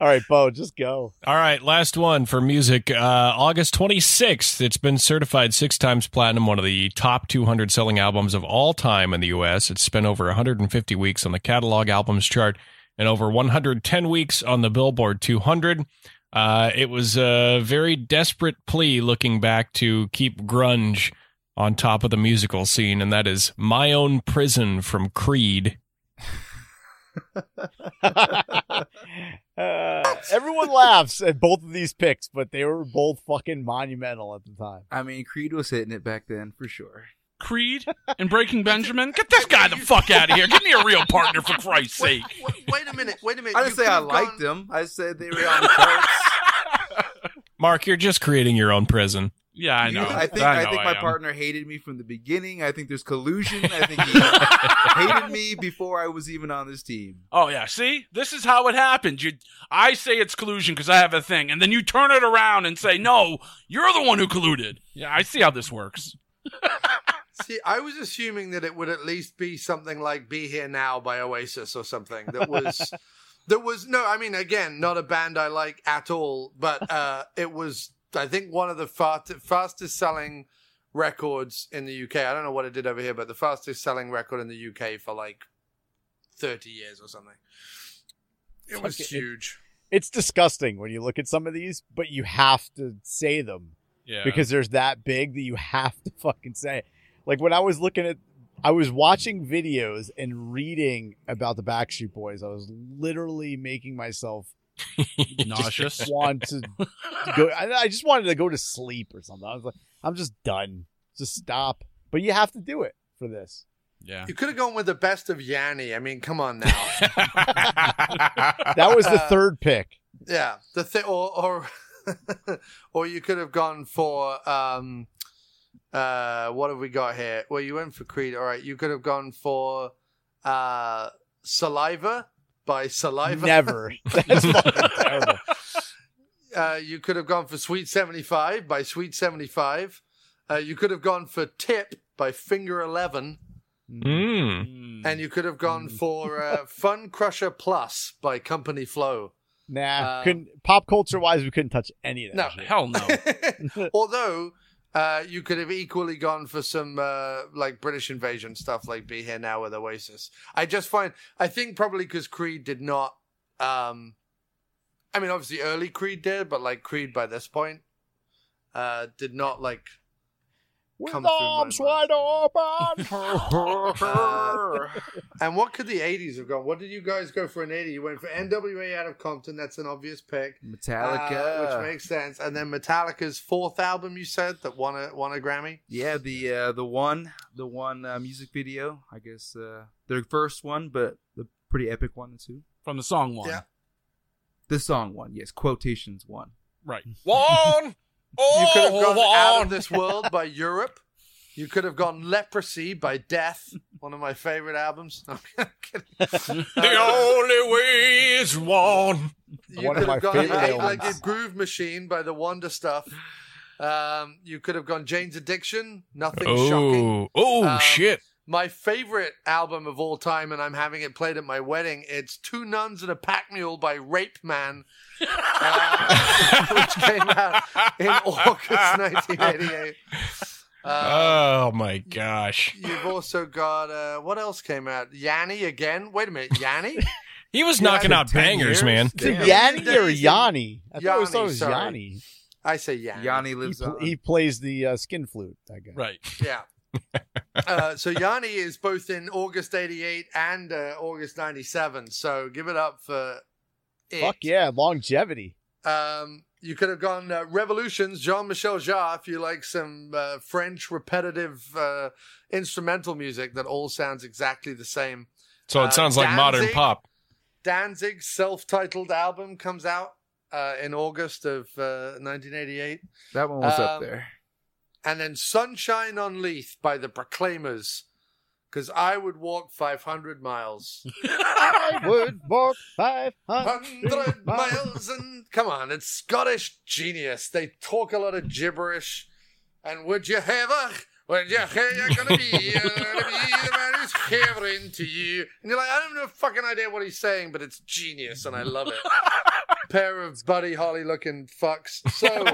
[0.00, 1.14] All right, Beau, just go.
[1.26, 2.90] All right, last one for music.
[2.90, 7.98] Uh, August 26th, it's been certified six times platinum, one of the top 200 selling
[7.98, 9.70] albums of all time in the U.S.
[9.70, 12.58] It's spent over 150 weeks on the catalog albums chart
[13.00, 15.86] and over 110 weeks on the Billboard 200.
[16.34, 21.10] Uh, it was a very desperate plea looking back to keep grunge
[21.56, 25.78] on top of the musical scene, and that is My Own Prison from Creed.
[28.02, 28.84] uh,
[30.30, 34.52] everyone laughs at both of these picks, but they were both fucking monumental at the
[34.52, 34.82] time.
[34.90, 37.06] I mean, Creed was hitting it back then for sure.
[37.40, 37.84] Creed
[38.18, 39.10] and Breaking Benjamin.
[39.12, 40.46] Get this guy the fuck out of here.
[40.46, 42.22] Give me a real partner for Christ's sake.
[42.42, 43.16] Wait, wait a minute.
[43.22, 43.56] Wait a minute.
[43.56, 44.68] I didn't say I liked gone- them.
[44.70, 46.06] I said they were on the charts.
[47.58, 49.32] Marc, you're just creating your own prison.
[49.52, 50.06] Yeah, I know.
[50.08, 50.96] I think I I, know think my am.
[50.96, 52.62] partner hated me from the beginning.
[52.62, 53.62] I think there's collusion.
[53.64, 54.18] I think he
[55.02, 57.16] hated me before I was even on this team.
[57.30, 59.22] Oh yeah, see, this is how it happened.
[59.22, 59.32] You,
[59.70, 62.64] I say it's collusion because I have a thing, and then you turn it around
[62.64, 63.38] and say, "No,
[63.68, 66.16] you're the one who colluded." Yeah, I see how this works.
[67.44, 71.00] See, I was assuming that it would at least be something like "Be Here Now"
[71.00, 72.92] by Oasis or something that was
[73.46, 74.04] that was no.
[74.06, 77.92] I mean, again, not a band I like at all, but uh, it was.
[78.14, 80.46] I think one of the fast, fastest selling
[80.92, 82.16] records in the UK.
[82.16, 84.68] I don't know what it did over here, but the fastest selling record in the
[84.68, 85.44] UK for like
[86.36, 87.34] thirty years or something.
[88.68, 89.10] It was Fuck it.
[89.10, 89.58] huge.
[89.90, 93.72] It's disgusting when you look at some of these, but you have to say them
[94.04, 96.78] Yeah, because there's that big that you have to fucking say.
[96.78, 96.86] it.
[97.30, 98.16] Like when I was looking at,
[98.64, 102.42] I was watching videos and reading about the Backstreet Boys.
[102.42, 104.52] I was literally making myself
[105.46, 106.08] nauseous.
[106.08, 106.60] want to
[107.36, 107.48] go.
[107.50, 109.46] I, I just wanted to go to sleep or something.
[109.48, 110.86] I was like, I'm just done.
[111.16, 111.84] Just stop.
[112.10, 113.64] But you have to do it for this.
[114.02, 115.94] Yeah, You could have gone with the best of Yanni.
[115.94, 116.84] I mean, come on now.
[118.76, 120.00] That was the Uh, third pick.
[120.26, 121.66] Yeah, the thing, or or
[122.92, 125.06] or you could have gone for um,
[125.92, 127.44] uh, what have we got here?
[127.50, 128.34] Well, you went for Creed.
[128.34, 129.92] All right, you could have gone for
[130.44, 131.08] uh,
[131.42, 132.26] Saliva
[132.66, 133.46] by Saliva.
[133.46, 133.92] Never.
[134.26, 134.42] That's
[135.02, 135.38] terrible.
[136.54, 140.02] Uh, you could have gone for Sweet Seventy Five by Sweet Seventy Five.
[140.50, 143.38] Uh, you could have gone for Tip by Finger Eleven,
[143.92, 145.02] Mm.
[145.04, 149.32] and you could have gone for uh, Funcrusher Plus by Company Flow.
[149.68, 152.36] Nah, Um, couldn't pop culture wise, we couldn't touch any of that.
[152.36, 152.68] No, shit.
[152.68, 153.88] hell no.
[153.94, 154.52] Although
[154.94, 159.22] uh, you could have equally gone for some uh, like British invasion stuff, like "Be
[159.22, 160.30] Here Now" with Oasis.
[160.54, 163.14] I just find I think probably because Creed did not.
[163.60, 164.14] Um,
[165.14, 167.80] I mean, obviously early Creed did, but like Creed by this point
[168.74, 169.86] uh, did not like.
[171.00, 173.06] With come arms wide open.
[175.40, 176.66] And what could the '80s have gone?
[176.66, 177.92] What did you guys go for an '80?
[177.92, 179.56] You went for NWA out of Compton.
[179.56, 180.62] That's an obvious pick.
[180.62, 182.38] Metallica, Uh, which makes sense.
[182.38, 185.78] And then Metallica's fourth album, you said that won a won a Grammy.
[185.88, 189.02] yeah, the uh, the one the one uh, music video.
[189.10, 192.60] I guess uh, their first one, but the pretty epic one too.
[192.84, 193.48] From the song one.
[193.48, 193.62] Yeah.
[194.68, 196.50] The song one, yes, quotations one.
[196.84, 197.02] Right.
[197.24, 197.96] One.
[198.38, 199.62] You could have Oh, gone Out one.
[199.64, 200.98] of This World by Europe.
[201.54, 205.24] You could have gone Leprosy by Death, one of my favorite albums.
[205.28, 206.06] No, I'm kidding.
[206.18, 209.32] The only way is one.
[209.68, 211.02] You One of could my have gone favorite Eight albums.
[211.02, 213.06] Legged Groove Machine by The Wonder Stuff.
[213.80, 217.04] Um, you could have gone Jane's Addiction, Nothing Shocking.
[217.04, 218.20] Oh, oh Um, shit.
[218.46, 222.04] My favorite album of all time, and I'm having it played at my wedding.
[222.08, 224.84] It's Two Nuns and a Pack Mule by Rape Man,
[225.20, 227.62] uh, which came out
[228.00, 229.94] in August 1988.
[230.82, 232.74] Um, oh my gosh.
[232.76, 235.12] You've also got uh, what else came out?
[235.14, 236.10] Yanni again.
[236.10, 236.98] Wait a minute, Yanni.
[237.52, 238.84] He was Yeah, knocking out bangers, years.
[238.84, 239.06] man.
[239.06, 239.46] Is it Damn.
[239.48, 240.12] Yanni or Yanni.
[240.12, 240.82] Yanni?
[240.92, 241.72] I thought I always thought it was sorry.
[241.74, 242.16] Yanni.
[242.64, 243.24] I say Yanni.
[243.24, 244.00] Yanni He, lives pl- on.
[244.06, 245.56] he plays the uh, skin flute.
[245.66, 245.90] That guy.
[245.96, 246.18] Right.
[246.40, 246.60] Yeah.
[247.66, 252.10] Uh, so Yanni is both in August '88 and uh, August '97.
[252.10, 253.38] So give it up for
[254.10, 254.20] it.
[254.20, 255.56] Fuck yeah, longevity.
[255.84, 260.38] Um, you could have gone uh, Revolutions, Jean Michel Jarre, if you like some uh,
[260.38, 262.10] French repetitive uh,
[262.52, 265.28] instrumental music that all sounds exactly the same.
[265.68, 267.08] So Uh, it sounds like modern pop.
[267.62, 270.12] Danzig's self-titled album comes out
[270.52, 273.00] uh, in August of uh, 1988.
[273.34, 274.26] that one was up um, there.
[275.04, 278.04] And then Sunshine on Leith by the Proclaimers.
[278.70, 281.04] Because I would walk 500 miles.
[281.24, 287.48] I would walk five hundred miles and come on, it's Scottish genius.
[287.48, 289.26] They talk a lot of gibberish.
[289.82, 293.92] And would you ever, would you ever, you're gonna be, you're gonna be the man
[294.00, 295.46] who's cavering to you.
[295.62, 298.44] And you're like, I don't have no fucking idea what he's saying, but it's genius
[298.44, 298.94] and I love it.
[299.90, 302.00] Pair of Buddy Holly looking fucks.
[302.10, 302.52] So, uh,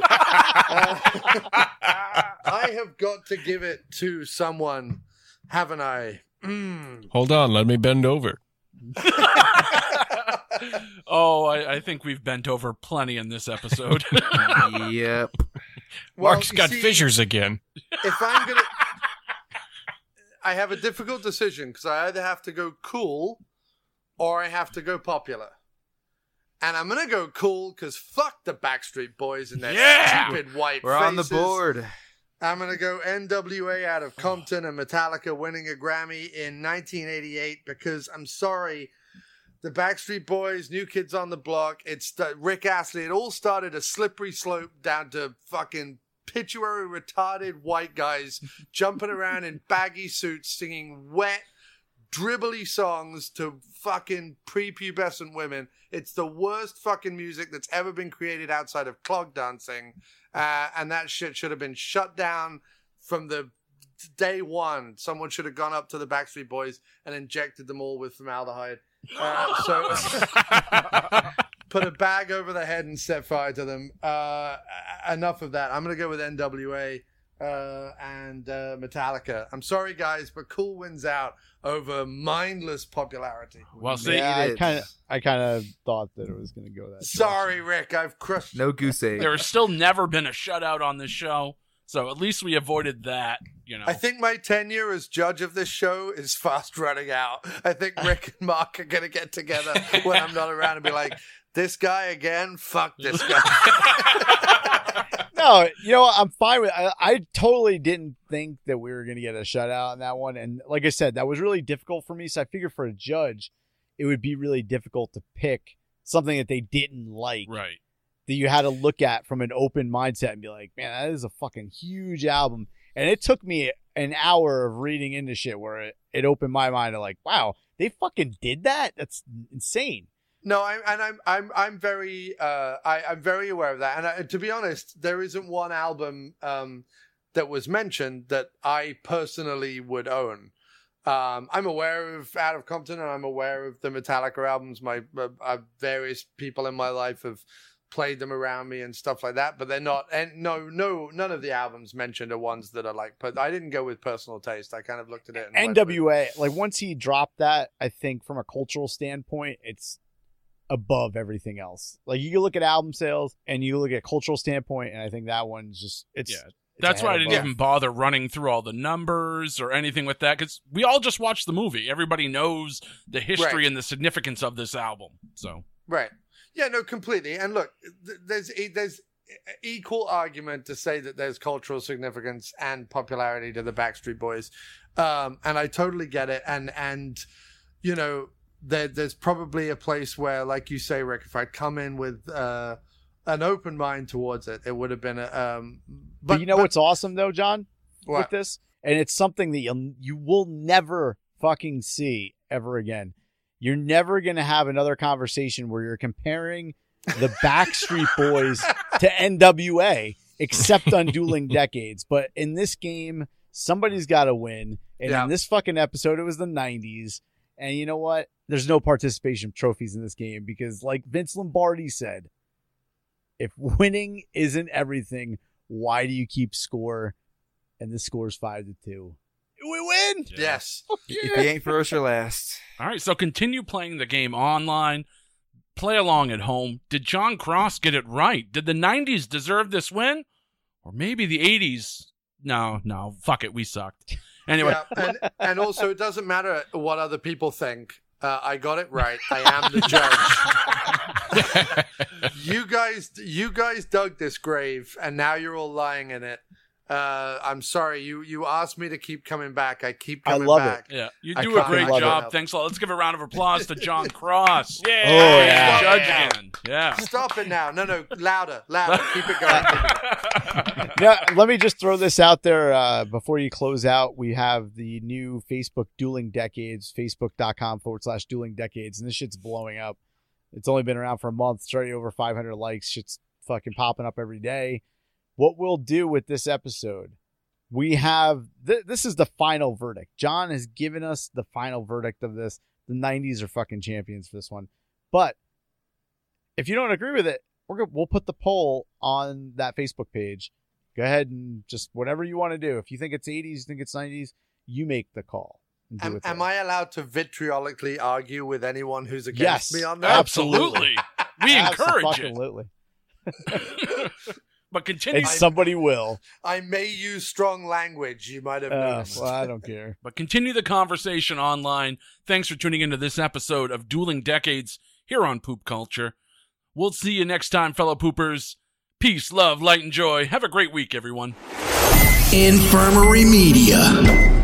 [2.45, 5.03] I have got to give it to someone,
[5.49, 6.21] haven't I?
[6.45, 7.09] Mm.
[7.11, 8.41] Hold on, let me bend over.
[11.07, 14.05] Oh, I, I think we've bent over plenty in this episode.
[14.91, 15.31] yep.
[16.17, 17.61] Well, Marc's you got see, fissures again.
[18.05, 18.61] If I'm gonna,
[20.45, 23.39] I have a difficult decision because I either have to go cool,
[24.19, 25.49] or I have to go popular.
[26.63, 30.29] And I'm gonna go cool because fuck the Backstreet Boys and their Yeah!
[30.29, 31.87] stupid white We're on the board.
[32.41, 38.09] I'm gonna go NWA out of Compton and Metallica winning a Grammy in 1988 because
[38.15, 38.91] I'm sorry,
[39.67, 43.03] the Backstreet Boys, New Kids on the Block, it's the, Rick Astley.
[43.03, 48.41] It all started a slippery slope down to fucking pituary retarded white guys
[48.73, 51.43] jumping around in baggy suits singing wet
[52.13, 55.67] dribbly songs to fucking prepubescent women.
[55.91, 59.95] It's the worst fucking music that's ever been created outside of clog dancing.
[60.33, 62.61] Uh, and that shit should have been shut down
[63.01, 63.51] from the
[64.17, 64.95] day one.
[64.97, 68.79] Someone should have gone up to the Backstreet Boys and injected them all with formaldehyde.
[69.19, 69.95] Uh, so
[71.69, 73.91] put a bag over the head and set fire to them.
[74.03, 74.57] Uh,
[75.11, 75.73] enough of that.
[75.73, 77.03] I'm going to go with NWA
[77.41, 79.47] uh, and uh, Metallica.
[79.53, 81.35] I'm sorry, guys, but cool wins out
[81.65, 83.65] over mindless popularity.
[83.79, 86.73] well, see, yeah, I kind of, I kind of thought that it was going to
[86.73, 86.97] go that.
[86.97, 87.01] Way.
[87.03, 87.95] Sorry, Rick.
[87.95, 88.57] I've crushed.
[88.57, 89.21] No goose egg.
[89.21, 91.57] there has still never been a shutout on this show,
[91.87, 93.41] so at least we avoided that.
[93.65, 97.47] You know, I think my tenure as judge of this show is fast running out.
[97.65, 100.85] I think Rick and Marc are going to get together when I'm not around and
[100.85, 101.15] be like,
[101.55, 102.57] this guy again?
[102.59, 103.41] Fuck this guy.
[105.37, 106.19] No, you know what?
[106.19, 106.71] I'm fine with.
[106.75, 110.17] I, I totally didn't think that we were going to get a shutout on that
[110.17, 112.27] one, and like I said, that was really difficult for me.
[112.27, 113.53] So I figured for a judge,
[113.99, 117.79] it would be really difficult to pick something that they didn't like right.
[118.27, 121.15] That you had to look at from an open mindset and be like, man, that
[121.15, 122.67] is a fucking huge album.
[122.95, 126.71] And it took me an hour of reading into shit where it, it opened my
[126.71, 128.93] mind to like, wow, they fucking did that.
[128.97, 129.23] That's
[129.53, 130.09] insane.
[130.43, 133.99] No, I'm and I'm I'm I'm very uh I I'm very aware of that.
[133.99, 136.85] And I, to be honest, there isn't one album um
[137.35, 140.53] that was mentioned that I personally would own.
[141.05, 144.83] Um, I'm aware of Out of Compton and I'm aware of the Metallica albums.
[144.83, 147.45] My uh, uh, various people in my life have
[147.91, 150.07] played them around me and stuff like that, but they're not.
[150.13, 153.15] And no, no, none of the albums mentioned are ones that are like.
[153.19, 154.75] But I didn't go with personal taste.
[154.75, 155.51] I kind of looked at it.
[155.55, 159.99] And went NWA, like once he dropped that, I think from a cultural standpoint, it's
[160.69, 161.99] above everything else.
[162.07, 165.09] Like you can look at album sales and you look at cultural standpoint, and I
[165.09, 166.31] think that one's just it's.
[166.33, 166.39] Yeah.
[166.47, 167.45] it's That's why I didn't above.
[167.45, 171.21] even bother running through all the numbers or anything with that because we all just
[171.21, 171.89] watched the movie.
[171.89, 173.67] Everybody knows the history Right.
[173.67, 175.13] and the significance of this album.
[175.35, 176.11] So Right.
[176.57, 177.35] Yeah, no, completely.
[177.35, 177.71] And look,
[178.07, 179.01] th- there's there's
[179.63, 184.51] equal argument to say that there's cultural significance and popularity to the Backstreet Boys,
[184.97, 186.43] um, and I totally get it.
[186.47, 187.19] And and
[187.83, 188.31] you know,
[188.63, 192.29] there, there's probably a place where, like you say, Rick, if I'd come in with
[192.29, 192.77] uh,
[193.27, 195.27] an open mind towards it, it would have been a.
[195.27, 195.83] Um,
[196.23, 197.67] But, you know what's awesome though, Jon,
[198.07, 198.19] What?
[198.19, 203.13] with this, and it's something that you you will never fucking see ever again.
[203.59, 206.75] You're never gonna have another conversation where you're comparing
[207.07, 208.61] the Backstreet Boys
[209.01, 212.05] to NWA, except on Dueling Decades.
[212.09, 215.25] But in this game, somebody's got to win, and Yeah.
[215.25, 217.21] in this fucking episode, it was the '90s.
[217.59, 218.29] And you know what?
[218.49, 222.29] There's no participation trophies in this game because, like Vince Lombardi said,
[223.39, 225.39] if winning isn't everything,
[225.69, 227.15] why do you keep score?
[227.81, 229.17] And the score is five to two.
[229.71, 230.25] We win.
[230.37, 230.83] Yes.
[231.09, 232.59] If you ain't first or last.
[232.81, 235.05] All right, so continue playing the game online.
[235.77, 236.81] Play along at home.
[236.89, 238.51] Did Jon Cross get it right?
[238.51, 240.25] Did the 90s deserve this win?
[240.83, 242.07] Or maybe the 80s?
[242.43, 244.17] No, no, fuck it, we sucked.
[244.49, 247.95] Anyway, Yeah, and, and also it doesn't matter what other people think.
[248.23, 249.19] Uh, I got it right.
[249.29, 249.81] I am the
[252.31, 252.45] judge.
[252.45, 256.39] you guys, you guys dug this grave, and now you're all lying in it.
[256.89, 258.03] Uh, I'm sorry.
[258.05, 259.83] You you asked me to keep coming back.
[259.83, 260.65] I keep coming I coming love it.
[260.65, 260.87] back.
[260.91, 262.01] yeah, you do a great love it.
[262.01, 262.31] job.
[262.33, 262.65] Thanks a lot.
[262.67, 264.83] Let's give a round of applause to Jon Cross.
[264.87, 265.11] Yeah, Oh,
[265.45, 265.81] yeah.
[265.81, 266.29] Judge Yeah.
[266.29, 266.51] again.
[266.69, 266.95] Yeah.
[266.97, 267.73] Stop it now.
[267.73, 269.03] No, no, louder, louder.
[269.15, 269.65] Keep it going.
[269.65, 270.91] Keep it going.
[271.01, 274.17] now, let me just throw this out there uh, before you close out.
[274.17, 279.37] We have the new Facebook Dueling Decades, facebook.com forward slash dueling decades, and this shit's
[279.37, 279.99] blowing up.
[280.53, 281.63] It's only been around for a month.
[281.65, 282.89] It's already over 500 likes.
[282.89, 284.83] Shit's fucking popping up every day.
[285.37, 287.13] What we'll do with this episode,
[287.71, 290.11] we have th- this is the final verdict.
[290.17, 292.61] Jon has given us the final verdict of this.
[292.89, 294.69] The 90s are fucking champions for this one.
[295.13, 295.37] But
[296.57, 300.07] if you don't agree with it, we're go- we'll put the poll on that Facebook
[300.13, 300.53] page
[300.97, 302.79] go ahead and just whatever you want to do.
[302.79, 304.31] If you think it's 80s, you think it's 90s,
[304.67, 305.61] you make the call.
[306.01, 306.43] Am, am.
[306.43, 310.19] I allowed to vitriolically argue with anyone who's against Yes, me on that?
[310.19, 310.97] Absolutely.
[311.45, 312.27] We encourage it.
[312.27, 312.65] Absolutely.
[314.77, 316.21] But continue And somebody will.
[316.45, 318.29] I may use strong language.
[318.29, 319.19] You might have Uh, noticed.
[319.19, 319.97] well, I don't care.
[320.03, 321.97] but continue the conversation online.
[322.27, 326.15] Thanks for tuning into this episode of Dueling Decades here on Poop Culture.
[326.75, 328.57] We'll see you next time, fellow poopers.
[329.01, 330.27] Peace, love, light, and joy.
[330.27, 331.35] Have a great week, everyone.
[332.35, 334.36] Infirmary Media.